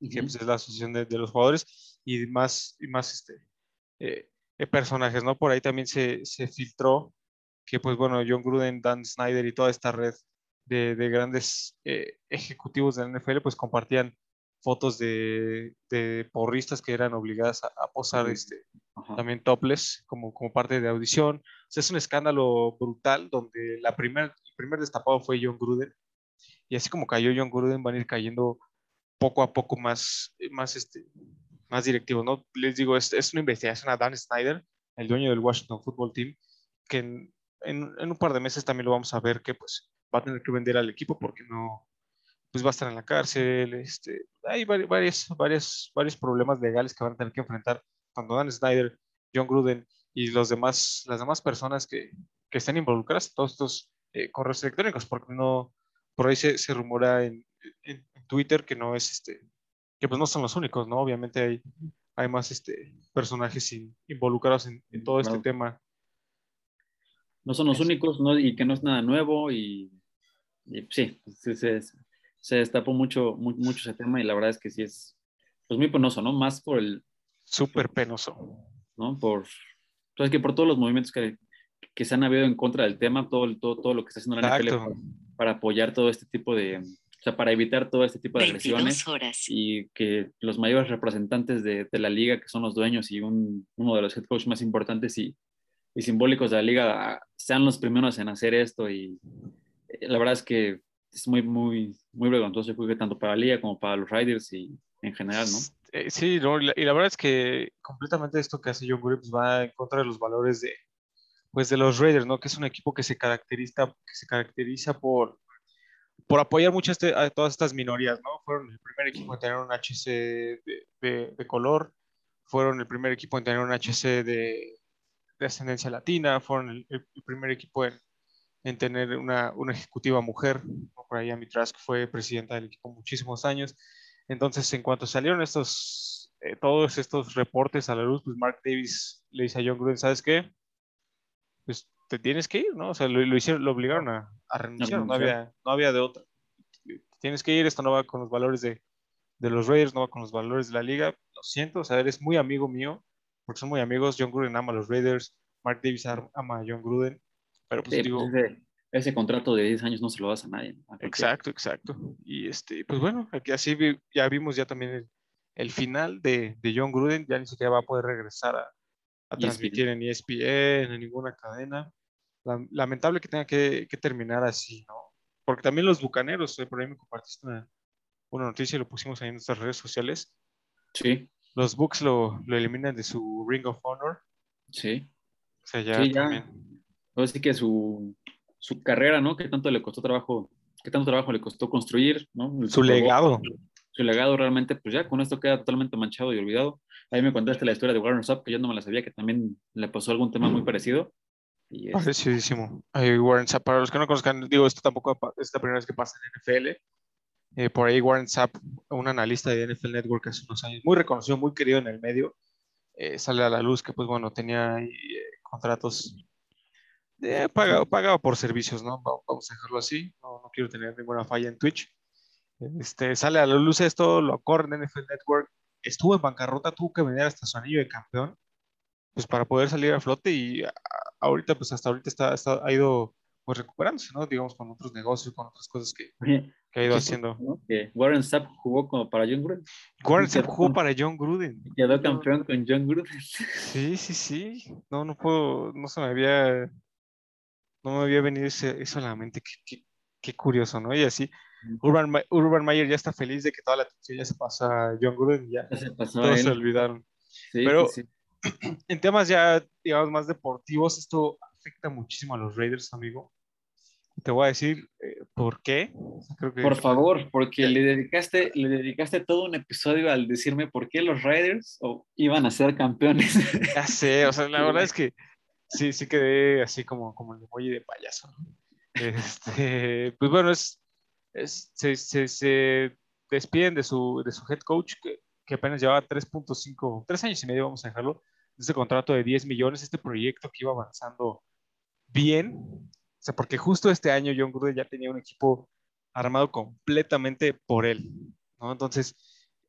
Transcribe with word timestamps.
-huh. 0.08 0.10
que 0.10 0.22
pues, 0.22 0.36
es 0.36 0.46
la 0.46 0.56
asociación 0.56 0.94
de, 0.94 1.06
de, 1.06 1.18
los 1.18 1.32
jugadores, 1.32 2.00
y 2.06 2.26
más, 2.28 2.76
y 2.80 2.88
más 2.88 3.14
este, 3.14 3.42
eh, 4.00 4.30
personajes, 4.68 5.24
¿no? 5.24 5.38
Por 5.38 5.52
ahí 5.52 5.62
también 5.62 5.88
se, 5.88 6.26
se 6.26 6.48
filtró 6.48 7.14
que, 7.66 7.80
pues 7.80 7.98
bueno, 7.98 8.22
John 8.28 8.44
Gruden, 8.44 8.82
Dan 8.82 9.06
Snyder 9.06 9.46
y 9.46 9.54
toda 9.54 9.70
esta 9.70 9.92
red 9.92 10.14
de, 10.66 10.96
de 10.96 11.10
grandes 11.10 11.78
eh, 11.86 12.18
ejecutivos 12.30 12.96
de 12.96 13.04
la 13.04 13.20
NFL, 13.20 13.42
pues 13.42 13.56
compartían 13.56 14.16
fotos 14.62 14.98
de, 14.98 15.76
de, 15.90 16.30
porristas 16.32 16.82
que 16.82 16.94
eran 16.94 17.14
obligadas 17.14 17.64
a, 17.64 17.68
a 17.68 17.92
posar 17.92 18.30
este, 18.30 18.64
también 19.18 19.44
topless 19.44 20.04
como, 20.08 20.34
como 20.34 20.54
parte 20.54 20.80
de 20.80 20.88
audición. 20.88 21.38
O 21.38 21.68
sea, 21.68 21.82
es 21.82 21.92
un 21.92 21.98
escándalo 21.98 22.78
brutal 22.80 23.30
donde 23.30 23.80
la 23.82 23.96
primer, 23.96 24.26
el 24.26 24.56
primer 24.56 24.80
destapado 24.80 25.20
fue 25.20 25.40
John 25.42 25.58
Gruden 25.60 25.94
y 26.70 26.76
así 26.76 26.90
como 26.90 27.06
cayó 27.06 27.32
John 27.36 27.52
Gruden 27.52 27.84
van 27.84 27.96
a 27.96 27.98
ir 28.00 28.08
cayendo 28.08 28.58
poco 29.24 29.42
a 29.42 29.54
poco 29.54 29.78
más, 29.78 30.36
más, 30.52 30.76
este, 30.76 31.06
más 31.70 31.86
directivos, 31.86 32.26
¿no? 32.26 32.46
Les 32.56 32.76
digo, 32.76 32.98
es, 32.98 33.14
es 33.14 33.32
una 33.32 33.40
investigación 33.40 33.90
a 33.90 33.96
Dan 33.96 34.18
Snyder, 34.18 34.66
el 34.98 35.08
dueño 35.08 35.30
del 35.30 35.40
Washington 35.40 35.82
Football 35.82 36.12
Team, 36.12 36.36
que 36.90 36.98
en, 36.98 37.34
en, 37.62 37.90
en 38.00 38.12
un 38.12 38.18
par 38.18 38.34
de 38.34 38.42
meses 38.42 38.66
también 38.66 38.84
lo 38.84 38.92
vamos 38.92 39.14
a 39.14 39.22
ver 39.22 39.42
que 39.42 39.54
pues 39.54 39.90
va 40.14 40.20
a 40.20 40.24
tener 40.24 40.44
que 40.44 40.52
vender 40.52 40.76
al 40.76 40.90
equipo 40.90 41.18
porque 41.18 41.44
no, 41.48 41.88
pues 42.52 42.66
va 42.66 42.68
a 42.68 42.72
estar 42.72 42.90
en 42.90 42.96
la 42.96 43.06
cárcel, 43.06 43.76
este, 43.76 44.26
hay 44.44 44.66
varios, 44.66 45.30
varios, 45.38 45.90
varios 45.96 46.18
problemas 46.18 46.60
legales 46.60 46.94
que 46.94 47.06
van 47.06 47.14
a 47.14 47.18
tener 47.18 47.32
que 47.32 47.40
enfrentar 47.40 47.82
tanto 48.14 48.36
Dan 48.36 48.52
Snyder, 48.52 49.00
John 49.34 49.48
Gruden 49.48 49.88
y 50.14 50.32
los 50.32 50.50
demás, 50.50 51.04
las 51.08 51.22
demás 51.22 51.42
personas 51.42 51.88
que, 51.88 52.12
que 52.52 52.58
estén 52.58 52.76
involucradas 52.76 53.30
en 53.30 53.36
todos 53.36 53.52
estos 53.54 53.90
eh, 54.12 54.30
correos 54.32 54.62
electrónicos, 54.64 55.06
porque 55.06 55.34
no, 55.34 55.74
por 56.14 56.28
ahí 56.28 56.36
se, 56.36 56.58
se 56.58 56.74
rumora 56.74 57.24
en, 57.24 57.46
en, 57.84 58.06
Twitter 58.28 58.66
que 58.66 58.76
no 58.76 58.96
es 58.96 59.12
este, 59.12 59.42
que 60.00 60.08
pues 60.08 60.18
no 60.18 60.26
son 60.26 60.42
los 60.42 60.56
únicos, 60.56 60.88
¿no? 60.88 60.98
Obviamente 60.98 61.42
hay, 61.42 61.62
hay 62.16 62.28
más 62.28 62.52
este, 62.52 62.96
personajes 63.14 63.72
in, 63.74 63.96
involucrados 64.08 64.66
en, 64.66 64.84
en 64.92 65.04
todo 65.04 65.20
este 65.20 65.38
tema. 65.40 65.80
No 67.44 67.54
son 67.54 67.68
los 67.68 67.80
es, 67.80 67.86
únicos, 67.86 68.20
¿no? 68.20 68.40
Y 68.40 68.56
que 68.56 68.66
no 68.66 68.74
es 68.74 68.82
nada 68.82 69.02
nuevo 69.02 69.52
y 69.52 69.92
y 70.66 70.88
sí, 70.90 71.22
se, 71.28 71.56
se, 71.56 71.82
se, 72.40 72.56
destapó 72.56 72.94
mucho, 72.94 73.36
mucho, 73.36 73.60
mucho 73.60 73.90
ese 73.90 73.98
tema 73.98 74.22
y 74.22 74.24
la 74.24 74.34
verdad 74.34 74.50
es 74.50 74.60
que 74.60 74.70
sí 74.70 74.82
es 74.82 75.18
pues 75.68 75.78
muy 75.78 75.90
penoso, 75.90 76.22
¿no? 76.22 76.34
Más 76.34 76.62
por 76.62 76.80
el... 76.80 77.04
Súper 77.44 77.90
penoso. 77.90 78.38
¿No? 78.98 79.18
Por... 79.20 79.48
Pues 80.16 80.30
que 80.30 80.40
por 80.40 80.54
todos 80.56 80.68
los 80.68 80.78
movimientos 80.78 81.12
que, 81.12 81.38
que 81.94 82.06
se 82.06 82.16
han 82.16 82.24
habido 82.24 82.46
en 82.46 82.56
contra 82.56 82.84
del 82.84 83.00
tema, 83.00 83.30
todo, 83.30 83.58
todo, 83.58 83.82
todo 83.82 83.94
lo 83.94 84.04
que 84.04 84.10
está 84.10 84.20
haciendo 84.20 84.40
la 84.40 84.58
NFL 84.58 84.70
para, 84.70 84.96
para, 85.36 85.52
apoyar 85.52 85.94
todo 85.94 86.10
este 86.10 86.26
tipo 86.28 86.56
de... 86.56 86.82
O 87.24 87.30
sea, 87.32 87.38
para 87.38 87.54
evitar 87.54 87.90
todo 87.90 88.04
este 88.04 88.20
tipo 88.20 88.38
de 88.38 88.46
agresiones 88.46 89.08
horas. 89.08 89.46
y 89.48 89.88
que 89.94 90.32
los 90.42 90.60
mayores 90.60 90.90
representantes 90.90 91.64
de, 91.64 91.88
de, 91.90 92.00
la 92.00 92.10
liga, 92.10 92.38
que 92.38 92.50
son 92.50 92.64
los 92.64 92.76
dueños 92.76 93.12
y 93.12 93.22
un, 93.22 93.66
uno 93.78 93.96
de 93.96 94.02
los 94.02 94.18
head 94.18 94.26
coaches 94.26 94.46
más 94.46 94.62
importantes 94.62 95.18
y, 95.18 95.34
y 95.96 96.02
simbólicos 96.02 96.52
de 96.52 96.58
la 96.58 96.64
liga, 96.64 97.22
sean 97.38 97.64
los 97.64 97.78
primeros 97.78 98.20
en 98.20 98.28
hacer 98.28 98.54
esto 98.54 98.90
y 98.90 99.18
la 100.02 100.18
verdad 100.18 100.34
es 100.34 100.44
que 100.44 100.82
es 101.14 101.26
muy, 101.26 101.42
muy, 101.42 101.96
muy 102.12 102.30
vergonzoso, 102.30 102.68
yo 102.72 102.76
creo 102.76 102.90
que 102.90 102.96
tanto 102.98 103.18
para 103.18 103.38
la 103.38 103.42
liga 103.42 103.62
como 103.62 103.80
para 103.80 103.96
los 103.96 104.10
Riders 104.10 104.52
y 104.52 104.78
en 105.02 105.16
general, 105.16 105.48
¿no? 105.50 105.60
Sí, 106.10 106.42
no, 106.42 106.60
y, 106.60 106.66
la, 106.66 106.74
y, 106.76 106.84
la, 106.84 106.92
verdad 106.92 107.08
es 107.08 107.16
que 107.16 107.70
completamente 107.82 108.38
esto 108.38 108.60
que 108.60 108.72
hace 108.72 108.86
John 108.90 109.00
pues 109.00 109.32
va 109.34 109.64
en 109.64 109.72
contra 109.78 110.00
de 110.00 110.06
los 110.06 110.20
valores 110.20 110.60
de, 110.60 110.74
pues 111.52 111.70
de 111.70 111.78
los 111.78 112.00
Raiders, 112.00 112.26
¿no? 112.26 112.38
Que 112.38 112.50
es 112.50 112.58
un 112.58 112.66
equipo 112.66 112.94
que 112.94 113.04
se 113.04 113.16
caracteriza, 113.16 113.86
que 113.86 114.14
se 114.14 114.26
caracteriza 114.26 115.00
por, 115.00 115.38
por 116.28 116.40
apoyar 116.40 116.72
mucho 116.72 116.92
este, 116.92 117.14
a 117.14 117.30
todas 117.30 117.54
estas 117.54 117.74
minorías, 117.74 118.20
¿no? 118.24 118.42
Fueron 118.46 118.72
el 118.72 118.80
primer 118.80 119.08
equipo 119.08 119.34
en 119.34 119.40
tener 119.40 119.58
un 119.58 119.72
HC 119.72 120.06
de, 120.06 120.88
de, 121.02 121.36
de 121.38 121.48
color, 121.48 121.94
fueron 122.46 122.80
el 122.80 122.88
primer 122.88 123.12
equipo 123.12 123.38
en 123.38 123.44
tener 123.44 123.60
un 123.60 123.72
HC 123.72 124.24
de, 124.24 124.80
de 125.40 125.46
ascendencia 125.46 125.90
latina, 125.90 126.40
fueron 126.40 126.70
el, 126.70 126.88
el 126.90 127.24
primer 127.24 127.52
equipo 127.52 127.86
en 127.86 127.94
en 128.64 128.78
tener 128.78 129.18
una, 129.18 129.52
una 129.56 129.74
ejecutiva 129.74 130.22
mujer. 130.22 130.62
Por 130.96 131.18
ahí 131.18 131.30
Amy 131.30 131.48
Trask 131.48 131.76
fue 131.78 132.08
presidenta 132.08 132.56
del 132.56 132.66
equipo 132.66 132.90
muchísimos 132.90 133.46
años. 133.46 133.76
Entonces, 134.28 134.72
en 134.74 134.82
cuanto 134.82 135.06
salieron 135.06 135.42
estos, 135.42 136.34
eh, 136.42 136.56
todos 136.56 136.98
estos 136.98 137.36
reportes 137.36 137.90
a 137.90 137.96
la 137.96 138.04
luz, 138.04 138.22
pues 138.24 138.38
Mark 138.38 138.60
Davis 138.64 139.24
le 139.32 139.44
dice 139.44 139.60
a 139.60 139.64
John 139.66 139.78
Gruden, 139.78 139.98
¿sabes 139.98 140.22
qué? 140.22 140.50
Pues 141.66 141.90
te 142.14 142.20
tienes 142.20 142.48
que 142.48 142.60
ir, 142.60 142.76
¿no? 142.76 142.90
O 142.90 142.94
sea, 142.94 143.08
lo, 143.08 143.26
lo 143.26 143.36
hicieron, 143.36 143.66
lo 143.66 143.72
obligaron 143.72 144.08
a, 144.08 144.30
a 144.48 144.58
renunciar, 144.60 145.00
no, 145.00 145.08
no, 145.08 145.14
había, 145.14 145.52
no 145.66 145.72
había 145.72 145.92
de 145.92 146.00
otra. 146.00 146.24
Tienes 147.20 147.42
que 147.42 147.54
ir, 147.54 147.66
esto 147.66 147.82
no 147.82 147.92
va 147.92 148.04
con 148.04 148.22
los 148.22 148.30
valores 148.30 148.62
de, 148.62 148.84
de 149.40 149.50
los 149.50 149.66
Raiders, 149.66 149.96
no 149.96 150.02
va 150.02 150.10
con 150.10 150.22
los 150.22 150.32
valores 150.32 150.68
de 150.68 150.74
la 150.74 150.84
liga. 150.84 151.10
Lo 151.10 151.42
siento, 151.42 151.80
o 151.80 151.84
sea, 151.84 152.00
eres 152.00 152.22
muy 152.22 152.38
amigo 152.38 152.68
mío, 152.68 153.04
porque 153.46 153.60
son 153.60 153.70
muy 153.70 153.80
amigos. 153.80 154.16
John 154.20 154.30
Gruden 154.30 154.56
ama 154.56 154.74
a 154.74 154.76
los 154.76 154.90
Raiders, 154.90 155.36
Mark 155.64 155.82
Davis 155.84 156.06
ama 156.06 156.60
a 156.60 156.64
John 156.68 156.84
Gruden 156.84 157.20
pero 157.68 157.82
pues 157.82 157.96
sí, 157.96 158.02
digo. 158.04 158.28
Ese, 158.28 158.62
ese, 158.92 159.14
contrato 159.16 159.56
de 159.56 159.64
10 159.64 159.84
años 159.84 160.02
no 160.02 160.10
se 160.10 160.22
lo 160.22 160.30
das 160.30 160.46
a 160.46 160.48
nadie. 160.48 160.74
¿no? 160.74 160.98
Exacto, 161.00 161.50
exacto. 161.50 161.96
Y 162.24 162.48
este, 162.48 162.86
pues 162.86 163.00
bueno, 163.00 163.28
aquí 163.32 163.52
así 163.52 163.74
vi, 163.74 164.00
ya 164.14 164.30
vimos 164.30 164.56
ya 164.56 164.68
también 164.68 164.92
el, 164.92 165.10
el 165.56 165.72
final 165.72 166.22
de, 166.22 166.56
de, 166.62 166.74
John 166.76 166.92
Gruden, 166.92 167.26
ya 167.28 167.40
ni 167.40 167.48
siquiera 167.48 167.72
va 167.72 167.80
a 167.80 167.84
poder 167.84 168.06
regresar 168.06 168.56
a, 168.56 168.68
a 169.30 169.38
transmitir 169.38 169.88
en 169.88 170.04
ESPN, 170.04 170.94
en 170.94 171.00
ninguna 171.00 171.36
cadena. 171.36 171.92
Lamentable 172.72 173.22
que 173.22 173.28
tenga 173.30 173.46
que, 173.46 173.88
que, 173.90 173.98
terminar 173.98 174.44
así, 174.44 174.86
¿no? 174.88 174.96
Porque 175.46 175.62
también 175.62 175.86
los 175.86 176.02
bucaneros, 176.02 176.58
eh, 176.60 176.66
por 176.66 176.82
ahí 176.82 176.88
me 176.88 176.98
compartiste 176.98 177.48
una, 177.48 177.68
una, 178.30 178.46
noticia 178.46 178.76
y 178.76 178.80
lo 178.80 178.88
pusimos 178.88 179.22
ahí 179.22 179.30
en 179.30 179.36
nuestras 179.36 179.60
redes 179.60 179.78
sociales. 179.78 180.36
Sí. 180.94 181.30
Los 181.56 181.76
Bucks 181.76 182.02
lo, 182.02 182.42
lo 182.46 182.58
eliminan 182.58 182.96
de 182.96 183.04
su 183.04 183.46
Ring 183.48 183.66
of 183.66 183.80
Honor. 183.84 184.22
Sí. 184.72 185.10
O 185.64 185.68
sea, 185.68 185.82
ya, 185.82 186.04
sí, 186.04 186.12
ya. 186.12 186.24
también 186.24 186.74
Así 187.16 187.40
que 187.40 187.54
su, 187.54 188.16
su 188.60 188.82
carrera, 188.82 189.22
¿no? 189.22 189.36
¿Qué 189.36 189.48
tanto 189.48 189.70
le 189.70 189.82
costó 189.82 190.02
trabajo, 190.02 190.50
qué 190.84 190.90
tanto 190.90 191.06
trabajo 191.06 191.32
le 191.32 191.42
costó 191.42 191.70
construir, 191.70 192.28
¿no? 192.34 192.58
El 192.62 192.70
su 192.70 192.82
legado. 192.82 193.42
Su 193.92 194.04
legado 194.04 194.36
realmente, 194.36 194.76
pues 194.76 194.94
ya 194.94 195.08
con 195.08 195.22
esto 195.22 195.40
queda 195.40 195.60
totalmente 195.60 195.96
manchado 195.96 196.34
y 196.34 196.40
olvidado. 196.40 196.82
Ahí 197.12 197.22
me 197.22 197.32
contaste 197.32 197.66
la 197.66 197.74
historia 197.74 197.94
de 197.94 198.00
Warren 198.00 198.24
Sapp, 198.24 198.44
que 198.44 198.52
yo 198.52 198.58
no 198.58 198.68
me 198.68 198.74
la 198.74 198.82
sabía, 198.82 199.04
que 199.04 199.12
también 199.12 199.62
le 199.76 199.88
pasó 199.88 200.12
algún 200.12 200.32
tema 200.32 200.50
muy 200.50 200.64
parecido. 200.64 201.14
Y. 201.76 201.92
Parecidísimo. 201.92 202.84
Ay, 202.94 203.18
Warren 203.18 203.48
Sapp, 203.48 203.64
para 203.64 203.80
los 203.80 203.90
que 203.90 203.98
no 203.98 204.06
conozcan, 204.08 204.48
digo, 204.48 204.68
esto 204.68 204.82
tampoco 204.82 205.18
es 205.38 205.52
la 205.54 205.60
primera 205.60 205.78
vez 205.80 205.86
que 205.86 205.94
pasa 205.94 206.18
en 206.24 206.32
NFL. 206.40 206.82
Eh, 207.56 207.70
por 207.70 207.88
ahí 207.88 208.00
Warren 208.02 208.28
Sapp, 208.28 208.56
un 208.90 209.08
analista 209.08 209.50
de 209.50 209.64
NFL 209.68 209.92
Network 209.92 210.28
hace 210.28 210.44
unos 210.48 210.64
años, 210.64 210.82
muy 210.84 210.96
reconocido, 210.96 211.38
muy 211.38 211.54
querido 211.54 211.80
en 211.80 211.88
el 211.88 212.00
medio, 212.00 212.36
eh, 212.96 213.18
sale 213.20 213.44
a 213.44 213.50
la 213.50 213.62
luz 213.62 213.82
que 213.84 213.94
pues 213.94 214.08
bueno, 214.08 214.32
tenía 214.32 214.76
ahí, 214.76 214.86
eh, 214.90 215.40
contratos 215.42 216.16
eh, 217.22 217.48
pagado, 217.54 217.86
pagado 217.86 218.20
por 218.20 218.36
servicios, 218.38 218.84
¿no? 218.84 219.02
Va- 219.04 219.20
Vamos 219.28 219.50
a 219.50 219.56
dejarlo 219.56 219.78
así, 219.80 220.14
no, 220.22 220.42
no 220.44 220.50
quiero 220.54 220.70
tener 220.70 220.96
ninguna 220.98 221.24
falla 221.26 221.48
en 221.50 221.58
Twitch. 221.58 221.92
Este, 222.80 223.16
sale 223.16 223.40
a 223.40 223.46
la 223.46 223.56
luz 223.56 223.82
esto, 223.82 224.22
lo 224.22 224.42
en 224.46 224.82
NFL 224.84 225.06
Network, 225.10 225.50
estuvo 225.82 226.16
en 226.16 226.22
bancarrota, 226.22 226.72
tuvo 226.72 226.94
que 226.94 227.02
vender 227.02 227.26
hasta 227.28 227.46
su 227.46 227.58
anillo 227.58 227.80
de 227.80 227.88
campeón, 227.88 228.36
pues 229.14 229.28
para 229.28 229.46
poder 229.46 229.70
salir 229.70 229.94
a 229.94 230.00
flote 230.00 230.32
y 230.32 230.64
ahorita, 231.24 231.56
pues 231.56 231.72
hasta 231.72 231.90
ahorita 231.90 232.10
está, 232.10 232.34
está- 232.34 232.62
ha 232.64 232.72
ido 232.72 233.16
pues 233.46 233.58
recuperándose, 233.58 234.10
¿no? 234.14 234.26
Digamos, 234.26 234.56
con 234.56 234.72
otros 234.72 234.94
negocios, 234.94 235.34
con 235.36 235.48
otras 235.48 235.68
cosas 235.68 235.94
que, 235.94 236.12
ha 236.76 236.82
ido 236.84 236.96
haciendo. 236.96 237.36
curioso, 237.36 237.56
¿no? 237.60 237.62
Que 237.68 237.92
Warren 237.94 238.24
Sapp 238.24 238.46
jugó 238.58 238.88
como 238.88 239.10
para 239.10 239.26
John 239.26 239.44
Gruden. 239.44 239.66
Warren 240.06 240.30
Sapp 240.30 240.46
jugó 240.46 240.72
para 240.74 240.94
John 240.98 241.18
Gruden. 241.18 241.62
Quedó 241.76 242.02
campeón 242.02 242.46
con 242.46 242.66
John 242.66 242.88
Gruden. 242.88 243.06
Sí, 243.20 243.98
sí, 243.98 244.14
sí. 244.14 244.64
No, 244.90 245.04
no 245.04 245.18
puedo, 245.18 245.74
no 245.74 245.88
se 245.90 246.00
me 246.00 246.08
había, 246.08 246.72
no 247.84 247.98
me 247.98 248.04
había 248.04 248.22
venido 248.22 248.46
ese- 248.48 248.82
eso 248.82 249.00
a 249.00 249.02
la 249.02 249.16
mente. 249.16 249.42
Qué, 249.42 249.56
qué- 249.66 249.86
qué 250.22 250.36
curioso, 250.38 250.80
¿no? 250.80 250.96
Y 250.96 251.04
así, 251.04 251.30
Urban, 251.82 252.12
Urban 252.30 252.64
Meyer 252.64 252.88
ya 252.88 252.96
está 252.96 253.12
feliz 253.12 253.44
de 253.44 253.52
que 253.52 253.62
toda 253.62 253.76
la 253.78 253.84
atención 253.84 254.18
ya 254.20 254.26
se 254.26 254.36
pasa 254.36 254.68
a 254.92 254.98
John 255.02 255.16
Gruden 255.18 255.48
y 255.50 255.54
ya 255.56 255.68
Ya 255.70 255.78
se 255.78 255.92
pasó 255.92 256.20
a 256.20 256.24
todos 256.24 256.38
él. 256.38 256.44
se 256.46 256.50
olvidaron. 256.52 257.06
Sí, 257.52 257.66
Pero- 257.66 257.88
sí. 257.88 258.04
En 258.88 259.00
temas 259.00 259.28
ya, 259.28 259.66
digamos, 259.84 260.12
más 260.12 260.28
deportivos, 260.28 260.98
esto 260.98 261.38
afecta 261.58 261.90
muchísimo 261.90 262.36
a 262.36 262.38
los 262.38 262.56
Raiders, 262.56 262.94
amigo. 262.94 263.32
Te 264.22 264.32
voy 264.32 264.46
a 264.46 264.48
decir 264.48 264.88
eh, 265.00 265.24
por 265.34 265.62
qué. 265.62 265.92
Creo 266.38 266.54
que 266.54 266.62
Por 266.62 266.76
favor, 266.76 267.30
porque 267.32 267.68
le 267.68 267.82
dedicaste, 267.82 268.52
le 268.54 268.70
dedicaste 268.70 269.22
todo 269.22 269.46
un 269.46 269.56
episodio 269.56 270.12
al 270.12 270.28
decirme 270.28 270.68
por 270.68 270.88
qué 270.88 271.02
los 271.02 271.24
Raiders 271.24 271.78
o 271.82 272.06
iban 272.16 272.46
a 272.46 272.52
ser 272.52 272.76
campeones. 272.76 273.34
Ya 273.76 273.88
sé, 273.88 274.26
o 274.28 274.34
sea, 274.34 274.48
la 274.50 274.62
verdad 274.64 274.84
es 274.84 274.94
que 274.94 275.14
sí, 275.68 275.92
sí 275.94 276.08
quedé 276.08 276.62
así 276.62 276.84
como, 276.84 277.16
como 277.16 277.34
el 277.34 277.44
emoji 277.44 277.70
de 277.70 277.82
payaso. 277.82 278.30
¿no? 278.38 278.56
Este, 278.94 280.12
pues 280.20 280.30
bueno, 280.32 280.52
es, 280.52 280.80
es- 281.34 281.72
se, 281.74 281.96
se- 281.96 282.28
se 282.28 282.98
despiden 283.32 283.74
de 283.74 283.82
su, 283.84 284.22
de 284.24 284.32
su 284.32 284.44
head 284.52 284.60
coach 284.60 284.94
que, 285.02 285.22
que 285.46 285.56
apenas 285.56 285.82
llevaba 285.82 286.02
3.5, 286.08 287.06
3 287.08 287.24
años 287.24 287.44
y 287.44 287.48
medio, 287.48 287.64
vamos 287.66 287.84
a 287.84 287.88
dejarlo, 287.90 288.14
de 288.14 288.33
ese 288.58 288.74
contrato 288.74 289.14
de 289.14 289.24
10 289.24 289.46
millones, 289.46 289.84
este 289.84 289.98
proyecto 289.98 290.50
que 290.50 290.64
iba 290.64 290.72
avanzando 290.72 291.44
bien. 292.08 292.56
O 292.56 293.26
sea, 293.26 293.36
porque 293.36 293.58
justo 293.58 293.90
este 293.90 294.12
año 294.12 294.34
John 294.38 294.52
Gruden 294.52 294.76
ya 294.76 294.86
tenía 294.86 295.10
un 295.12 295.18
equipo 295.18 295.70
armado 296.14 296.52
completamente 296.52 297.54
por 297.54 297.86
él, 297.86 298.10
¿no? 298.60 298.72
Entonces, 298.72 299.16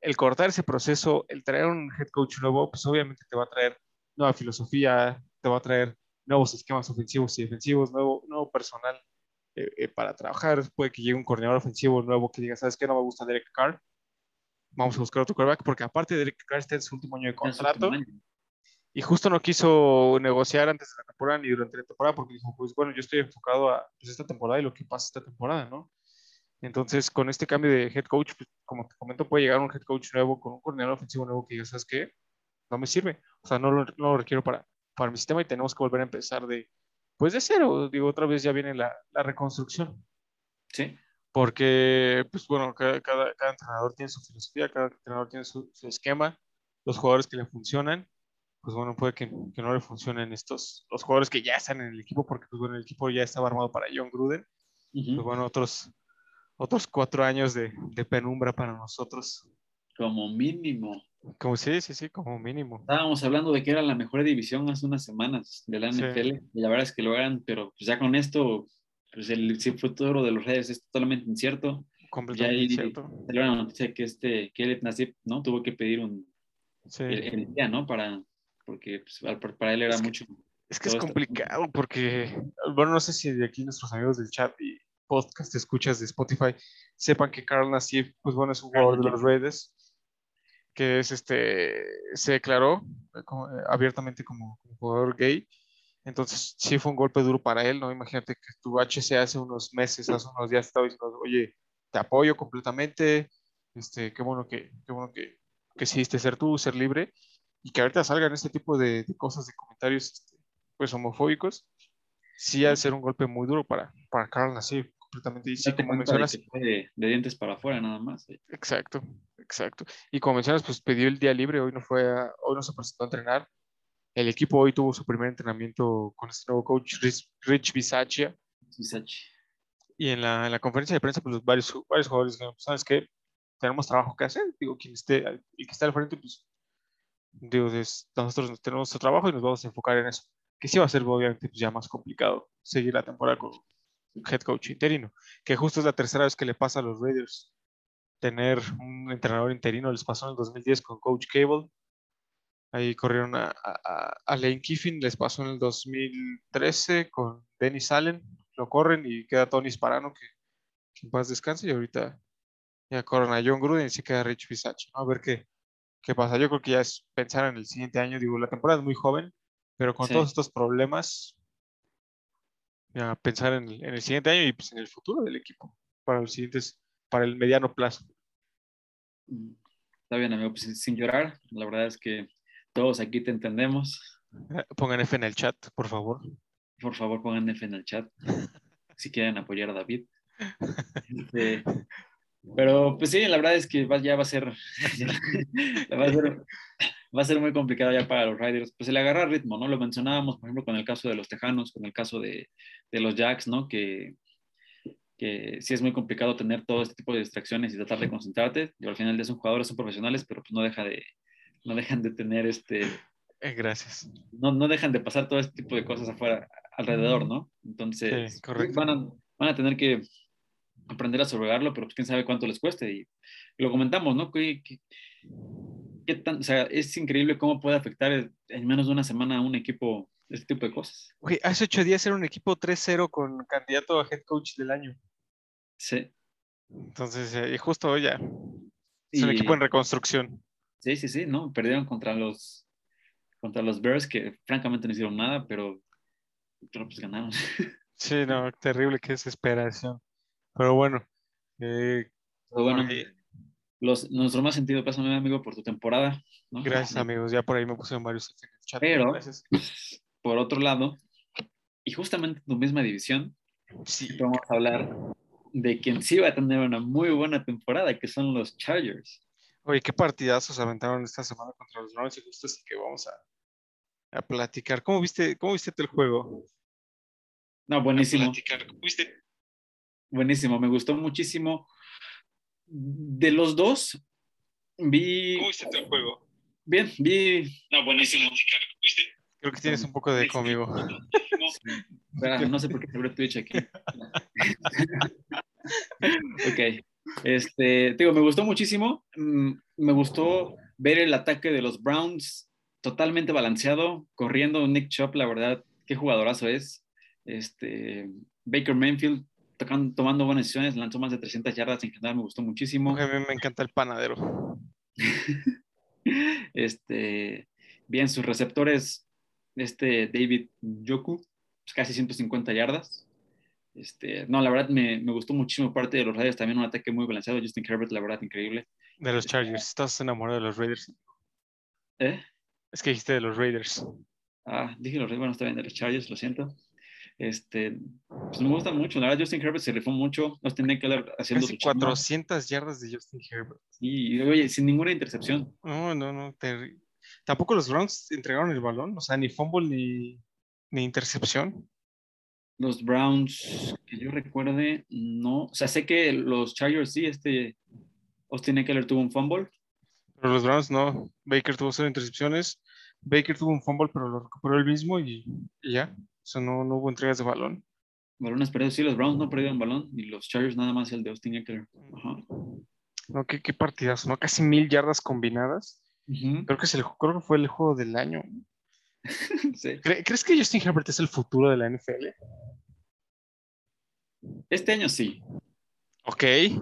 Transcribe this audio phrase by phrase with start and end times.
[0.01, 3.49] el cortar ese proceso, el traer un head coach nuevo, pues obviamente te va a
[3.49, 3.79] traer
[4.17, 8.97] nueva filosofía, te va a traer nuevos esquemas ofensivos y defensivos, nuevo, nuevo personal
[9.57, 10.63] eh, eh, para trabajar.
[10.75, 12.87] Puede que llegue un coordinador ofensivo nuevo que diga, ¿sabes qué?
[12.87, 13.81] No me gusta Derek Carr.
[14.73, 17.35] Vamos a buscar otro quarterback, porque aparte Derek Carr está en su último año de
[17.35, 18.05] contrato año.
[18.97, 22.55] Y justo no quiso negociar antes de la temporada ni durante la temporada porque dijo,
[22.57, 25.65] pues bueno, yo estoy enfocado a pues, esta temporada y lo que pasa esta temporada,
[25.65, 25.91] ¿no?
[26.61, 29.83] Entonces, con este cambio de head coach, pues, como te comento, puede llegar un head
[29.83, 32.13] coach nuevo con un coordinador ofensivo nuevo que diga, ¿sabes qué?
[32.71, 33.21] No me sirve.
[33.43, 36.01] O sea, no lo, no lo requiero para, para mi sistema y tenemos que volver
[36.01, 36.71] a empezar de,
[37.19, 37.89] pues de cero.
[37.89, 40.07] Digo, otra vez ya viene la, la reconstrucción.
[40.73, 40.97] Sí.
[41.33, 45.89] Porque, pues bueno, cada, cada, cada entrenador tiene su filosofía, cada entrenador tiene su, su
[45.89, 46.39] esquema,
[46.87, 48.09] los jugadores que le funcionan,
[48.65, 51.89] pues bueno, puede que, que no le funcionen estos, los jugadores que ya están en
[51.89, 54.45] el equipo, porque pues bueno, el equipo ya estaba armado para John Gruden,
[54.93, 55.91] pues bueno, otros,
[56.57, 59.47] otros cuatro años de, de penumbra para nosotros.
[59.97, 61.03] Como mínimo.
[61.39, 62.79] Como sí, sí, sí, como mínimo.
[62.81, 66.03] Estábamos hablando de que era la mejor división hace unas semanas de la Sí.
[66.03, 66.43] NFL.
[66.53, 68.67] Y la verdad es que lo eran, pero pues ya con esto,
[69.13, 71.87] pues el, el futuro de los Raiders es totalmente incierto.
[72.11, 73.11] Completamente ahí- cierto.
[73.27, 75.43] Salió la noticia que este Kelly Nasib, ¿no?
[75.43, 76.27] Tuvo que pedir un
[76.87, 77.03] Sí.
[77.05, 77.87] el, el día, ¿no?
[77.87, 78.23] Para,
[78.65, 79.21] porque pues,
[79.59, 80.25] para él era Es que- mucho.
[80.69, 81.05] Es que es esto.
[81.07, 82.35] complicado porque,
[82.75, 86.55] bueno, no sé si de aquí nuestros amigos del chat y podcast escuchas de Spotify
[86.97, 89.75] sepan que Carl Nassif, pues bueno, es un jugador de los Raiders
[90.75, 92.83] que es este, se declaró
[93.15, 95.47] eh, como, eh, abiertamente como, como jugador gay.
[96.05, 97.93] Entonces, sí fue un golpe duro para él, ¿no?
[97.93, 101.55] Imagínate que tu HC hace unos meses, hace unos días estaba diciendo, oye,
[101.93, 103.31] te apoyo completamente,
[103.75, 107.13] este, qué bueno que, qué bueno que, que decidiste ser tú, ser libre,
[107.65, 110.37] y que ahorita salgan este tipo de, de cosas, de comentarios, este,
[110.77, 111.67] pues homofóbicos,
[112.37, 115.51] sí de ser un golpe muy duro para, para Carl Nassif, completamente.
[115.51, 118.29] Y sí, como mencionas, de, de dientes para afuera nada más.
[118.31, 118.41] eh.
[118.49, 119.03] exacto,
[119.39, 119.85] exacto.
[120.13, 122.73] Y como mencionas, pues pidió el día libre, hoy no fue, a- hoy no se
[122.75, 123.49] presentó a entrenar.
[124.15, 128.37] El equipo hoy tuvo su primer entrenamiento con este nuevo coach, Rich, Rich Bisaccia,
[129.97, 132.65] y en la, en la conferencia de prensa, pues los varios, varios jugadores dijeron, pues,
[132.65, 133.07] ¿sabes qué?
[133.59, 134.43] Tenemos trabajo que hacer.
[134.61, 136.45] Digo, quien esté, el que está al frente, pues,
[137.41, 137.67] digo,
[138.17, 140.23] nosotros tenemos nuestro trabajo y nos vamos a enfocar en eso.
[140.59, 143.53] Que sí va a ser, obviamente, pues ya más complicado seguir la temporada con
[144.31, 145.13] head coach interino,
[145.45, 147.53] que justo es la tercera vez que le pasa a los Raiders
[148.21, 149.93] tener un entrenador interino.
[149.93, 151.69] Les pasó en el 2010 con Coach Cable.
[152.73, 158.23] Ahí corrieron a, a, a- Lane Kiffin, les pasó en el 2013 con Dennis Allen,
[158.57, 160.27] lo corren y queda Tony Sparano, que,
[160.95, 162.21] que en paz descanse, y ahorita
[162.91, 165.03] ya corren a John Gruden y se queda Rich Bisaccia, ¿no?
[165.03, 165.49] A ver qué,
[166.05, 166.37] qué pasa.
[166.39, 168.95] Yo creo que ya es pensar en el siguiente año, digo, la temporada es muy
[168.95, 169.33] joven,
[169.77, 170.13] pero con Sí.
[170.15, 171.37] todos estos problemas,
[172.95, 175.75] ya pensar en el, en el siguiente año y pues en el futuro del equipo,
[176.05, 178.05] para los siguientes, para el mediano plazo.
[180.03, 181.41] Está bien, amigo, pues sin llorar.
[181.51, 182.29] La verdad es que
[182.73, 184.21] todos aquí te entendemos.
[184.51, 186.21] Eh, Pongan F en el chat, por favor.
[186.81, 188.09] Por favor, pongan F en el chat
[188.97, 190.07] si quieren apoyar a David.
[191.09, 191.65] Este,
[192.57, 194.47] pero pues sí, la verdad es que va- ya va a ser,
[195.93, 196.37] va a ser,
[197.17, 198.73] va a ser muy complicado ya para los Riders.
[198.77, 199.69] Pues se le agarra ritmo, ¿no?
[199.69, 202.49] Lo mencionábamos, por ejemplo, con el caso de los Tejanos, con el caso de,
[202.93, 203.69] de los Jacks, ¿no?
[203.69, 204.15] Que
[205.17, 208.75] que sí es muy complicado tener todo este tipo de distracciones y tratar de concentrarte.
[208.81, 211.05] Y al final de son jugadores, son profesionales, pero pues no, deja de,
[211.65, 212.81] no dejan de tener este...
[213.41, 214.11] Eh, gracias.
[214.33, 217.49] No, no dejan de pasar todo este tipo de cosas afuera, alrededor, ¿no?
[217.65, 218.81] Entonces, Sí, correcto.
[218.81, 218.95] Van, a,
[219.39, 220.03] van a tener que
[220.89, 222.93] aprender a sobregarlo, pero pues quién sabe cuánto les cueste.
[222.93, 223.07] Y
[223.59, 224.31] lo comentamos, ¿no?
[224.31, 224.81] ¿Qué, qué,
[226.07, 229.41] qué tan, o sea, es increíble cómo puede afectar en menos de una semana a
[229.41, 231.15] un equipo este tipo de cosas.
[231.21, 234.97] Güey, hace ocho días era un equipo 3-0 con candidato a head coach del año.
[235.77, 236.11] Sí.
[236.71, 238.21] Entonces, eh, y justo hoy ya.
[239.11, 240.43] Es un equipo en reconstrucción.
[240.81, 241.53] Sí, sí, sí, ¿no?
[241.53, 242.67] Perdieron contra los,
[243.41, 245.81] contra los Bears, que francamente no hicieron nada, pero,
[246.73, 247.31] pero pues ganaron.
[247.97, 250.01] Sí, no, terrible, qué desesperación.
[250.55, 251.05] Pero bueno,
[251.61, 252.11] eh,
[252.51, 253.07] Pero bueno, Oye.
[253.81, 256.23] los, nuestro más sentido pésame, amigo, por tu temporada.
[256.51, 256.63] ¿no?
[256.63, 258.81] gracias amigos, ya por ahí me pusieron varios en el chat.
[258.81, 259.45] Pero- Gracias.
[260.23, 260.97] Por otro lado,
[261.85, 263.37] y justamente en tu misma división,
[263.85, 264.97] Sí, vamos a hablar
[265.53, 269.21] de quien sí va a tener una muy buena temporada, que son los Chargers.
[269.65, 274.19] Oye, qué partidazos aventaron esta semana contra los Browns y justo así que vamos a,
[274.19, 274.83] a platicar.
[274.83, 276.45] ¿Cómo viste, cómo viste el juego?
[277.67, 278.33] No, buenísimo.
[278.67, 279.24] ¿Cómo viste?
[280.11, 281.67] Buenísimo, me gustó muchísimo.
[282.67, 284.01] De los dos,
[284.79, 285.37] vi.
[285.37, 286.27] ¿Cómo viste el juego?
[286.65, 287.45] Bien, vi.
[287.71, 288.31] No, buenísimo.
[289.41, 290.75] Creo que tienes un poco de conmigo.
[292.15, 293.59] Espera, no sé por qué se abrió Twitch aquí.
[296.49, 296.85] ok.
[297.23, 299.05] Este, te digo, me gustó muchísimo.
[299.17, 305.27] Mm, Me gustó ver el ataque de los Browns totalmente balanceado, corriendo Nick Chubb, la
[305.27, 306.85] verdad, qué jugadorazo es.
[307.25, 308.11] Este,
[308.45, 309.25] Baker Mayfield
[309.65, 312.97] tocando, tomando buenas decisiones, lanzó más de 300 yardas en general, me gustó muchísimo.
[312.97, 314.59] A mí me encanta el panadero.
[316.53, 317.49] Este,
[317.89, 319.09] bien, sus receptores,
[319.57, 323.09] este David Yoku, pues casi 150 yardas.
[323.75, 326.93] Este, no, la verdad me, me gustó muchísimo parte de los Raiders, también un ataque
[326.93, 327.41] muy balanceado.
[327.41, 328.69] Justin Herbert, la verdad, increíble.
[328.99, 329.69] De los Chargers.
[329.69, 330.93] ¿Estás enamorado de los Raiders?
[331.99, 332.23] ¿Eh?
[332.71, 333.85] Es que dijiste de los Raiders.
[334.45, 336.55] Ah, dije los Raiders, bueno, está bien, de los Chargers, lo siento.
[337.17, 340.87] Este, pues me gusta mucho, la verdad, Justin Herbert se rifó mucho, los tenía que
[340.87, 341.87] hablar haciendo Casi su chamba.
[341.87, 343.61] 400 yardas de Justin Herbert.
[343.79, 345.55] Y, oye, sin ninguna intercepción.
[345.63, 346.35] No, no, no.
[347.25, 350.21] Tampoco los Browns entregaron el balón, o sea, ni fumble ni,
[350.71, 351.69] ni intercepción.
[352.59, 355.45] Los Browns, que yo recuerde, no.
[355.45, 357.57] O sea, sé que los Chargers sí, este
[358.31, 359.49] Austin Eckler tuvo un fumble.
[360.21, 361.11] Pero los Browns no.
[361.25, 362.61] Baker tuvo cero intercepciones.
[363.01, 365.25] Baker tuvo un fumble, pero lo recuperó él mismo y,
[365.63, 365.95] y ya.
[366.25, 367.65] O sea, no, no hubo entregas de balón.
[368.19, 371.11] Balones perdidos, sí, los Browns no perdieron balón y los Chargers nada más el de
[371.11, 371.69] Austin Eckler.
[371.95, 372.17] Ajá.
[373.09, 374.17] No, qué, qué partidazo, ¿no?
[374.17, 375.83] Casi mil yardas combinadas.
[376.07, 378.23] Creo que, es el, creo que fue el juego del año.
[379.55, 379.69] Sí.
[379.83, 382.07] ¿Cre- ¿Crees que Justin Herbert es el futuro de la NFL?
[384.49, 385.23] Este año sí,
[386.07, 386.23] Ok.
[386.23, 386.61] este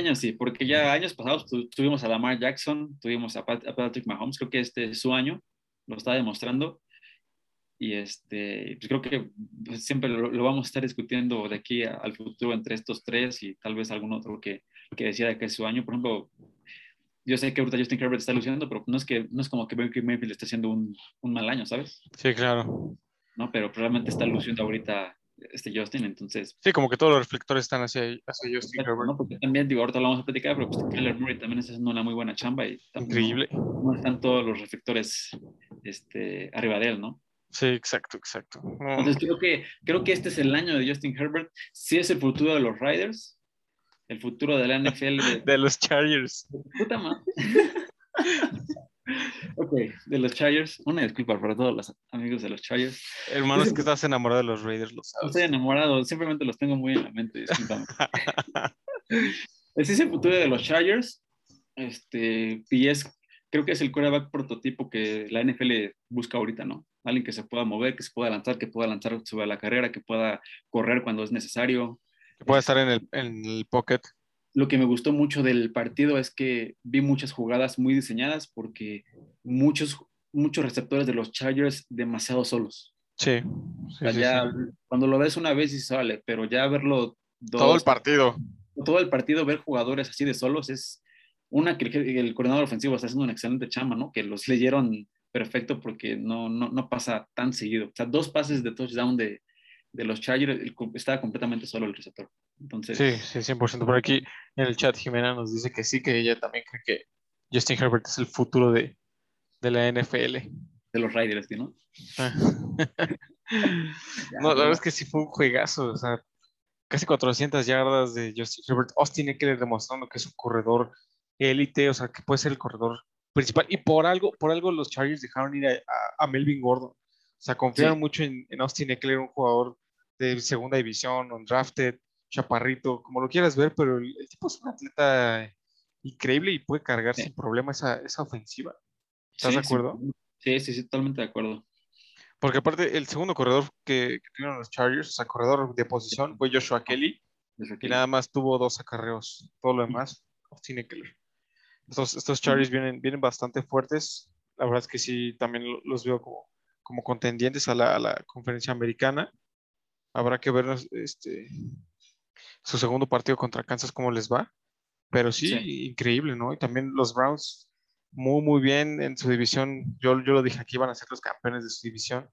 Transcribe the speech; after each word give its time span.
año 0.00 0.14
sí, 0.14 0.32
porque 0.32 0.66
ya 0.66 0.92
años 0.92 1.14
pasados 1.14 1.46
tu- 1.46 1.68
tuvimos 1.70 2.02
a 2.04 2.08
Lamar 2.08 2.38
Jackson, 2.38 2.98
tuvimos 3.00 3.36
a, 3.36 3.44
Pat- 3.44 3.66
a 3.66 3.74
Patrick 3.74 4.06
Mahomes, 4.06 4.38
creo 4.38 4.50
que 4.50 4.60
este 4.60 4.90
es 4.90 5.00
su 5.00 5.12
año, 5.12 5.40
lo 5.88 5.96
está 5.96 6.12
demostrando. 6.14 6.80
Y 7.82 7.94
este, 7.94 8.76
pues 8.78 8.86
creo 8.86 9.02
que 9.02 9.30
pues, 9.64 9.84
siempre 9.84 10.08
lo, 10.08 10.30
lo 10.30 10.44
vamos 10.44 10.66
a 10.66 10.68
estar 10.68 10.82
discutiendo 10.84 11.48
de 11.48 11.56
aquí 11.56 11.82
a- 11.82 11.94
al 11.96 12.14
futuro 12.14 12.52
entre 12.54 12.76
estos 12.76 13.02
tres 13.02 13.42
y 13.42 13.56
tal 13.56 13.74
vez 13.74 13.90
algún 13.90 14.12
otro 14.12 14.40
que, 14.40 14.62
que 14.96 15.06
decida 15.06 15.36
que 15.36 15.46
es 15.46 15.54
su 15.54 15.66
año. 15.66 15.84
Por 15.84 15.94
ejemplo, 15.94 16.30
yo 17.24 17.36
sé 17.36 17.52
que 17.52 17.60
ahorita 17.60 17.78
Justin 17.78 18.00
Herbert 18.00 18.20
está 18.20 18.32
luciendo, 18.32 18.68
pero 18.68 18.84
no 18.86 18.96
es, 18.96 19.04
que, 19.04 19.26
no 19.32 19.40
es 19.40 19.48
como 19.48 19.66
que 19.66 19.74
Baker 19.74 20.04
Mayfield 20.04 20.30
esté 20.30 20.44
haciendo 20.44 20.68
un, 20.70 20.96
un 21.22 21.32
mal 21.32 21.48
año, 21.48 21.66
¿sabes? 21.66 22.00
Sí, 22.16 22.32
claro. 22.34 22.96
¿No? 23.34 23.50
Pero 23.50 23.72
probablemente 23.72 24.10
está 24.10 24.26
luciendo 24.26 24.62
ahorita 24.62 25.16
este 25.50 25.72
Justin, 25.76 26.04
entonces 26.04 26.56
Sí, 26.60 26.70
como 26.70 26.88
que 26.88 26.96
todos 26.96 27.10
los 27.14 27.18
reflectores 27.22 27.64
están 27.64 27.82
hacia, 27.82 28.02
hacia 28.02 28.54
Justin 28.54 28.82
Herbert. 28.82 29.06
¿no? 29.08 29.16
Porque 29.16 29.38
también, 29.40 29.66
digo, 29.66 29.80
ahorita 29.80 29.98
lo 29.98 30.04
vamos 30.08 30.20
a 30.22 30.24
platicar, 30.24 30.54
pero 30.54 30.70
pues 30.70 30.84
Kyler 30.88 31.18
Murray 31.18 31.36
también 31.36 31.58
está 31.58 31.72
haciendo 31.72 31.90
una 31.90 32.04
muy 32.04 32.14
buena 32.14 32.36
chamba 32.36 32.64
y 32.64 32.78
Increíble. 32.94 33.48
No, 33.50 33.82
no 33.82 33.94
están 33.96 34.20
todos 34.20 34.44
los 34.46 34.60
reflectores 34.60 35.30
este, 35.82 36.48
arriba 36.54 36.78
de 36.78 36.86
él, 36.90 37.00
¿no? 37.00 37.20
Sí, 37.52 37.66
exacto, 37.66 38.16
exacto. 38.16 38.60
No, 38.62 38.98
Entonces 38.98 39.18
creo 39.18 39.38
que, 39.38 39.64
creo 39.84 40.02
que 40.02 40.12
este 40.12 40.30
es 40.30 40.38
el 40.38 40.54
año 40.54 40.78
de 40.78 40.88
Justin 40.88 41.16
Herbert. 41.16 41.50
Sí 41.72 41.98
es 41.98 42.08
el 42.10 42.18
futuro 42.18 42.54
de 42.54 42.60
los 42.60 42.78
Riders, 42.80 43.38
el 44.08 44.20
futuro 44.20 44.56
de 44.56 44.68
la 44.68 44.78
NFL 44.90 45.18
de 45.18 45.42
de 45.44 45.58
los 45.58 45.78
Chargers. 45.78 46.48
puta 46.78 46.98
madre. 46.98 47.20
ok, 49.56 49.72
de 50.06 50.18
los 50.18 50.32
Chargers. 50.32 50.80
Una 50.86 51.02
disculpa 51.02 51.40
para 51.40 51.54
todos 51.54 51.74
los 51.74 51.94
amigos 52.10 52.42
de 52.42 52.48
los 52.48 52.62
Chargers. 52.62 53.02
Hermanos, 53.30 53.72
que 53.74 53.80
estás 53.80 54.02
enamorado 54.04 54.40
de 54.40 54.46
los 54.46 54.62
Raiders, 54.62 54.92
lo 54.92 55.02
sabes. 55.02 55.28
estoy 55.28 55.42
enamorado, 55.42 56.02
simplemente 56.04 56.44
los 56.44 56.56
tengo 56.56 56.76
muy 56.76 56.94
en 56.94 57.04
la 57.04 57.10
mente, 57.10 57.40
discúlpame. 57.40 57.84
Ese 59.74 59.92
es 59.92 60.00
el 60.00 60.08
futuro 60.08 60.34
de 60.34 60.48
los 60.48 60.62
Chargers. 60.62 61.22
Este, 61.76 62.62
y 62.70 62.88
es, 62.88 63.10
creo 63.52 63.66
que 63.66 63.72
es 63.72 63.82
el 63.82 63.92
quarterback 63.92 64.30
prototipo 64.30 64.88
que 64.88 65.28
la 65.30 65.44
NFL 65.44 65.94
busca 66.08 66.38
ahorita, 66.38 66.64
¿no? 66.64 66.86
Alguien 67.04 67.22
que 67.22 67.32
se 67.32 67.44
pueda 67.44 67.64
mover, 67.64 67.94
que 67.94 68.02
se 68.02 68.10
pueda 68.10 68.30
lanzar, 68.30 68.56
que 68.58 68.66
pueda 68.66 68.88
lanzar 68.88 69.20
sobre 69.24 69.46
la 69.46 69.58
carrera, 69.58 69.92
que 69.92 70.00
pueda 70.00 70.40
correr 70.70 71.02
cuando 71.02 71.22
es 71.22 71.32
necesario. 71.32 72.00
Que 72.38 72.46
pueda 72.46 72.60
estar 72.60 72.78
en 72.78 72.88
el, 72.88 73.08
en 73.12 73.44
el 73.44 73.66
pocket. 73.66 74.00
Lo 74.54 74.68
que 74.68 74.78
me 74.78 74.86
gustó 74.86 75.12
mucho 75.12 75.42
del 75.42 75.70
partido 75.70 76.16
es 76.16 76.30
que 76.34 76.76
vi 76.82 77.02
muchas 77.02 77.32
jugadas 77.32 77.78
muy 77.78 77.92
diseñadas 77.92 78.48
porque 78.48 79.04
muchos, 79.44 79.98
muchos 80.32 80.64
receptores 80.64 81.06
de 81.06 81.12
los 81.14 81.30
Chargers 81.30 81.84
demasiado 81.90 82.46
solos. 82.46 82.94
Sí. 83.18 83.42
O 83.86 83.90
sí, 83.90 83.96
sea, 83.98 84.12
sí, 84.14 84.20
ya 84.20 84.50
sí. 84.50 84.72
cuando 84.88 85.06
lo 85.06 85.18
ves 85.18 85.36
una 85.36 85.52
vez 85.52 85.74
y 85.74 85.78
sale, 85.78 86.22
pero 86.24 86.46
ya 86.46 86.66
verlo 86.68 87.18
dos, 87.38 87.60
Todo 87.60 87.74
el 87.76 87.82
partido. 87.82 88.36
todo 88.82 88.98
el 88.98 89.10
partido 89.10 89.44
ver 89.44 89.58
jugadores 89.58 90.08
así 90.08 90.24
de 90.24 90.32
solos 90.32 90.70
es 90.70 91.02
una 91.52 91.78
que 91.78 91.84
el, 91.86 92.16
el 92.18 92.34
coordinador 92.34 92.64
ofensivo 92.64 92.96
está 92.96 93.06
haciendo 93.06 93.24
una 93.24 93.32
excelente 93.32 93.68
chamba, 93.68 93.94
¿no? 93.94 94.10
Que 94.10 94.22
los 94.22 94.48
leyeron 94.48 95.06
perfecto 95.30 95.80
porque 95.80 96.16
no, 96.16 96.48
no, 96.48 96.70
no 96.70 96.88
pasa 96.88 97.28
tan 97.34 97.52
seguido. 97.52 97.86
O 97.86 97.92
sea, 97.94 98.06
dos 98.06 98.28
pases 98.30 98.62
de 98.62 98.72
touchdown 98.72 99.16
de, 99.16 99.40
de 99.92 100.04
los 100.04 100.20
Chargers, 100.20 100.60
estaba 100.94 101.20
completamente 101.20 101.66
solo 101.66 101.86
el 101.86 101.94
receptor. 101.94 102.30
Entonces, 102.60 102.98
Sí, 102.98 103.42
sí, 103.42 103.52
100%. 103.52 103.84
Por 103.84 103.96
aquí 103.96 104.22
en 104.56 104.66
el 104.66 104.76
chat 104.76 104.96
Jimena 104.96 105.34
nos 105.34 105.52
dice 105.52 105.70
que 105.70 105.84
sí, 105.84 106.02
que 106.02 106.18
ella 106.18 106.38
también 106.38 106.64
cree 106.70 106.82
que 106.84 107.04
Justin 107.52 107.78
Herbert 107.82 108.06
es 108.06 108.18
el 108.18 108.26
futuro 108.26 108.72
de, 108.72 108.96
de 109.60 109.70
la 109.70 109.90
NFL. 109.90 110.36
de 110.92 111.00
los 111.00 111.12
Raiders, 111.12 111.48
¿no? 111.50 111.74
Ah. 112.18 112.32
no, 114.40 114.48
la 114.48 114.54
verdad 114.54 114.72
es 114.72 114.80
que 114.80 114.90
sí 114.90 115.04
fue 115.04 115.20
un 115.20 115.26
juegazo. 115.26 115.92
O 115.92 115.96
sea, 115.96 116.22
casi 116.88 117.04
400 117.04 117.66
yardas 117.66 118.14
de 118.14 118.32
Justin 118.34 118.64
Herbert. 118.68 118.90
Austin 118.96 119.28
Eckler 119.28 119.58
demostrando 119.58 120.08
que 120.08 120.18
es 120.18 120.26
un 120.26 120.32
corredor 120.36 120.92
élite, 121.44 121.88
o 121.88 121.94
sea, 121.94 122.08
que 122.08 122.22
puede 122.22 122.38
ser 122.38 122.52
el 122.52 122.58
corredor 122.58 123.00
principal. 123.32 123.66
Y 123.68 123.78
por 123.78 124.06
algo, 124.06 124.32
por 124.38 124.50
algo 124.50 124.70
los 124.72 124.90
Chargers 124.90 125.20
dejaron 125.22 125.56
ir 125.56 125.66
a, 125.66 125.72
a- 125.72 126.24
a 126.24 126.26
Melvin 126.26 126.60
Gordon. 126.60 126.90
O 126.90 127.44
sea, 127.44 127.54
confiaron 127.56 127.94
Sí. 127.96 128.00
mucho 128.00 128.22
en, 128.24 128.46
en 128.50 128.60
Austin 128.60 128.90
Eckler, 128.90 129.18
un 129.18 129.28
jugador 129.28 129.76
de 130.18 130.38
segunda 130.40 130.76
división, 130.76 131.32
undrafted, 131.32 131.98
chaparrito, 132.30 133.02
como 133.02 133.20
lo 133.20 133.28
quieras 133.28 133.56
ver, 133.56 133.74
pero 133.74 133.98
el, 133.98 134.14
el 134.18 134.28
tipo 134.28 134.46
es 134.46 134.60
un 134.62 134.68
atleta 134.68 135.52
increíble 136.02 136.52
y 136.52 136.58
puede 136.60 136.82
cargar 136.82 137.14
Sí. 137.14 137.22
sin 137.24 137.34
problema 137.34 137.72
esa, 137.72 137.96
esa 137.96 138.22
ofensiva. 138.22 138.74
¿Estás 139.36 139.50
Sí, 139.50 139.56
de 139.56 139.60
acuerdo? 139.66 139.98
Sí, 140.38 140.60
sí, 140.60 140.72
sí, 140.74 140.84
totalmente 140.84 141.20
de 141.22 141.28
acuerdo. 141.28 141.64
Porque 142.38 142.58
aparte, 142.58 142.96
el 142.96 143.06
segundo 143.06 143.34
corredor 143.34 143.64
que, 143.84 144.18
que 144.22 144.28
tuvieron 144.36 144.58
los 144.58 144.70
Chargers, 144.70 145.08
o 145.08 145.12
sea, 145.12 145.24
corredor 145.26 145.74
de 145.74 145.84
posición, 145.84 146.36
fue 146.36 146.50
Joshua 146.52 146.82
Kelly, 146.84 147.20
Desde 147.56 147.74
y 147.74 147.76
aquí. 147.76 147.88
nada 147.88 148.06
más 148.08 148.30
tuvo 148.30 148.58
dos 148.58 148.80
acarreos. 148.80 149.52
Todo 149.60 149.74
lo 149.74 149.86
demás, 149.86 150.24
Austin 150.50 150.78
Eckler. 150.78 151.16
Estos, 151.92 152.16
estos 152.16 152.40
Chargers 152.40 152.70
vienen, 152.70 153.00
vienen 153.02 153.20
bastante 153.20 153.62
fuertes. 153.62 154.30
La 154.56 154.64
verdad 154.64 154.80
es 154.80 154.88
que 154.88 154.98
sí, 154.98 155.36
también 155.38 155.64
lo- 155.70 155.80
los 155.84 156.04
veo 156.06 156.22
como, 156.22 156.48
como 156.82 157.02
contendientes 157.02 157.68
a 157.68 157.74
la, 157.74 157.94
a 157.94 157.98
la 157.98 158.14
conferencia 158.26 158.72
americana. 158.72 159.30
Habrá 160.14 160.40
que 160.40 160.50
ver 160.50 160.64
este, 160.92 161.46
su 162.64 162.78
segundo 162.78 163.06
partido 163.06 163.36
contra 163.36 163.62
Kansas 163.62 163.92
cómo 163.92 164.10
les 164.10 164.28
va. 164.30 164.50
Pero 165.10 165.30
sí, 165.32 165.48
Sí. 165.48 165.86
increíble, 165.88 166.34
¿no? 166.34 166.54
Y 166.54 166.58
también 166.58 166.92
los 166.94 167.12
Browns, 167.14 167.68
muy, 168.12 168.40
muy 168.42 168.62
bien 168.62 169.02
en 169.02 169.16
su 169.18 169.28
división. 169.28 169.84
Yo, 170.00 170.12
yo 170.24 170.32
lo 170.32 170.42
dije 170.42 170.58
aquí, 170.60 170.78
van 170.78 170.88
a 170.88 170.94
ser 170.94 171.08
los 171.10 171.20
campeones 171.20 171.64
de 171.64 171.68
su 171.70 171.86
división. 171.86 172.26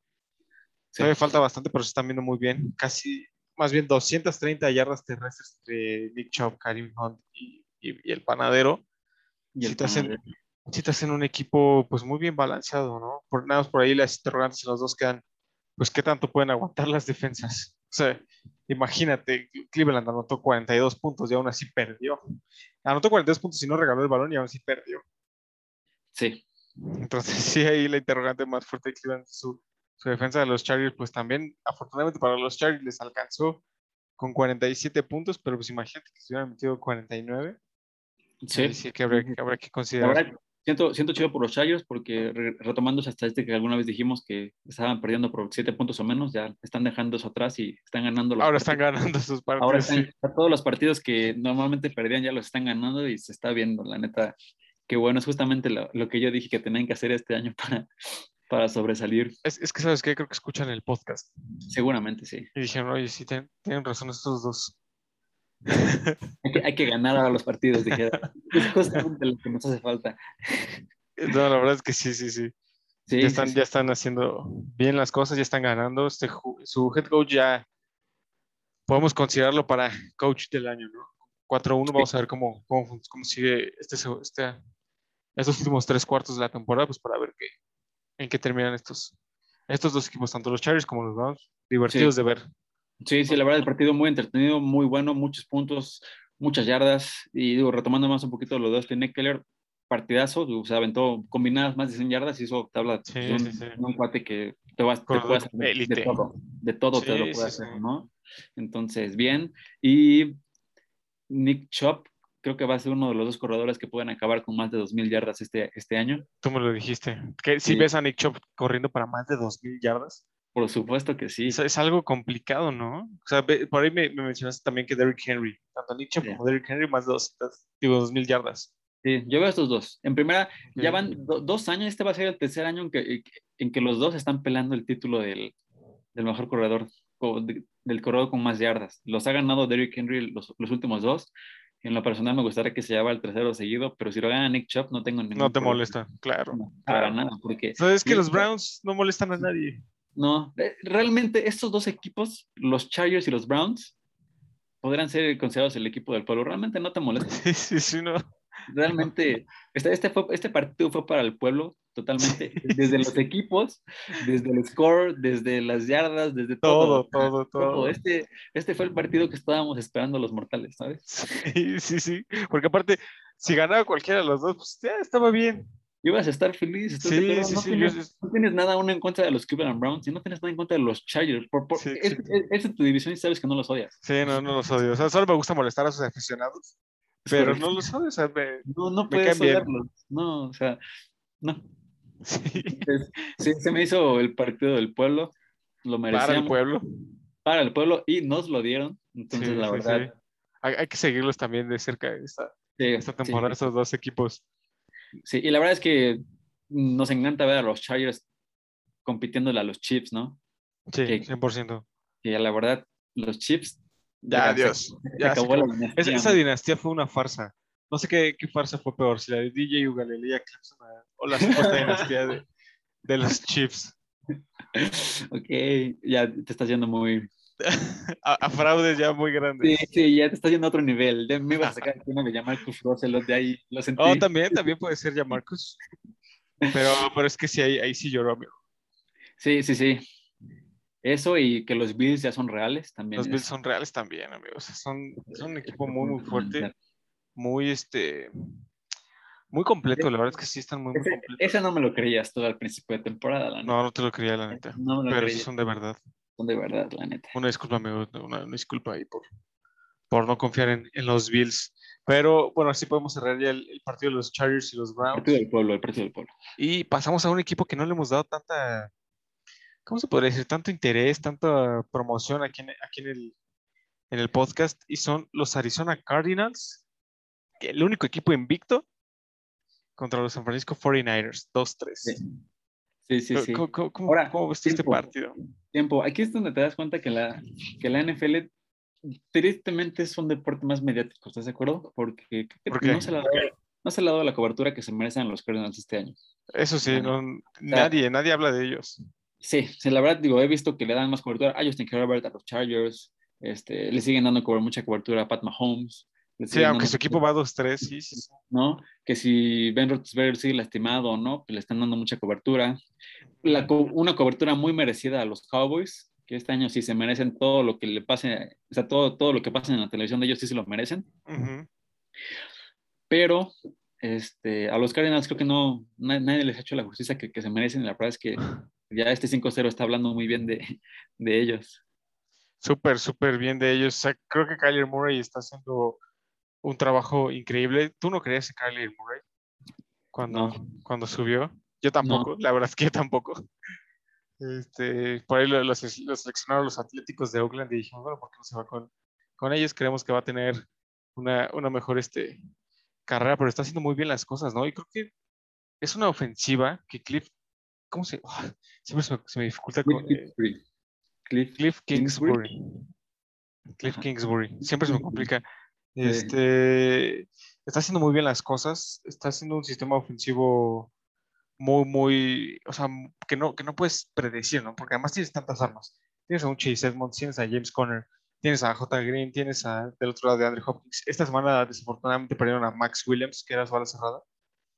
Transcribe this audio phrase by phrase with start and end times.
[0.91, 0.99] Sí.
[0.99, 2.74] Todavía falta bastante, pero se están viendo muy bien.
[2.78, 3.26] Casi,
[3.57, 8.86] más bien 230 yardas terrestres entre Nick Chubb, Karim Hunt y, y- y el panadero.
[9.54, 9.68] Y.
[10.72, 13.24] Sí te hacen un equipo pues muy bien balanceado, ¿no?
[13.30, 15.24] Por nada más por ahí las interrogantes en los dos quedan,
[15.76, 17.76] pues qué tanto pueden aguantar las defensas.
[17.86, 18.22] O sea,
[18.68, 22.22] imagínate, Cleveland anotó 42 puntos y aún así perdió.
[22.84, 25.02] Anotó 42 puntos y no regaló el balón y aún así perdió.
[26.12, 26.45] Sí,
[26.76, 29.60] Entonces, sí, ahí la interrogante más fuerte de Cleveland es su,
[29.95, 33.64] su defensa de los Chargers, pues también, afortunadamente para los Chargers les alcanzó
[34.16, 37.58] con 47 puntos, pero pues imagínate que se hubieran metido 49.
[38.48, 38.74] Sí.
[38.74, 39.24] Sí que habría,
[39.60, 40.16] que considerar.
[40.16, 40.34] verdad,
[40.66, 44.24] siento, siento chido por los Chargers porque re- retomando esa estadística que alguna vez dijimos
[44.28, 48.04] que estaban perdiendo por 7 puntos o menos, ya están dejando eso atrás y están
[48.04, 49.64] ganando los Ahora están ganando sus partidos.
[49.66, 50.00] Ahora sí.
[50.00, 53.84] están, todos los partidos que normalmente perdían ya los están ganando y se está viendo,
[53.84, 54.36] la neta.
[54.88, 57.54] Que bueno, es justamente lo, lo que yo dije que tenían que hacer este año
[57.58, 57.88] para,
[58.50, 59.32] para sobresalir.
[59.44, 60.16] Es, es que, ¿sabes qué?
[60.16, 61.28] Creo que escuchan el podcast.
[61.60, 62.48] Seguramente sí.
[62.56, 64.76] Y dijeron, oye, sí, ten- tienen razón estos dos.
[66.43, 67.84] Hay que, hay que ganar ahora los partidos.
[67.84, 68.10] Dije,
[68.53, 70.18] es justamente lo que nos hace falta.
[71.18, 72.49] No, la verdad es que sí, sí, sí.
[73.07, 73.57] Sí, ya, están, sí, sí.
[73.57, 74.45] ya están haciendo
[74.78, 76.07] bien las cosas, ya están ganando.
[76.07, 76.30] Este,
[76.64, 77.68] su head coach ya
[78.86, 81.01] podemos considerarlo para coach del año, ¿no?
[81.49, 84.55] 4-1, vamos a ver cómo, cómo, cómo sigue este, este,
[85.36, 87.47] estos últimos tres cuartos de la temporada, pues para ver qué,
[88.20, 89.18] en qué terminan estos,
[89.68, 92.47] estos dos equipos, tanto los Chargers como los Browns, divertidos de ver.
[93.06, 96.02] Sí, sí, la verdad, el partido muy entretenido, muy bueno, muchos puntos,
[96.38, 97.30] muchas yardas.
[97.34, 99.41] Y digo, retomando más un poquito lo de Austin Eckler,
[99.88, 103.34] partidazo, o sea, aventó combinadas más de 100 yardas y eso te habla Sí, de
[103.34, 107.02] un, sí, un cuate que te, vas, te Corredor puede hacer de, todo, de todo
[107.02, 107.82] te lo puede hacer.
[107.82, 108.10] ¿no?
[108.56, 109.52] Entonces, bien.
[109.82, 110.36] Y
[111.28, 112.08] Nick Chop
[112.41, 114.72] creo que va a ser uno de los dos corredores que pueden acabar con más
[114.72, 116.24] de 2.000 yardas este, este año.
[116.39, 117.22] Tú me lo dijiste.
[117.43, 120.26] Que si ves a Nick Chubb corriendo para más de 2.000 yardas,
[120.60, 121.47] Por supuesto que sí.
[121.47, 123.01] es, es algo complicado, ¿no?
[123.03, 126.30] O sea, por ahí me, me mencionaste también que Derrick Henry, tanto Nick Chubb Sí.
[126.32, 128.74] como Derrick Henry, más 200, digo, 2.000 yardas.
[129.03, 129.99] Sí, yo veo estos dos.
[130.03, 130.93] En primera, ya Ok.
[130.93, 133.24] van do- dos años, este va a ser el tercer año en que,
[133.57, 135.53] en que los dos están pelando el título del,
[136.14, 136.88] del mejor corredor,
[137.86, 139.01] del corredor con más yardas.
[139.05, 141.32] Los ha ganado Derrick Henry los, los últimos dos.
[141.82, 144.49] En lo personal me gustaría que se llevara el tercero seguido, pero si lo gana
[144.49, 145.72] Nick Chubb no tengo ningún No te problema.
[145.76, 146.53] molesta, claro.
[146.57, 147.16] No, para claro.
[147.16, 149.82] nada, porque Sabes que los Browns no molestan a nadie.
[150.20, 153.97] No, eh, realmente estos dos equipos, los Chargers y los Browns,
[154.82, 156.43] podrán ser considerados el equipo del pueblo.
[156.43, 157.30] Realmente no te molesta.
[157.43, 158.15] Sí, sí, sí, no.
[158.76, 163.82] Realmente, este, este, fue, este partido fue para el pueblo totalmente, desde los equipos,
[164.28, 167.05] desde el score, desde las yardas, desde todo.
[167.05, 167.88] Todo, todo, todo.
[167.88, 171.01] Este, este fue el partido que estábamos esperando los mortales, ¿sabes?
[171.05, 172.26] Sí, sí, sí.
[172.49, 172.99] Porque aparte,
[173.38, 175.65] si ganaba cualquiera de los dos, pues ya estaba bien.
[176.02, 176.93] Ibas a estar feliz.
[176.93, 177.70] ¿estás de Sí, no, sí.
[177.72, 180.41] tienes, yo- no tienes nada aún en contra de los Cleveland Browns y no tienes
[180.41, 181.47] nada en contra de los Chargers.
[181.50, 182.32] Por, por- Sí, es, exacto.
[182.52, 183.97] es- tu división y sabes que no los odias.
[184.02, 184.93] Sí, no, no los odio.
[184.93, 186.78] O sea, solo me gusta molestar a sus aficionados,
[187.30, 188.08] pero no los odio.
[188.08, 189.88] O sea, me- No, no me puedes odiarlos.
[190.08, 190.80] No, o sea,
[191.41, 191.62] no.
[192.24, 192.64] sí.
[193.60, 195.32] Se me hizo el partido del pueblo.
[195.84, 196.47] Lo Para el merecíamos.
[196.47, 196.82] pueblo.
[197.43, 199.00] para el pueblo y nos lo dieron.
[199.16, 200.14] Entonces, la verdad.
[200.62, 204.43] Hay, hay que seguirlos también de cerca esta, esta temporada, sí, esos dos equipos.
[205.24, 206.20] Sí, y la verdad es que
[206.70, 208.26] nos encanta ver a los Chargers
[209.03, 210.39] compitiéndole a los Chiefs, ¿no?
[210.93, 211.86] Sí, Que- 100%.
[212.24, 212.86] Y la verdad,
[213.16, 213.82] los Chiefs.
[214.22, 214.88] Ya, adiós.
[214.88, 215.74] se Ya, se acabó la acabó.
[215.78, 217.53] dinastía, Esa, dinastía fue una farsa.
[217.91, 220.78] No sé qué, qué farsa fue peor, si la de DJ Ugalele Clemson
[221.16, 222.45] o la supuesta dinastía de,
[223.03, 223.95] de los Chiefs.
[225.32, 225.47] Ok,
[226.03, 227.28] ya te estás yendo muy.
[228.24, 229.78] A, a fraudes ya muy grandes.
[229.80, 231.28] Sí, sí, ya te estás yendo a otro nivel.
[231.28, 234.01] Ya me ibas a sacar uno de llamar Marcus Russell, los de ahí lo sentí.
[234.03, 235.78] Oh, también, también puede ser ya Marcus.
[236.60, 238.51] Pero, pero es que sí, ahí, ahí sí lloró, amigo.
[239.38, 239.99] Sí, sí, sí.
[241.01, 243.20] Eso y que los Bills ya son reales también.
[243.20, 244.66] Los es- Bills son reales también, amigos.
[244.66, 246.74] Son, son un equipo muy, muy fuerte,
[247.34, 248.30] muy, este,
[249.49, 250.10] muy completo.
[250.10, 251.36] La verdad es que sí están muy, muy Ese, completos.
[251.39, 253.72] ese no me lo creías todo al principio de temporada, la neta.
[253.72, 254.74] No, no te lo creía, la neta.
[254.78, 255.38] No me lo Pero creía.
[255.38, 255.97] sí son de verdad.
[256.40, 257.28] Son de verdad, la neta.
[257.36, 259.24] Una disculpa, amigo, una, una disculpa ahí por,
[260.08, 261.76] por no confiar en, en los Bills.
[262.06, 264.96] Pero bueno, así podemos cerrar ya el, el partido de los Chargers y los El
[264.96, 265.16] Browns.
[265.16, 266.34] partido del pueblo, el partido del pueblo.
[266.58, 268.90] Y pasamos a un equipo que no le hemos dado tanta,
[269.84, 270.46] ¿cómo se podría decir?
[270.46, 273.36] Tanto interés, tanta promoción aquí en, aquí en, el,
[274.12, 274.82] en el podcast.
[274.88, 276.86] Y son los Arizona Cardinals,
[277.60, 278.88] el único equipo invicto
[279.94, 281.90] contra los San Francisco 49ers, 2-3.
[281.96, 282.16] Sí,
[283.10, 283.38] sí, sí.
[283.38, 283.53] sí.
[283.53, 285.34] ¿Cómo, cómo, cómo- Ahora, cómo viste este partido?
[285.72, 286.03] Tiempo.
[286.03, 287.41] Aquí es donde te das cuenta que la,
[287.80, 288.49] que la NFL
[289.32, 291.93] tristemente es un deporte más mediático, ¿estás de acuerdo?
[291.95, 293.30] Porque no, se le ha dado,
[293.84, 296.14] no se le ha dado la cobertura que se merecen los Cardinals este año.
[296.53, 297.22] Eso sí, no,
[297.62, 299.01] nadie, nadie habla de ellos.
[299.39, 302.26] Sí, sí, la verdad, digo, he visto que le dan más cobertura a Justin Herbert,
[302.26, 306.09] a los Chargers, este, le siguen dando mucha cobertura a Pat Mahomes.
[306.46, 308.30] Sí, aunque su equipo va 2-3, sí, sí, sí.
[308.50, 308.78] ¿no?
[309.04, 312.78] Que si Ben Roethlisberger sigue lastimado o no, pues le están dando mucha cobertura.
[313.44, 317.38] La co- una cobertura muy merecida a los Cowboys, que este año sí se merecen
[317.38, 320.20] todo lo que le pase, o sea, todo, todo lo que pasa en la televisión
[320.22, 321.06] de ellos sí se lo merecen,
[323.08, 323.52] pero
[324.00, 327.32] este, a los Cardinals creo que no, na- nadie les ha hecho la justicia que,
[327.32, 328.38] que se merecen, y la verdad es que
[328.92, 330.66] ya este 5-0 está hablando muy bien de,
[331.18, 331.84] de ellos.
[332.62, 333.98] Súper, súper bien de ellos.
[333.98, 335.98] O sea, creo que Kyler Murray está haciendo
[336.62, 337.93] un trabajo increíble.
[337.99, 339.22] ¿Tú no creías en Kyler Murray
[340.12, 340.68] cuando, No.
[340.84, 341.51] cuando subió?
[341.82, 343.34] Yo tampoco, la verdad es que yo tampoco.
[344.41, 348.32] Este, por ahí lo- los, los seleccionaron los Atléticos de Oakland y dijimos, bueno, ¿por
[348.32, 348.89] qué no se va con,
[349.36, 349.74] con ellos?
[349.74, 350.66] Creemos que va a tener
[351.16, 352.41] una, una mejor este,
[353.03, 354.66] carrera, pero está haciendo muy bien las cosas, ¿no?
[354.66, 355.12] Y creo que
[355.82, 357.28] es una ofensiva que Cliff,
[357.89, 358.22] ¿cómo se?
[358.24, 358.49] ah,
[358.82, 360.32] siempre se me, se me dificulta con, eh,
[361.26, 362.62] Cliff, Cliff Kingsbury.
[363.78, 363.97] Cliff.
[363.99, 364.57] Kingsbury.
[364.62, 365.43] Siempre se me complica.
[366.08, 367.28] Este,
[367.66, 369.02] está haciendo muy bien las cosas.
[369.04, 370.91] Está haciendo un sistema ofensivo
[371.58, 372.88] muy, muy, o sea,
[373.28, 374.76] que no, que no puedes predecir, ¿no?
[374.76, 375.97] Porque además tienes tantas armas.
[376.28, 378.08] Tienes a un Chase Edmonds, tienes a James Conner,
[378.41, 379.02] tienes a J.
[379.02, 381.04] Green, tienes a, del otro lado de Andre Hopkins.
[381.06, 384.22] Esta semana desafortunadamente perdieron a Max Williams, que era su ala cerrada,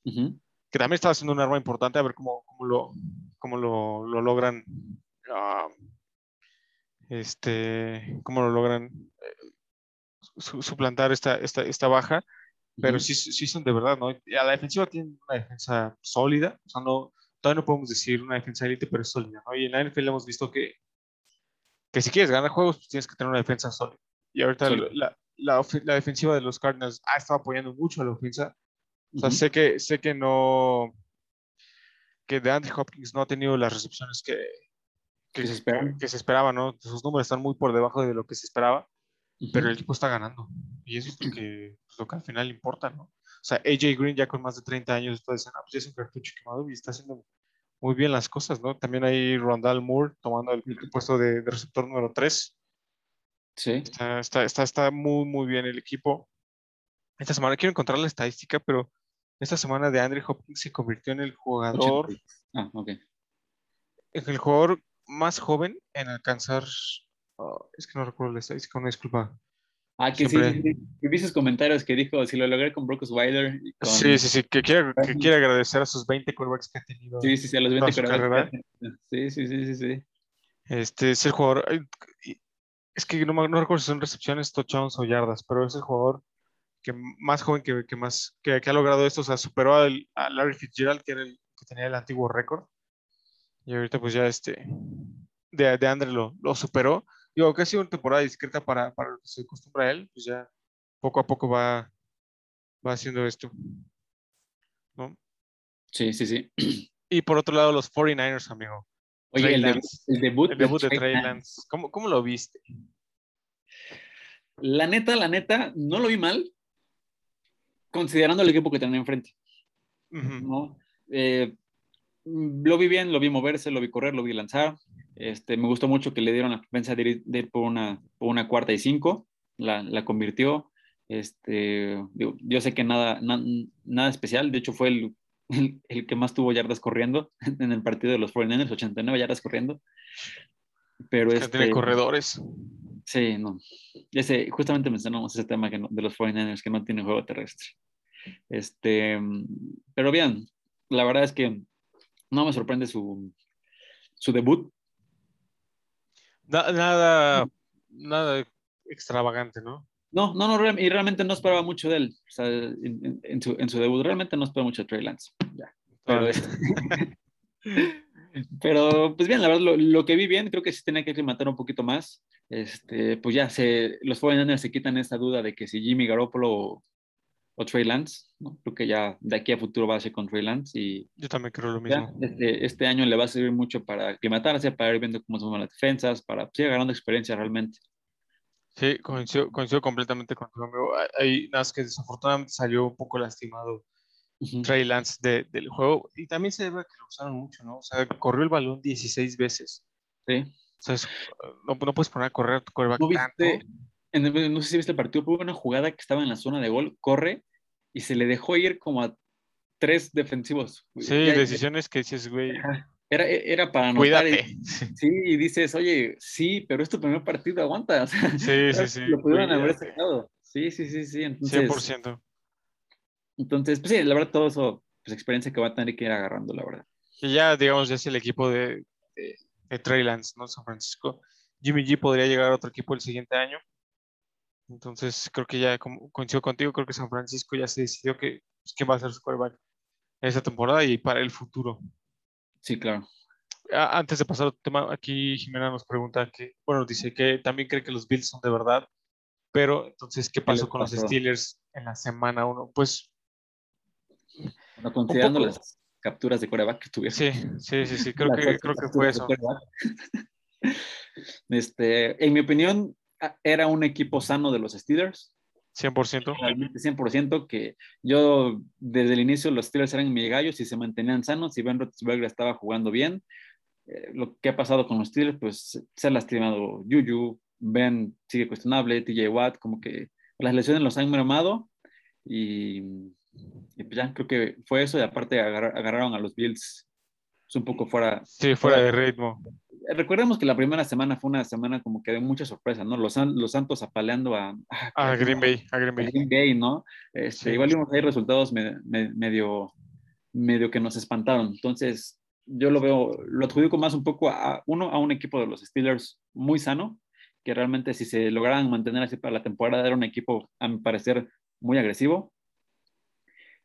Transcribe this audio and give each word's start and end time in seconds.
que 0.03 0.79
también 0.79 0.95
estaba 0.95 1.11
haciendo 1.11 1.33
un 1.33 1.39
arma 1.39 1.57
importante, 1.57 1.99
a 1.99 2.01
ver 2.01 2.15
cómo, 2.15 2.43
cómo 2.45 2.65
lo, 2.65 2.93
cómo 3.37 3.57
lo, 3.57 4.07
lo 4.07 4.21
logran, 4.21 4.63
ah, 5.31 5.67
este, 7.09 8.19
cómo 8.23 8.41
lo 8.41 8.49
logran 8.49 8.85
eh, 8.85 9.51
su- 10.37 10.61
suplantar 10.61 11.11
esta, 11.11 11.35
esta, 11.37 11.61
esta 11.63 11.87
baja, 11.87 12.23
pero 12.79 12.97
Ujú. 12.97 13.03
sí, 13.05 13.15
sí 13.15 13.47
son 13.47 13.63
de 13.63 13.71
verdad, 13.73 13.97
¿no? 13.97 14.09
A 14.09 14.43
la 14.45 14.51
defensiva 14.51 14.85
tienen 14.85 15.19
una 15.27 15.39
defensa 15.39 15.97
sólida, 16.01 16.59
o 16.65 16.69
sea, 16.69 16.81
no, 16.81 17.13
todavía 17.41 17.61
no 17.61 17.65
podemos 17.65 17.89
decir 17.89 18.21
una 18.23 18.35
defensa 18.35 18.65
élite, 18.65 18.87
pero 18.87 19.01
es 19.01 19.11
sólida, 19.11 19.43
¿no? 19.45 19.55
Y 19.55 19.65
en 19.65 19.71
la 19.71 19.81
NFL 19.81 20.07
hemos 20.07 20.25
visto 20.25 20.49
que, 20.51 20.75
que 21.91 22.01
si 22.01 22.09
quieres 22.09 22.31
ganar 22.31 22.49
juegos, 22.49 22.77
pues 22.77 22.87
tienes 22.87 23.07
que 23.07 23.15
tener 23.15 23.29
una 23.29 23.39
defensa 23.39 23.71
sólida. 23.71 23.97
Y 24.33 24.41
ahorita 24.43 24.67
Sólida. 24.69 24.87
la, 24.93 25.17
la, 25.37 25.61
la 25.83 25.93
defensiva 25.95 26.33
de 26.35 26.41
los 26.41 26.57
Cardinals 26.59 27.01
ha 27.05 27.17
estado 27.17 27.39
apoyando 27.41 27.73
mucho 27.73 28.01
a 28.01 28.05
la 28.05 28.11
ofensa, 28.11 28.55
o 29.13 29.19
sea, 29.19 29.27
Ujú. 29.29 29.37
sé 29.37 29.51
que, 29.51 29.79
sé 29.79 29.99
que 29.99 30.13
no, 30.13 30.93
que 32.25 32.39
de 32.39 32.49
Andrew 32.51 32.73
Hopkins 32.79 33.13
no 33.13 33.21
ha 33.21 33.25
tenido 33.27 33.57
las 33.57 33.73
recepciones 33.73 34.23
que, 34.25 34.37
Que 35.33 35.45
se 35.45 35.53
esperan. 35.53 35.97
que 35.97 36.07
se 36.07 36.15
esperaba, 36.15 36.53
¿no? 36.53 36.77
Sus 36.79 37.03
números 37.03 37.25
están 37.25 37.41
muy 37.41 37.55
por 37.55 37.73
debajo 37.73 38.05
de 38.05 38.13
lo 38.13 38.25
que 38.25 38.35
se 38.35 38.45
esperaba. 38.45 38.87
Pero 39.51 39.67
el 39.67 39.73
equipo 39.73 39.93
está 39.93 40.07
ganando. 40.07 40.47
Y 40.85 40.97
eso 40.97 41.09
es 41.09 41.25
lo 41.25 41.31
que, 41.33 41.77
pues, 41.85 41.99
lo 41.99 42.07
que 42.07 42.15
al 42.15 42.23
final 42.23 42.49
importa, 42.49 42.89
¿no? 42.89 43.03
O 43.03 43.43
sea, 43.43 43.57
AJ 43.57 43.97
Green 43.97 44.15
ya 44.15 44.27
con 44.27 44.41
más 44.41 44.55
de 44.55 44.61
30 44.61 44.93
años, 44.93 45.13
después 45.13 45.41
dicen, 45.41 45.53
ah, 45.55 45.61
pues 45.63 45.71
ya 45.73 45.79
es 45.79 45.87
un 45.87 45.93
cartucho 45.93 46.33
quemado 46.37 46.69
y 46.69 46.73
está 46.73 46.91
haciendo 46.91 47.25
muy 47.79 47.95
bien 47.95 48.11
las 48.11 48.29
cosas, 48.29 48.61
¿no? 48.61 48.77
También 48.77 49.03
hay 49.03 49.37
Rondal 49.37 49.81
Moore 49.81 50.13
tomando 50.21 50.51
el, 50.51 50.63
el 50.65 50.89
puesto 50.91 51.17
de, 51.17 51.41
de 51.41 51.51
receptor 51.51 51.87
número 51.87 52.11
3. 52.13 52.55
Sí. 53.55 53.71
Está, 53.71 54.19
está, 54.19 54.43
está, 54.43 54.63
está 54.63 54.91
muy, 54.91 55.25
muy 55.25 55.47
bien 55.47 55.65
el 55.65 55.79
equipo. 55.79 56.29
Esta 57.17 57.33
semana 57.33 57.57
quiero 57.57 57.71
encontrar 57.71 57.97
la 57.99 58.07
estadística, 58.07 58.59
pero 58.59 58.91
esta 59.39 59.57
semana 59.57 59.89
de 59.89 59.99
Andrew 59.99 60.23
Hopkins 60.27 60.59
se 60.59 60.71
convirtió 60.71 61.13
en 61.13 61.21
el 61.21 61.33
jugador, 61.33 62.05
80. 62.05 62.23
Ah, 62.53 62.69
ok. 62.73 62.89
en 62.89 64.29
el 64.29 64.37
jugador 64.37 64.83
más 65.07 65.39
joven 65.39 65.79
en 65.93 66.09
alcanzar. 66.09 66.63
Ah, 67.41 67.65
es 67.77 67.87
que 67.87 67.97
no 67.99 68.05
recuerdo 68.05 68.33
la 68.33 68.39
estadística, 68.39 68.79
una 68.79 68.87
disculpa. 68.87 69.37
Ah, 69.97 70.11
que 70.11 70.27
Siempre- 70.27 70.53
sí, 70.53 70.61
sí, 70.63 70.73
sí. 70.73 70.79
Y 71.01 71.07
vi 71.09 71.19
sus 71.19 71.31
comentarios 71.31 71.83
que 71.83 71.95
dijo, 71.95 72.25
si 72.25 72.35
lo 72.37 72.47
logré 72.47 72.73
con 72.73 72.87
Brooks 72.87 73.11
Weiler. 73.11 73.59
y 73.63 73.73
Con... 73.73 73.89
Sí, 73.89 74.17
sí, 74.17 74.27
sí, 74.29 74.43
que 74.43 74.61
quiere, 74.63 74.93
que 75.05 75.13
quiere 75.15 75.35
agradecer 75.37 75.81
a 75.81 75.85
sus 75.85 76.07
20 76.07 76.33
quarterbacks 76.33 76.69
que 76.71 76.79
ha 76.79 76.83
tenido. 76.85 77.21
Sí, 77.21 77.37
sí, 77.37 77.47
sí, 77.47 77.57
a 77.57 77.61
los 77.61 77.69
Toda 77.71 77.85
20 77.85 78.01
su 78.01 78.07
quarterbacks. 78.07 78.51
Sí, 79.11 79.29
sí, 79.29 79.47
sí, 79.47 79.65
sí, 79.65 79.75
sí. 79.75 80.03
Este 80.65 81.11
es 81.11 81.25
el 81.25 81.31
jugador. 81.33 81.65
Es 82.95 83.05
que 83.05 83.23
no, 83.25 83.33
no 83.47 83.59
recuerdo 83.59 83.79
si 83.79 83.85
son 83.87 84.01
recepciones, 84.01 84.51
touchdowns 84.51 84.97
o 84.97 85.03
yardas, 85.05 85.43
pero 85.43 85.65
es 85.67 85.75
el 85.75 85.81
jugador 85.81 86.23
que 86.83 86.93
más 87.19 87.43
joven 87.43 87.61
que, 87.61 87.85
que 87.87 87.95
más 87.95 88.35
que, 88.41 88.59
que 88.59 88.69
ha 88.69 88.73
logrado 88.73 89.05
esto. 89.05 89.21
O 89.21 89.23
sea, 89.23 89.37
superó 89.37 89.75
al- 89.75 90.07
a 90.15 90.29
Larry 90.31 90.55
Fitzgerald, 90.55 91.01
que 91.03 91.11
era 91.11 91.21
el 91.21 91.39
que 91.57 91.65
tenía 91.67 91.85
el 91.85 91.93
antiguo 91.95 92.27
récord. 92.27 92.63
Y 93.65 93.75
ahorita, 93.75 93.99
pues 93.99 94.13
ya 94.13 94.25
este 94.25 94.65
de, 95.51 95.77
de 95.77 95.87
Andre 95.87 96.11
lo, 96.11 96.35
lo 96.41 96.55
superó. 96.55 97.05
Digo, 97.35 97.53
que 97.53 97.61
ha 97.61 97.65
sido 97.65 97.81
una 97.81 97.89
temporada 97.89 98.23
discreta 98.23 98.63
para, 98.63 98.93
para 98.93 99.11
lo 99.11 99.17
que 99.19 99.27
se 99.27 99.41
acostumbra 99.41 99.85
a 99.85 99.91
él, 99.91 100.09
pues 100.13 100.25
ya 100.25 100.49
poco 100.99 101.19
a 101.19 101.27
poco 101.27 101.49
va, 101.49 101.91
va 102.85 102.93
haciendo 102.93 103.25
esto. 103.25 103.51
¿no? 104.95 105.17
Sí, 105.91 106.13
sí, 106.13 106.25
sí. 106.25 106.51
Y 107.09 107.21
por 107.21 107.37
otro 107.37 107.55
lado, 107.55 107.71
los 107.71 107.91
49ers, 107.91 108.51
amigo. 108.51 108.87
Oye, 109.31 109.55
el, 109.55 109.65
el 109.65 109.81
debut, 110.21 110.51
El 110.51 110.57
debut 110.57 110.81
de 110.81 110.87
Trey 110.89 110.99
Trey 110.99 111.13
Lance. 111.21 111.61
¿Cómo, 111.69 111.89
cómo 111.89 112.07
lo 112.07 112.21
viste? 112.21 112.59
La 114.57 114.87
neta, 114.87 115.15
la 115.15 115.27
neta, 115.27 115.73
no 115.75 115.99
lo 115.99 116.07
vi 116.07 116.17
mal, 116.17 116.53
considerando 117.89 118.43
el 118.43 118.49
equipo 118.49 118.69
que 118.69 118.79
tenía 118.79 118.99
enfrente. 118.99 119.33
¿no? 120.09 120.77
Eh, 121.09 121.55
lo 122.25 122.77
vi 122.77 122.87
bien, 122.87 123.11
lo 123.11 123.19
vi 123.19 123.29
moverse, 123.29 123.71
lo 123.71 123.81
vi 123.81 123.89
correr, 123.89 124.13
lo 124.13 124.23
vi 124.23 124.33
lanzar. 124.33 124.77
Este, 125.15 125.57
me 125.57 125.67
gustó 125.67 125.87
mucho 125.87 126.13
que 126.13 126.21
le 126.21 126.31
dieron 126.33 126.51
la 126.51 126.57
defensa 126.61 126.95
de 126.95 127.01
ir, 127.01 127.23
de 127.25 127.39
ir 127.39 127.49
por, 127.51 127.63
una, 127.63 128.01
por 128.17 128.29
una 128.29 128.47
cuarta 128.47 128.73
y 128.73 128.77
cinco, 128.77 129.27
la, 129.57 129.83
la 129.83 130.05
convirtió. 130.05 130.71
Este, 131.09 132.01
digo, 132.13 132.35
yo 132.41 132.61
sé 132.61 132.73
que 132.73 132.83
nada, 132.83 133.19
na- 133.21 133.43
nada 133.83 134.09
especial, 134.09 134.51
de 134.51 134.57
hecho 134.59 134.71
fue 134.73 134.87
el, 134.87 135.15
el, 135.49 135.81
el 135.89 136.05
que 136.07 136.15
más 136.15 136.33
tuvo 136.33 136.51
yardas 136.53 136.79
corriendo 136.79 137.31
en 137.59 137.71
el 137.71 137.83
partido 137.83 138.13
de 138.13 138.19
los 138.19 138.33
49ers, 138.33 138.71
89 138.71 139.19
yardas 139.19 139.41
corriendo. 139.41 139.81
Pero 141.09 141.31
Que 141.31 141.37
este, 141.37 141.57
tiene 141.57 141.71
corredores. 141.71 142.41
Sí, 143.05 143.37
no. 143.37 143.57
Ese, 144.11 144.49
justamente 144.51 144.89
mencionamos 144.89 145.35
ese 145.35 145.45
tema 145.47 145.69
que 145.69 145.79
no- 145.79 145.87
de 145.91 146.01
los 146.01 146.17
49ers 146.17 146.61
que 146.61 146.69
no 146.69 146.83
tiene 146.85 147.03
juego 147.03 147.25
terrestre. 147.25 147.67
Este, 148.49 149.19
mm, 149.19 149.45
pero 149.95 150.11
bien, 150.11 150.47
la 150.89 151.03
verdad 151.03 151.23
es 151.23 151.31
que 151.33 151.61
no 152.31 152.45
me 152.45 152.53
sorprende 152.53 152.87
su, 152.87 153.31
su 154.15 154.31
debut. 154.31 154.71
nada, 156.47 157.45
nada 157.89 158.47
extravagante, 158.85 159.61
¿no? 159.61 159.87
No, 160.11 160.33
no, 160.33 160.57
no, 160.57 160.79
y 160.79 160.89
realmente 160.89 161.23
no 161.23 161.33
esperaba 161.33 161.61
mucho 161.61 161.89
de 161.89 161.97
él. 161.97 162.13
O 162.13 162.31
sea, 162.31 162.45
en, 162.47 163.41
su, 163.41 163.55
en 163.57 163.69
su, 163.69 163.79
debut 163.79 164.03
realmente 164.03 164.35
no 164.35 164.43
esperaba 164.43 164.65
mucho 164.65 164.81
de 164.81 164.87
Trey 164.87 165.03
Lance. 165.03 165.31
Ya. 165.55 165.73
Pero, 166.03 166.27
pero, 168.61 169.15
pues 169.15 169.29
bien, 169.29 169.41
la 169.41 169.47
verdad, 169.47 169.77
lo, 169.77 170.05
que 170.05 170.17
vi 170.17 170.27
bien, 170.27 170.49
creo 170.49 170.63
que 170.63 170.73
sí 170.73 170.83
tenía 170.83 171.05
que 171.05 171.11
aclimatar 171.11 171.47
un 171.47 171.55
poquito 171.55 171.83
más. 171.83 172.21
Este, 172.49 173.15
pues 173.17 173.35
ya 173.35 173.49
se, 173.49 173.99
los 174.01 174.19
49 174.19 174.57
se 174.57 174.71
quitan 174.71 174.97
esa 174.97 175.17
duda 175.17 175.41
de 175.41 175.55
que 175.55 175.67
si 175.67 175.81
Jimmy 175.81 176.07
Garoppolo 176.07 176.83
o, 177.55 177.65
Trey 177.65 177.83
Lance, 177.83 178.25
¿no? 178.39 178.57
creo 178.63 178.75
que 178.75 178.87
ya 178.87 179.17
de 179.19 179.35
aquí 179.35 179.51
a 179.51 179.57
futuro 179.57 179.87
va 179.87 179.95
a 179.95 179.99
ser 179.99 180.11
con 180.11 180.27
Trey 180.27 180.41
Lance. 180.41 180.79
Y 180.79 181.09
Yo 181.15 181.29
también 181.29 181.51
creo 181.51 181.71
lo 181.71 181.81
mismo. 181.81 182.11
este, 182.21 182.65
este 182.65 182.87
año 182.87 183.05
le 183.05 183.15
va 183.15 183.25
a 183.25 183.27
servir 183.27 183.51
mucho 183.51 183.83
para 183.83 184.09
aclimatarse, 184.09 184.71
para 184.71 184.93
ir 184.93 184.99
viendo 184.99 185.23
cómo 185.23 185.39
mueven 185.39 185.61
las 185.61 185.69
defensas, 185.69 186.21
para 186.21 186.49
seguir 186.53 186.69
agarrando 186.69 186.93
experiencia 186.93 187.35
realmente. 187.35 187.79
Sí, 188.75 188.97
coincido, 188.99 189.51
coincido 189.51 189.81
completamente 189.81 190.33
contigo, 190.33 190.65
amigo. 190.65 190.93
Hay 191.19 191.49
nada 191.49 191.61
más 191.61 191.73
que 191.73 191.83
desafortunadamente 191.83 192.53
salió 192.53 192.87
un 192.87 192.95
poco 192.95 193.19
lastimado 193.19 193.83
Trey 194.63 194.85
Lance 194.85 195.17
del 195.21 195.69
juego 195.69 196.09
y 196.15 196.25
también 196.27 196.51
se 196.51 196.63
debe 196.63 196.81
a 196.81 196.83
que 196.83 196.97
lo 196.97 197.05
usaron 197.07 197.33
mucho, 197.33 197.63
¿no? 197.63 197.77
O 197.77 197.83
sea, 197.83 198.07
corrió 198.07 198.43
el 198.43 198.49
balón 198.49 198.81
16 198.81 199.37
veces. 199.37 199.85
Sí. 200.25 200.43
O 200.43 200.97
sea, 200.97 201.09
no, 201.67 201.75
no, 201.75 201.93
puedes 201.93 202.09
poner 202.09 202.27
a 202.27 202.31
correr 202.31 202.61
tu 202.61 202.71
coreback 202.71 202.99
¿No, 202.99 203.07
viste, 203.07 203.65
en, 204.11 204.53
no 204.53 204.61
sé 204.61 204.69
si 204.69 204.77
viste 204.77 204.91
el 204.91 204.95
partido, 204.95 205.23
hubo 205.25 205.41
una 205.41 205.53
jugada 205.53 205.91
que 205.91 206.01
estaba 206.01 206.23
en 206.23 206.29
la 206.29 206.35
zona 206.35 206.59
de 206.59 206.69
gol, 206.69 206.97
corre 206.99 207.43
y 207.93 208.01
se 208.01 208.15
le 208.15 208.25
dejó 208.25 208.57
ir 208.57 208.79
como 208.79 209.03
a 209.03 209.15
tres 209.79 210.11
defensivos. 210.13 210.87
Sí, 210.97 211.15
decisiones 211.15 211.89
que 211.89 211.99
dices, 211.99 212.27
güey. 212.27 212.53
Era, 213.09 213.27
era 213.27 213.71
para 213.71 213.89
anotar. 213.89 214.23
Cuídate. 214.23 214.55
sí, 214.95 215.09
y 215.25 215.35
dices, 215.35 215.75
oye, 215.75 216.15
sí, 216.19 216.61
pero 216.61 216.81
es 216.81 216.89
tu 216.89 216.99
primer 216.99 217.23
partido, 217.23 217.61
aguanta. 217.61 218.07
sí, 218.37 218.73
sí, 218.73 218.87
sí. 218.87 219.01
Lo 219.01 219.21
pudieron 219.21 219.51
haber 219.51 219.73
sacado. 219.73 220.31
Sí, 220.41 220.71
sí, 220.71 220.85
sí, 220.85 221.05
sí. 221.05 221.23
Entonces, 221.23 221.69
100%. 221.69 222.21
Entonces, 223.37 223.79
pues 223.79 223.91
sí, 223.91 224.03
la 224.03 224.13
verdad, 224.13 224.31
todo 224.31 224.47
eso, 224.47 224.83
pues 225.03 225.13
experiencia 225.13 225.51
que 225.51 225.59
va 225.59 225.67
a 225.67 225.75
tener 225.75 225.95
que 225.95 226.05
ir 226.05 226.11
agarrando, 226.11 226.53
la 226.53 226.63
verdad. 226.63 226.85
Y 227.21 227.33
ya, 227.33 227.57
digamos, 227.57 227.89
ya 227.89 227.95
es 227.95 228.05
el 228.05 228.15
equipo 228.15 228.49
de, 228.49 228.83
de, 229.15 229.79
Trey 229.79 230.03
Lance, 230.03 230.33
¿no? 230.37 230.47
San 230.47 230.63
Francisco. 230.63 231.21
Jimmy 231.61 231.83
G 231.83 231.99
podría 231.99 232.27
llegar 232.27 232.51
a 232.51 232.55
otro 232.55 232.69
equipo 232.69 232.93
el 232.93 233.01
siguiente 233.01 233.35
año. 233.35 233.57
Entonces, 234.71 235.29
creo 235.31 235.45
que 235.45 235.59
ya, 235.59 235.77
como 235.77 236.09
coincido 236.11 236.41
contigo, 236.41 236.71
creo 236.71 236.85
que 236.85 236.93
San 236.93 237.09
Francisco 237.09 237.55
ya 237.55 237.67
se 237.67 237.81
decidió 237.81 238.17
que, 238.17 238.41
pues, 238.63 238.73
quién 238.75 238.89
va 238.89 238.95
a 238.95 238.99
ser 238.99 239.11
su 239.11 239.21
quarterback 239.21 239.59
esta 240.21 240.41
temporada 240.41 240.83
y 240.83 240.97
para 240.97 241.19
el 241.19 241.31
futuro. 241.31 241.79
Sí, 242.61 242.79
claro. 242.79 243.07
Antes 243.71 244.19
de 244.19 244.25
pasar 244.25 244.47
al 244.47 244.57
tema, 244.61 244.91
aquí 244.91 245.37
Jimena 245.37 245.69
nos 245.69 245.85
pregunta 245.85 246.29
que, 246.31 246.53
bueno, 246.65 246.85
dice 246.85 247.13
que 247.13 247.39
también 247.39 247.67
cree 247.67 247.83
que 247.83 247.91
los 247.91 248.07
Bills 248.07 248.27
son 248.27 248.41
de 248.41 248.49
verdad, 248.49 248.87
pero 249.51 249.87
entonces, 249.87 250.29
¿qué 250.29 250.41
pasó 250.41 250.69
con 250.69 250.81
los 250.81 250.91
Steelers 250.91 251.59
en 251.73 251.85
la 251.85 251.95
semana 251.95 252.45
1? 252.45 252.71
Pues. 252.73 253.11
Bueno, 254.75 254.93
considerando 254.93 255.39
las 255.39 255.79
capturas 255.99 256.41
de 256.41 256.49
coreback 256.49 256.83
que 256.83 256.89
tuvieron. 256.89 257.15
Sí, 257.15 257.31
sí, 257.59 257.85
sí, 257.85 257.97
sí, 257.97 258.13
creo, 258.13 258.31
que, 258.31 258.57
creo 258.57 258.75
que 258.75 258.87
fue 258.89 259.09
eso. 259.09 259.27
Este, 261.49 262.23
en 262.23 262.31
mi 262.31 262.39
opinión, 262.39 262.95
era 263.43 263.67
un 263.67 263.83
equipo 263.83 264.21
sano 264.21 264.51
de 264.51 264.59
los 264.59 264.73
Steelers. 264.73 265.35
100%. 265.77 266.35
Realmente 266.39 266.79
100%, 266.79 267.47
que 267.47 267.77
yo 268.03 268.61
desde 268.77 269.13
el 269.13 269.21
inicio 269.21 269.51
los 269.51 269.67
Steelers 269.67 269.93
eran 269.93 270.13
mi 270.13 270.27
gallos 270.27 270.59
y 270.59 270.65
se 270.65 270.75
mantenían 270.75 271.23
sanos 271.23 271.57
y 271.57 271.61
Ben 271.61 271.79
Roethlisberger 271.79 272.25
estaba 272.25 272.53
jugando 272.55 272.91
bien. 272.91 273.23
Eh, 273.87 274.11
lo 274.13 274.37
que 274.37 274.49
ha 274.49 274.57
pasado 274.57 274.87
con 274.87 274.99
los 274.99 275.07
Steelers, 275.09 275.39
pues 275.39 275.81
se 275.95 276.07
ha 276.07 276.11
lastimado 276.11 276.83
Juju, 276.89 277.39
Ben 277.59 278.17
sigue 278.27 278.47
cuestionable, 278.47 279.01
TJ 279.01 279.29
Watt, 279.29 279.57
como 279.59 279.79
que 279.79 280.09
las 280.39 280.53
lesiones 280.53 280.83
los 280.83 280.97
han 280.97 281.09
mermado 281.09 281.69
y, 282.25 282.79
y 283.75 283.83
pues 283.83 283.95
ya 283.95 284.13
creo 284.13 284.27
que 284.27 284.57
fue 284.65 284.83
eso 284.83 284.97
y 284.97 285.01
aparte 285.01 285.39
agarraron 285.39 286.13
a 286.13 286.19
los 286.19 286.35
Bills 286.35 286.87
un 287.55 287.65
poco 287.65 287.85
fuera. 287.85 288.21
Sí, 288.25 288.55
fuera, 288.55 288.81
de 288.81 288.91
ritmo. 288.91 289.41
Recordemos 289.89 290.37
que 290.37 290.45
la 290.45 290.55
primera 290.55 290.83
semana 290.83 291.17
fue 291.17 291.29
una 291.29 291.43
semana 291.43 291.81
como 291.81 292.03
que 292.03 292.11
de 292.11 292.19
mucha 292.19 292.45
sorpresa, 292.45 292.83
¿no? 292.83 292.97
Los, 292.97 293.17
los 293.17 293.51
Santos 293.51 293.81
apaleando 293.81 294.35
a, 294.35 294.55
a, 294.95 295.15
Green 295.15 295.39
Bay, 295.39 295.63
a 295.71 295.79
Green 295.79 295.95
Bay. 295.95 296.05
Green 296.07 296.29
Bay, 296.29 296.53
¿no? 296.53 296.85
Este, 297.13 297.53
Igual 297.53 297.69
vimos 297.69 297.89
ahí 297.91 298.01
resultados 298.01 298.53
medio, 298.53 299.73
medio 300.33 300.69
que 300.69 300.79
nos 300.79 300.95
espantaron. 300.95 301.47
Entonces, 301.47 302.19
yo 302.45 302.69
lo 302.69 302.79
veo, 302.79 303.17
lo 303.27 303.45
adjudico 303.45 303.77
más 303.77 303.93
un 303.93 304.03
poco 304.03 304.29
a 304.29 304.61
uno, 304.67 304.91
a 304.91 304.99
un 304.99 305.11
equipo 305.11 305.39
de 305.39 305.47
los 305.47 305.61
Steelers 305.61 306.19
muy 306.33 306.59
sano, 306.59 306.99
que 307.43 307.53
realmente 307.53 307.93
si 307.93 308.05
se 308.05 308.29
lograran 308.29 308.69
mantener 308.69 309.03
así 309.03 309.17
para 309.17 309.33
la 309.33 309.43
temporada, 309.43 309.85
era 309.85 309.95
un 309.95 310.03
equipo, 310.03 310.49
a 310.59 310.67
mi 310.67 310.77
parecer, 310.77 311.27
muy 311.59 311.77
agresivo. 311.77 312.31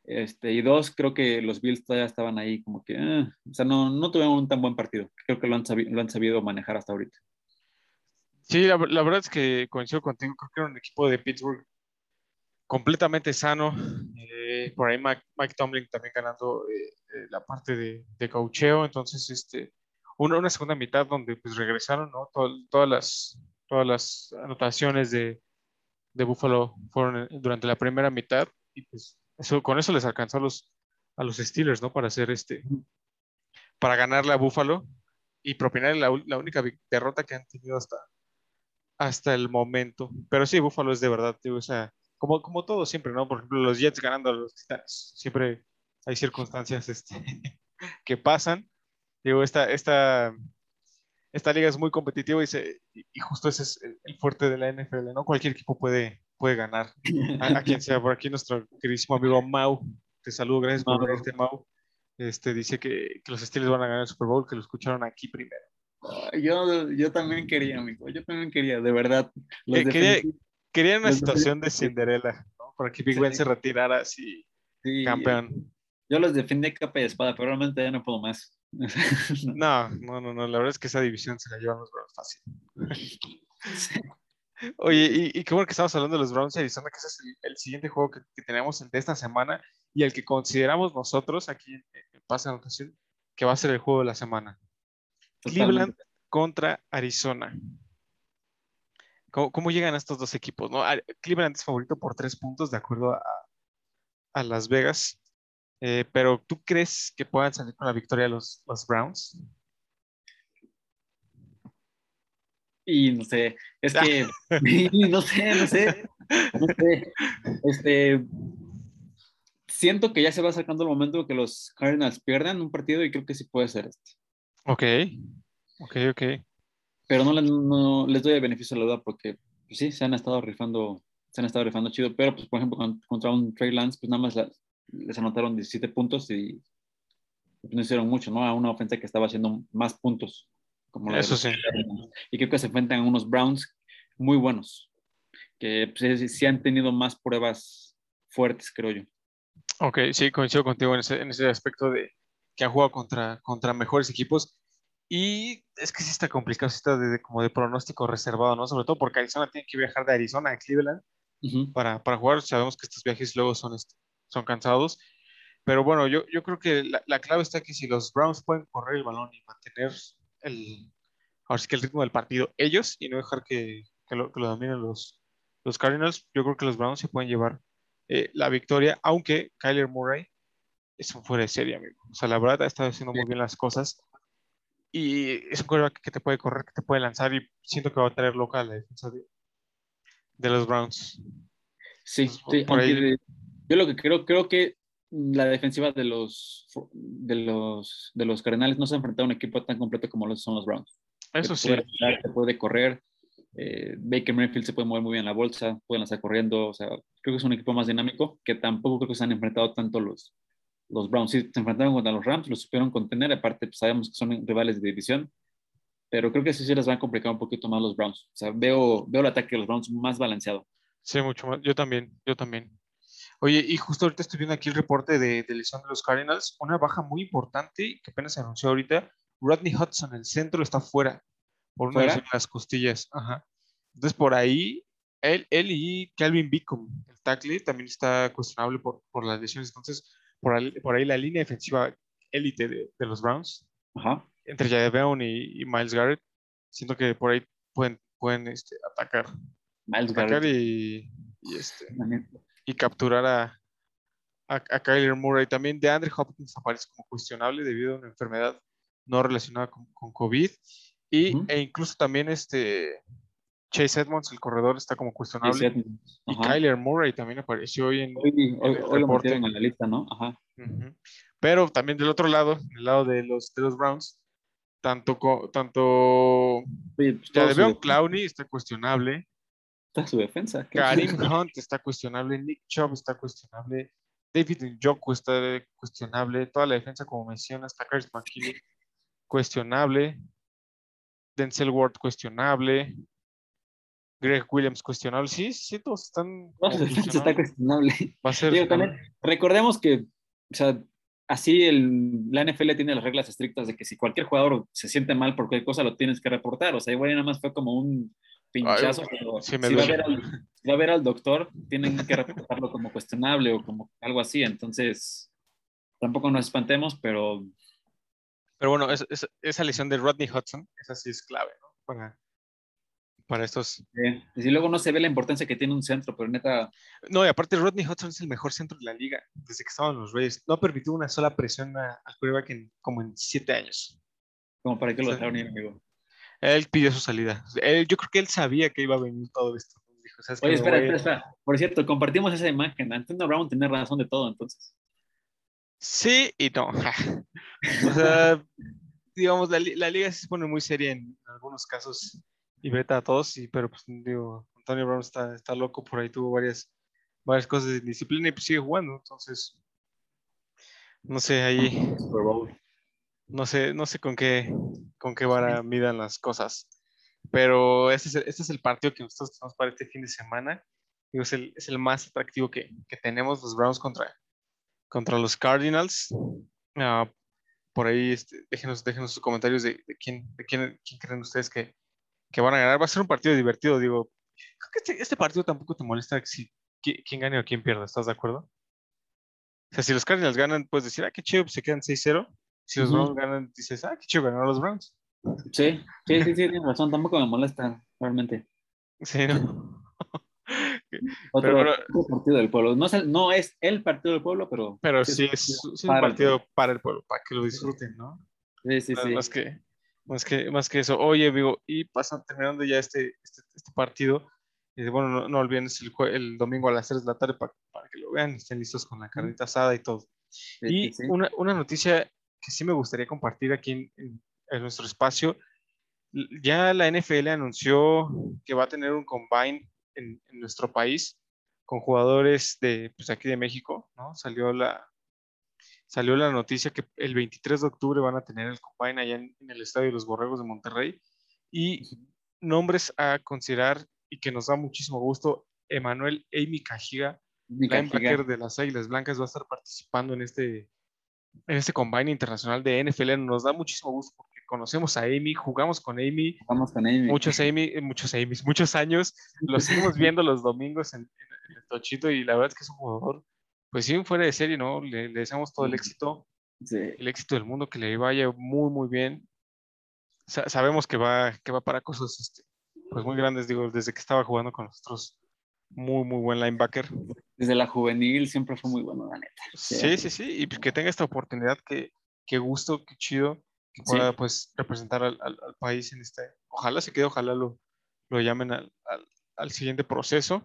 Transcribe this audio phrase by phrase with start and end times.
[0.07, 3.65] Este, y dos, creo que los Bills todavía estaban ahí como que, eh, o sea,
[3.65, 5.11] no, no tuvieron un tan buen partido.
[5.27, 7.19] Creo que lo han, sabido, lo han sabido manejar hasta ahorita.
[8.43, 11.67] Sí, la, la, verdad es que coincido contigo, creo que era un equipo de Pittsburgh
[12.69, 13.75] completamente sano.
[14.17, 18.85] Eh, por ahí Mike, Mike, Tomlin también ganando eh, eh la parte de, de coacheo.
[18.85, 19.73] Entonces, este,
[20.19, 22.31] una, una, segunda mitad donde pues regresaron, ¿no?
[22.71, 25.41] todas, las, todas las anotaciones de,
[26.13, 29.19] de Buffalo fueron durante la primera mitad y pues
[29.63, 30.73] con eso les alcanzó a los,
[31.17, 31.93] a los Steelers, ¿no?
[31.93, 32.63] Para hacer este,
[33.79, 34.87] para ganarle a Buffalo
[35.43, 37.97] y propinar la, la, única derrota que han tenido hasta,
[38.99, 40.11] hasta el momento.
[40.29, 43.29] Pero sí, Buffalo es de verdad, digo, o sea, como, como todo siempre, ¿no?
[43.29, 45.65] Por ejemplo, los Jets ganando a los Titanes, siempre
[46.07, 47.15] hay circunstancias este,
[48.05, 48.69] que pasan.
[49.23, 50.35] Digo, esta, esta,
[51.33, 54.73] esta liga es muy competitiva y, se, y justo ese es el fuerte de la
[54.73, 55.25] NFL, ¿no?
[55.25, 56.93] Cualquier equipo puede, puede ganar.
[57.41, 59.81] A, quien sea, por aquí nuestro queridísimo amigo Mau,
[60.23, 61.67] te saludo, gracias por venirte, Mau.
[62.19, 65.05] Este, dice que, que, los Steelers van a ganar el Super Bowl, que lo escucharon
[65.05, 65.63] aquí primero.
[66.41, 69.31] Yo, yo también quería, amigo, yo también quería, de verdad.
[69.67, 70.23] Eh, quería,
[70.73, 72.75] quería, una situación de Cinderella, ¿no?
[72.77, 74.47] Para que Big Ben se retirara así,
[74.83, 75.73] sí, campeón.
[76.09, 78.57] Yo los defendí capa y espada, pero realmente ya no puedo más.
[79.55, 82.15] no, no, no, no, la verdad es que esa división se la llevan los Browns
[82.15, 82.43] fácil.
[84.79, 87.37] Oye, y, qué bueno que estamos hablando de los Browns y Arizona, que ese es
[87.43, 91.85] el, siguiente juego que, tenemos de esta semana y el que consideramos nosotros aquí en,
[92.27, 92.97] Pase Anotación,
[93.37, 94.59] que va a ser el juego de la semana.
[95.43, 95.95] Cleveland
[96.29, 97.55] contra Arizona.
[99.31, 100.71] ¿Cómo, llegan estos dos equipos?
[100.71, 100.83] ¿no?
[101.21, 103.13] Cleveland es favorito por tres puntos, de acuerdo
[104.33, 105.21] a, Las Vegas.
[105.81, 109.39] Eh, pero ¿tú crees que puedan salir con la victoria los, los Browns?
[112.89, 114.27] Y no sé, es que,
[115.11, 116.09] no sé, no sé,
[116.55, 117.13] no sé.
[117.65, 118.25] Este,
[119.67, 123.11] siento que ya se va acercando el momento que los Cardinals pierdan un partido y
[123.11, 124.13] creo que sí puede ser este.
[124.65, 124.83] Ok,
[125.81, 126.23] ok, ok.
[127.09, 130.15] Pero no, no les doy el beneficio de la duda porque pues sí, se han
[130.15, 132.79] estado rifando, se han estado rifando chido, pero pues por ejemplo
[133.09, 134.37] contra un Trey Lance, pues nada más
[134.93, 136.63] les anotaron 17 puntos y
[137.63, 138.45] no hicieron mucho, ¿no?
[138.45, 140.49] A una ofensa que estaba haciendo más puntos
[140.97, 141.51] Como Eso los sí.
[142.31, 143.77] Y creo que se enfrentan a unos Browns
[144.17, 144.91] muy buenos,
[145.59, 147.99] que pues, sí- han tenido más pruebas
[148.31, 149.03] fuertes, creo yo.
[149.81, 152.13] Ok, sí, coincido contigo en ese, en ese aspecto de
[152.57, 154.59] que han jugado contra, contra mejores equipos.
[155.07, 158.67] Y es que sí está complicado, sí está de, de- como de pronóstico reservado, ¿no?
[158.67, 161.03] Sobre todo porque Arizona tiene que viajar de Arizona a Cleveland
[161.43, 161.73] Ujú.
[161.75, 162.41] para, para jugar.
[162.41, 163.95] Sabemos que estos viajes luego son, este,
[164.29, 164.99] son cansados.
[165.65, 168.65] Pero bueno, yo, yo creo que la, la clave está que si los Browns pueden
[168.71, 169.93] correr el balón y mantener
[170.47, 170.91] el,
[171.49, 174.41] ahora sí que el ritmo del partido ellos y no dejar que, que lo, que
[174.41, 175.21] lo dominen los,
[175.65, 177.61] los Cardinals, yo creo que los Browns se pueden llevar
[178.09, 180.27] eh, la victoria, aunque Kyler Murray
[180.99, 182.01] es un fuera de serie, amigo.
[182.11, 184.01] O sea, la verdad ha estado haciendo muy bien las cosas
[184.93, 188.01] y es un quarterback que te puede correr, que te puede lanzar y siento que
[188.01, 189.27] va a traer loca la defensa de,
[190.39, 191.21] de los Browns.
[192.05, 193.17] Sí, sí, por ahí-
[193.69, 194.77] yo lo que creo, creo que
[195.11, 199.33] la defensiva de los de los de los Cardenales no se ha enfrentado a un
[199.33, 200.99] equipo tan completo como lo son los Browns.
[201.33, 201.85] Eso te sí, puede
[202.23, 203.03] te puede correr.
[203.57, 206.69] eh, Baker Mayfield se puede mover muy bien en la bolsa, puede lanzar corriendo.
[206.69, 209.33] O sea, creo que es un equipo más dinámico que tampoco creo que se han
[209.33, 210.35] enfrentado tanto los,
[210.89, 211.31] los Browns.
[211.31, 213.33] Sí, se enfrentaron contra los Rams, los supieron contener.
[213.33, 215.31] Aparte, pues, sabemos que son rivales de división.
[216.11, 218.27] Pero creo que sí se les va a complicar un poquito más los Browns.
[218.33, 220.67] O sea, veo, veo el ataque de los Browns más balanceado.
[221.03, 221.61] sí, mucho más.
[221.63, 222.71] Yo también, yo también.
[223.41, 226.57] Oye, y justo ahorita estoy viendo aquí el reporte de, de lesión de los Cardinals,
[226.61, 229.11] una baja muy importante que apenas se anunció ahorita.
[229.41, 231.23] Rodney Hudson, el centro, está fuera
[231.75, 233.09] por una lesión en las costillas.
[233.13, 233.45] Ajá.
[233.95, 234.83] Entonces, por ahí,
[235.23, 239.69] él, él y Calvin Beacom, el tackle, también está cuestionable por, por las lesiones.
[239.71, 240.11] Entonces,
[240.41, 241.95] por ahí, por ahí la línea defensiva
[242.31, 244.27] élite de, de los Browns, Ajá.
[244.45, 246.21] entre Jadeveon y, y Miles Garrett,
[246.71, 249.27] siento que por ahí pueden, pueden este, atacar,
[249.87, 250.55] Miles atacar Garrett.
[250.57, 251.11] y,
[251.43, 252.29] y, este, también.
[252.67, 253.61] Y capturar a,
[254.49, 255.47] a, a Kyler Murray.
[255.47, 258.61] También de Andre Hopkins aparece como cuestionable debido a una enfermedad
[259.07, 260.51] no relacionada con, con COVID.
[261.11, 261.45] Y, Ujú.
[261.49, 263.01] E incluso también este
[263.73, 265.85] Chase Edmonds, el corredor, está como cuestionable.
[266.27, 266.37] y.
[266.41, 268.15] Kyler Murray también apareció hoy en...
[268.17, 269.29] Hoy, hoy- el hoy lo reporte.
[269.29, 270.07] metieron en la lista, ¿no?
[270.11, 270.37] Ajá.
[270.59, 270.95] Ujú.
[271.39, 274.19] Pero también del otro lado, del lado de los, de los Browns,
[274.83, 275.19] tanto,
[275.53, 275.83] tanto
[276.59, 276.65] Oye,
[276.97, 279.29] pues, Jadeveon defensa- Clowney está cuestionable,
[279.97, 280.69] está su defensa.
[280.69, 283.91] Karim Hunt está cuestionable, Nick Chubb está cuestionable,
[284.33, 288.55] David Njoku está cuestionable, toda la defensa, como mencionas, Takars McKinley
[289.27, 290.21] cuestionable,
[291.37, 292.95] Denzel Ward cuestionable,
[294.21, 295.29] Greg Williams cuestionable.
[295.29, 296.53] Sí, sí, todos están.
[296.61, 298.17] Su defensa está cuestionable.
[298.25, 298.53] Va a ser.
[298.53, 300.05] Digo, también, recordemos que,
[300.53, 300.81] o sea,
[301.29, 305.15] así el, la NFL tiene las reglas estrictas de que si cualquier jugador se siente
[305.15, 306.75] mal por cualquier cosa, lo tienes que reportar.
[306.75, 308.15] O sea, igual nada más fue como un
[308.53, 310.23] pinchazo, Ay, pero sí si, va a ver al,
[310.55, 314.43] si va a ver al doctor, tienen que reportarlo como cuestionable o como algo así.
[314.43, 315.31] Entonces,
[316.01, 317.45] tampoco nos espantemos, pero
[318.59, 321.67] Pero bueno, es- es- esa lesión de Rodney Hudson, esa sí es clave, ¿no?
[321.85, 322.19] Para,
[323.27, 323.81] para estos.
[324.03, 326.71] eh, y si luego no se ve la importancia que tiene un centro, pero neta,
[327.11, 329.97] No, y aparte Rodney Hudson es el mejor centro de la liga desde que estaban
[329.97, 330.43] los Reyes.
[330.47, 334.01] No ha permitido una sola presión a- al quarterback en como en siete años.
[334.63, 335.15] como para que lo Sí.
[335.15, 335.81] dejaron ir, amigo.
[336.55, 337.45] Él pidió su salida.
[337.61, 339.81] Él- yo creo que él sabía que iba a venir todo esto.
[340.03, 340.47] Dijo, "¿Sabes qué?
[340.47, 340.97] Oye, espera, espera, ir".
[340.97, 341.25] espera.
[341.43, 342.93] Por cierto, compartimos esa imagen.
[342.93, 344.77] Antonio Brown tiene razón de todo, entonces.
[345.79, 346.69] Sí y no.
[347.91, 348.45] o sea,
[349.17, 352.21] digamos, la, la liga se pone muy seria en algunos casos
[352.63, 356.11] y veta a todos, y, pero pues digo, Antonio Brown está, está loco, por ahí
[356.11, 356.71] tuvo varias,
[357.25, 359.59] varias cosas de disciplina y pues sigue jugando, entonces,
[361.03, 362.61] no sé, ahí, Super Bowl.
[363.29, 364.53] No sé, no sé con qué,
[364.99, 366.69] con qué vara midan las cosas,
[367.31, 370.09] pero este es el, este es el partido que nosotros tenemos para este fin de
[370.09, 370.63] semana,
[371.13, 374.15] digo, es el, es el más atractivo que, que tenemos, los Browns contra,
[374.89, 376.09] contra los Cardinals.
[376.77, 377.11] Ah,
[377.73, 381.51] por ahí este, déjenos, déjenos sus comentarios de, de quién, de quién, quién creen ustedes
[381.51, 381.75] que,
[382.33, 382.81] que van a ganar.
[382.81, 384.11] Va a ser un partido divertido, digo.
[384.35, 386.51] Creo que este, este partido tampoco te molesta si,
[386.83, 388.49] qui- quién gane o quién pierda, ¿estás de acuerdo?
[389.73, 392.27] O sea, si los Cardinals ganan, puedes decir, ah, qué chido, pues se quedan 6-0.
[392.67, 392.99] Si los Ujú.
[392.99, 394.95] Browns ganan, dices, ah, qué chido, ganaron los Browns.
[395.53, 396.91] Sí, sí, sí, sí, tienes razón.
[396.91, 398.49] Tampoco me molesta, realmente.
[399.01, 399.83] Sí, ¿no?
[401.33, 402.77] Otro, Pero- otro partido del pueblo.
[402.77, 404.79] No es, el, no es el partido del pueblo, pero.
[404.81, 407.43] Pero sí es, sí es un para el partido para el pueblo, para que lo
[407.45, 408.25] disfruten, ¿no?
[408.63, 409.09] Sí, sí, sí.
[409.11, 409.61] Más, que,
[410.05, 410.99] más, que, más que eso.
[410.99, 414.29] Oye, amigo, y pasan, terminando ya este, este, este partido,
[414.77, 417.35] eh, bueno, no, no olviden, es el, el domingo a las 3 de la tarde
[417.35, 420.07] para, para que lo vean, estén listos con la carnita asada y todo.
[420.29, 421.05] Sí, y sí.
[421.09, 422.11] Una, una noticia
[422.47, 425.37] que sí me gustaría compartir aquí en, en- en nuestro espacio,
[426.43, 428.09] ya la NFL anunció
[428.45, 431.19] que va a tener un combine en, en nuestro país
[431.65, 434.15] con jugadores de pues, aquí de México, ¿no?
[434.15, 434.87] Salió la,
[435.89, 439.37] salió la noticia que el 23 de octubre van a tener el combine allá en,
[439.41, 441.01] en el Estadio de los Borregos de Monterrey.
[441.51, 441.83] Y
[442.41, 448.23] nombres a considerar y que nos da muchísimo gusto, Emanuel Amy Cajiga, linebacker Cajiga.
[448.23, 450.69] de las Águilas Blancas, va a estar participando en este,
[451.47, 453.17] en este combine internacional de NFL.
[453.25, 457.03] Nos da muchísimo gusto porque conocemos a Amy, jugamos con Amy, Vamos con Amy.
[457.03, 461.63] muchos Amy, eh, muchos Amy's, muchos años, lo seguimos viendo los domingos en, en el
[461.69, 463.25] Tochito y la verdad es que es un jugador,
[463.71, 464.81] pues sí, fuera de serie, ¿no?
[464.81, 466.27] Le, le deseamos todo el éxito,
[466.65, 466.79] Sí.
[466.79, 469.29] el éxito del mundo, que le vaya muy, muy bien.
[470.27, 472.43] Sa- sabemos que va, que va para cosas este,
[472.91, 475.19] pues muy grandes, digo, desde que estaba jugando con nosotros,
[475.69, 476.87] muy, muy buen linebacker.
[477.37, 479.43] Desde la juvenil siempre fue muy bueno, la neta.
[479.55, 481.93] Sí, sí, sí, y pues que tenga esta oportunidad, que,
[482.27, 483.37] qué gusto, qué chido,
[483.75, 483.93] que Sí.
[483.93, 487.59] pueda pues representar al, al- al país en este, ojalá se quede, ojalá lo,
[488.09, 489.07] lo llamen al, al-
[489.37, 490.43] al siguiente proceso,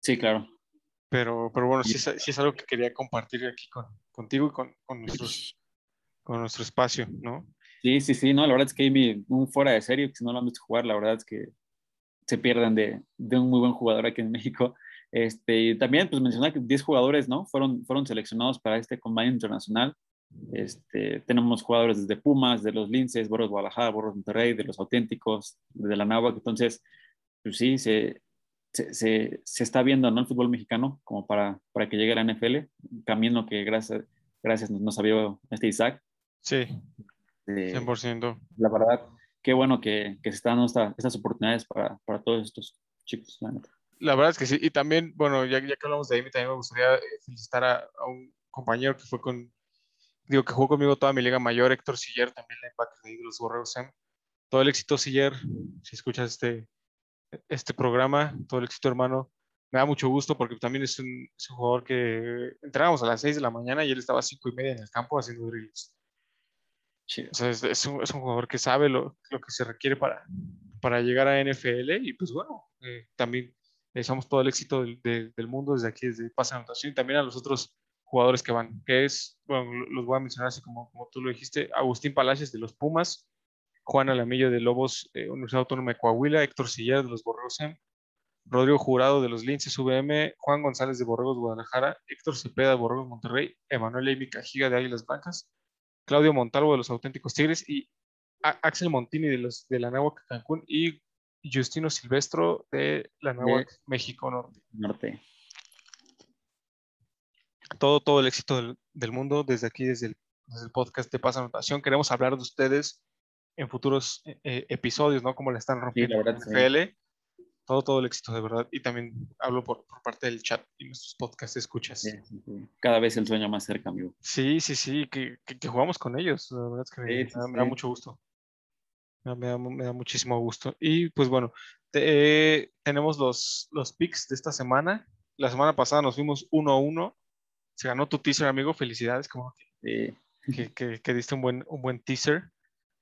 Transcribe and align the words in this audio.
Sí, 0.00 0.16
claro. 0.16 0.46
pero, 1.08 1.50
pero 1.52 1.66
bueno, 1.66 1.82
sí 1.82 1.96
es, 1.96 2.22
sí 2.22 2.30
es 2.30 2.38
algo 2.38 2.52
que 2.52 2.64
quería 2.64 2.92
compartir 2.94 3.44
aquí 3.46 3.68
con, 3.68 3.86
contigo 4.12 4.46
y 4.46 4.50
con, 4.52 4.76
con, 4.86 5.00
nuestros, 5.00 5.58
con 6.22 6.38
nuestro 6.38 6.62
espacio, 6.62 7.08
¿no? 7.20 7.44
Sí, 7.82 8.00
sí, 8.00 8.14
sí, 8.14 8.32
no, 8.32 8.42
la 8.46 8.52
verdad 8.52 8.68
es 8.68 8.74
que 8.74 8.86
Amy, 8.86 9.24
un 9.28 9.48
fuera 9.50 9.72
de 9.72 9.82
serie, 9.82 10.08
que 10.08 10.14
si 10.14 10.24
no 10.24 10.32
lo 10.32 10.38
han 10.38 10.44
visto 10.44 10.62
jugar, 10.64 10.84
la 10.84 10.94
verdad 10.94 11.14
es 11.14 11.24
que 11.24 11.48
se 12.26 12.38
pierden 12.38 12.74
de, 12.76 13.02
de 13.16 13.38
un 13.38 13.50
muy 13.50 13.58
buen 13.60 13.72
jugador 13.72 14.06
aquí 14.06 14.20
en 14.20 14.30
México. 14.30 14.74
Este, 15.10 15.60
y 15.60 15.78
también, 15.78 16.08
pues 16.08 16.20
mencionar 16.22 16.52
que 16.52 16.60
10 16.60 16.82
jugadores, 16.82 17.28
¿no? 17.28 17.46
Fueron, 17.46 17.84
fueron 17.86 18.06
seleccionados 18.06 18.58
para 18.58 18.76
este 18.76 18.98
Combine 18.98 19.32
Internacional. 19.32 19.94
Este, 20.52 21.20
tenemos 21.20 21.62
jugadores 21.62 22.06
desde 22.06 22.20
Pumas, 22.20 22.62
de 22.62 22.72
los 22.72 22.90
Linces, 22.90 23.28
Borros 23.28 23.48
Guadalajara, 23.48 23.90
Borros 23.90 24.14
Monterrey, 24.14 24.52
de 24.52 24.64
los 24.64 24.78
Auténticos, 24.78 25.58
de 25.70 25.96
la 25.96 26.04
Náhuac. 26.04 26.36
Entonces, 26.36 26.82
pues 27.42 27.56
sí, 27.56 27.78
se, 27.78 28.20
se, 28.72 28.92
se, 28.92 29.40
se 29.44 29.62
está 29.64 29.82
viendo, 29.82 30.10
¿no? 30.10 30.20
El 30.20 30.26
fútbol 30.26 30.50
mexicano 30.50 31.00
como 31.04 31.26
para, 31.26 31.58
para 31.72 31.88
que 31.88 31.96
llegue 31.96 32.12
a 32.12 32.16
la 32.22 32.24
NFL, 32.34 32.68
camino 33.06 33.46
que 33.46 33.64
gracias, 33.64 34.04
gracias 34.42 34.70
nos, 34.70 34.82
nos 34.82 34.98
abrió 34.98 35.40
este 35.50 35.68
Isaac. 35.68 36.02
Sí, 36.42 36.66
Eh, 37.46 37.72
100%. 37.74 38.38
la 38.58 38.68
verdad, 38.68 39.06
qué 39.42 39.54
bueno 39.54 39.80
que, 39.80 40.18
que 40.22 40.30
se 40.30 40.36
están 40.36 40.52
dando 40.58 40.66
esta- 40.66 40.94
estas 40.98 41.16
oportunidades 41.16 41.64
para, 41.64 41.98
para 42.04 42.22
todos 42.22 42.44
estos 42.44 42.78
chicos, 43.06 43.38
la 43.40 43.52
neta. 43.52 43.70
La 44.00 44.14
verdad 44.14 44.30
es 44.30 44.38
que 44.38 44.46
sí, 44.46 44.58
y 44.60 44.70
también, 44.70 45.12
bueno, 45.16 45.44
ya, 45.44 45.58
ya 45.60 45.76
que 45.76 45.86
hablamos 45.86 46.08
de 46.08 46.20
Amy, 46.20 46.30
también 46.30 46.50
me 46.50 46.56
gustaría 46.56 46.94
eh, 46.94 47.00
felicitar 47.24 47.64
a, 47.64 47.76
a 47.98 48.06
un 48.06 48.32
compañero 48.50 48.96
que 48.96 49.04
fue 49.04 49.20
con, 49.20 49.52
digo, 50.28 50.44
que 50.44 50.52
jugó 50.52 50.68
conmigo 50.68 50.96
toda 50.96 51.12
mi 51.12 51.22
liga 51.22 51.38
mayor, 51.38 51.72
Héctor 51.72 51.96
Siller, 51.96 52.32
también 52.32 52.58
linebacker 52.62 52.98
de 53.02 53.24
los 53.24 53.38
Borregos 53.38 53.72
Sam. 53.72 53.90
Todo 54.48 54.62
el 54.62 54.68
éxito, 54.68 54.96
Siller, 54.96 55.34
si 55.82 55.96
escuchas 55.96 56.32
este, 56.32 56.68
este 57.48 57.74
programa, 57.74 58.36
todo 58.48 58.60
el 58.60 58.66
éxito, 58.66 58.88
hermano. 58.88 59.30
Me 59.70 59.78
da 59.78 59.84
mucho 59.84 60.08
gusto 60.08 60.36
porque 60.36 60.56
también 60.56 60.84
es 60.84 60.98
un, 60.98 61.28
es 61.36 61.50
un 61.50 61.56
jugador 61.56 61.84
que 61.84 62.52
entrábamos 62.62 63.02
a 63.02 63.06
las 63.06 63.20
6 63.20 63.36
de 63.36 63.42
la 63.42 63.50
mañana 63.50 63.84
y 63.84 63.90
él 63.90 63.98
estaba 63.98 64.20
a 64.20 64.22
5 64.22 64.48
y 64.48 64.52
media 64.54 64.72
en 64.72 64.78
el 64.78 64.90
campo 64.90 65.18
haciendo 65.18 65.46
drills. 65.46 65.94
O 67.30 67.34
sea, 67.34 67.50
es, 67.50 67.62
es 67.62 67.86
un, 67.86 68.02
es 68.02 68.10
un 68.10 68.20
jugador 68.20 68.48
que 68.48 68.58
sabe 68.58 68.88
lo, 68.88 69.16
lo 69.30 69.40
que 69.40 69.50
se 69.50 69.64
requiere 69.64 69.96
para, 69.96 70.24
para 70.80 71.00
llegar 71.00 71.26
a 71.26 71.42
NFL 71.42 71.90
y 72.02 72.12
pues 72.14 72.32
bueno, 72.32 72.64
eh, 72.80 73.08
también 73.16 73.54
le 74.02 74.20
todo 74.28 74.40
el 74.40 74.48
éxito 74.48 74.82
del, 74.82 75.00
del- 75.02 75.48
mundo 75.48 75.74
desde 75.74 75.88
aquí, 75.88 76.06
desde 76.06 76.30
Pasa 76.30 76.56
Anotación 76.56 76.92
y 76.92 76.94
también 76.94 77.18
a 77.20 77.22
los 77.22 77.36
otros 77.36 77.74
jugadores 78.04 78.42
que 78.42 78.52
van, 78.52 78.82
que 78.86 79.04
es, 79.04 79.38
bueno, 79.46 79.72
lo- 79.72 79.86
los 79.90 80.06
voy 80.06 80.16
a 80.16 80.20
mencionar 80.20 80.48
así 80.48 80.60
como, 80.62 80.90
como 80.90 81.08
tú 81.12 81.20
lo 81.20 81.30
dijiste, 81.30 81.70
Agustín 81.74 82.14
Palacios 82.14 82.52
de 82.52 82.58
los 82.58 82.72
Pumas, 82.74 83.28
Juan 83.84 84.08
Alamillo 84.10 84.50
de 84.50 84.60
Lobos, 84.60 85.10
eh, 85.14 85.28
Universidad 85.30 85.60
Autónoma 85.60 85.92
de 85.92 85.98
Coahuila, 85.98 86.42
Héctor 86.42 86.68
Siller 86.68 87.02
de 87.02 87.10
los 87.10 87.22
Borregos 87.24 87.54
SEM, 87.56 87.76
Rodrigo 88.44 88.78
Jurado 88.78 89.20
de 89.20 89.28
los 89.28 89.44
Linces 89.44 89.76
VM, 89.78 90.34
Juan 90.38 90.62
González 90.62 90.98
de 90.98 91.04
Borregos 91.04 91.38
Guadalajara, 91.38 91.98
Héctor 92.06 92.36
Cepeda 92.36 92.70
de 92.70 92.76
Borregos 92.76 93.08
Monterrey, 93.08 93.54
Emanuel 93.68 94.08
Amy 94.08 94.28
Cajiga 94.30 94.70
de 94.70 94.76
Águilas 94.76 95.04
Blancas, 95.06 95.50
Claudio 96.06 96.32
Montalvo 96.32 96.72
de 96.72 96.78
los 96.78 96.88
Auténticos 96.90 97.34
Tigres 97.34 97.68
y 97.68 97.88
Axel 98.42 98.88
Montini 98.88 99.26
de, 99.28 99.38
los, 99.38 99.66
de 99.68 99.80
la 99.80 99.90
Náhuac 99.90 100.24
Cancún 100.28 100.64
y 100.66 101.02
Justino 101.52 101.90
Silvestro 101.90 102.66
de 102.70 103.10
la 103.20 103.34
Náhuac 103.34 103.68
México 103.86 104.30
Norte. 104.30 104.60
Norte. 104.72 105.22
Todo, 107.78 108.00
todo 108.00 108.20
el 108.20 108.26
éxito 108.26 108.56
del, 108.56 108.76
del 108.94 109.12
mundo 109.12 109.44
desde 109.44 109.66
aquí, 109.66 109.84
desde 109.84 110.08
el, 110.08 110.16
desde 110.46 110.66
el 110.66 110.72
podcast 110.72 111.12
de 111.12 111.18
Pasa 111.18 111.40
Anotación. 111.40 111.82
Queremos 111.82 112.10
hablar 112.10 112.34
de 112.36 112.42
ustedes 112.42 113.02
en 113.56 113.68
futuros 113.68 114.22
eh, 114.24 114.38
eh, 114.44 114.66
episodios, 114.68 115.22
¿no? 115.22 115.34
Como 115.34 115.50
la 115.52 115.58
están 115.58 115.80
rompiendo 115.80 116.16
la 116.16 116.22
verdad, 116.22 116.42
en 116.54 116.86
sí. 116.86 116.94
Todo, 117.66 117.82
todo 117.82 118.00
el 118.00 118.06
éxito, 118.06 118.32
de 118.32 118.40
verdad. 118.40 118.66
Y 118.72 118.80
también 118.80 119.12
hablo 119.38 119.62
por, 119.62 119.84
por 119.84 120.00
parte 120.00 120.26
del 120.26 120.42
chat 120.42 120.64
y 120.78 120.86
nuestros 120.86 121.14
podcast 121.18 121.54
escuchas. 121.58 122.00
Sí. 122.00 122.12
Cada 122.80 122.98
vez 122.98 123.18
el 123.18 123.26
sueño 123.26 123.46
más 123.50 123.64
cerca, 123.64 123.90
amigo. 123.90 124.14
Sí, 124.20 124.58
sí, 124.60 124.74
sí, 124.74 125.06
que, 125.10 125.36
que- 125.44 125.58
que 125.58 125.68
jugamos 125.68 125.98
con 125.98 126.18
ellos. 126.18 126.50
La 126.50 126.62
verdad 126.62 126.84
es 126.84 126.90
que 126.90 127.00
me, 127.02 127.24
da, 127.58 127.64
mucho 127.66 127.88
gusto. 127.88 128.18
Me 129.36 129.46
da, 129.48 129.58
me 129.58 129.92
muchísimo 129.92 130.38
gusto. 130.40 130.76
Y 130.80 131.10
pues 131.10 131.28
bueno, 131.28 131.52
te- 131.90 132.02
eh, 132.62 132.72
tenemos 132.82 133.18
los, 133.18 133.68
los 133.72 133.92
picks 133.92 134.28
de 134.28 134.34
esta 134.34 134.52
semana. 134.52 135.06
La 135.36 135.50
semana 135.50 135.74
pasada 135.76 136.02
nos 136.02 136.14
fuimos 136.16 136.46
uno 136.50 136.72
a 136.72 136.78
uno. 136.78 137.16
Se 137.76 137.88
ganó 137.88 138.08
tu 138.08 138.18
teaser, 138.18 138.46
amigo. 138.48 138.74
Felicidades, 138.74 139.28
como 139.28 139.54
Sí, 139.82 140.16
que, 140.52 140.72
que- 140.72 141.00
que 141.00 141.14
diste 141.14 141.34
un 141.34 141.42
buen, 141.42 141.64
un 141.68 141.80
buen 141.82 142.00
teaser. 142.02 142.50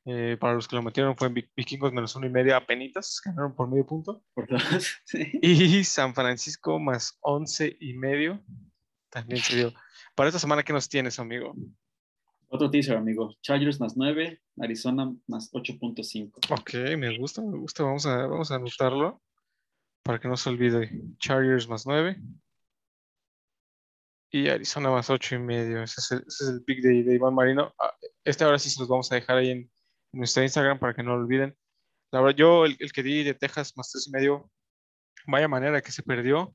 Eh, 0.09 0.37
para 0.39 0.55
los 0.55 0.69
que 0.69 0.77
lo 0.77 0.83
metieron 0.83 1.17
fue 1.17 1.27
en 1.27 1.35
Vi- 1.35 1.51
Vikingos 1.57 1.93
menos 1.93 2.15
uno 2.15 2.27
y 2.27 2.31
medio 2.31 2.55
apenitas, 2.57 3.21
ganaron 3.25 3.57
por 3.57 3.69
medio 3.69 3.85
punto. 3.87 4.23
por. 4.35 4.47
Sí. 5.05 5.33
Y 5.43 5.83
San 5.83 6.15
Francisco 6.15 6.79
más 6.79 7.19
once 7.21 7.77
y 7.81 7.95
medio, 7.95 8.41
también 9.11 9.41
se 9.43 9.57
dio. 9.57 9.73
Para 10.15 10.29
esta 10.29 10.39
semana, 10.39 10.63
¿qué 10.63 10.73
nos 10.73 10.89
tienes, 10.89 11.19
amigo? 11.19 11.55
Otro 12.49 12.71
teaser, 12.71 12.97
amigo. 12.97 13.35
Chargers 13.43 13.81
más 13.81 13.97
9, 13.97 14.41
Arizona 14.61 15.13
más 15.27 15.51
8.5. 15.53 16.53
Ok, 16.53 16.97
me 16.97 17.19
gusta, 17.19 17.43
me 17.43 17.59
gusta. 17.59 17.83
Vamos 17.83 18.07
a, 18.07 18.27
vamos 18.27 18.51
a 18.51 18.57
anotarlo 18.57 19.21
para 20.03 20.21
que 20.21 20.29
no 20.29 20.37
se 20.37 20.51
olvide. 20.51 20.91
Chargers 21.19 21.69
más 21.69 21.87
9 21.87 22.17
y 24.31 24.49
Arizona 24.49 24.91
más 24.91 25.11
8 25.11 25.35
y 25.35 25.39
medio. 25.39 25.83
Ese 25.83 26.01
es 26.01 26.13
el, 26.13 26.19
ese 26.27 26.45
es 26.45 26.51
el 26.51 26.63
pick 26.65 26.83
de, 26.83 27.03
de 27.03 27.15
Iván 27.15 27.35
Marino. 27.35 27.75
Ah, 27.79 27.93
Este 28.25 28.45
ahora 28.45 28.59
sí 28.59 28.71
se 28.71 28.81
los 28.81 28.89
vamos 28.89 29.11
a 29.11 29.17
dejar 29.17 29.39
ahí 29.39 29.51
en, 29.51 29.59
en 29.59 29.71
nuestro 30.13 30.43
Instagram 30.43 30.79
para 30.79 30.95
que 30.95 31.03
no 31.03 31.17
lo 31.17 31.23
olviden. 31.23 31.57
La 32.13 32.21
verdad, 32.21 32.37
yo 32.37 32.65
el, 32.65 32.77
el 32.79 32.93
que 32.93 33.03
di 33.03 33.25
de 33.25 33.35
Texas 33.35 33.73
más 33.77 33.91
3 33.91 34.07
y 34.07 34.11
medio, 34.13 34.51
vaya 35.27 35.49
manera 35.49 35.81
que 35.81 35.91
se 35.91 36.03
perdió. 36.03 36.55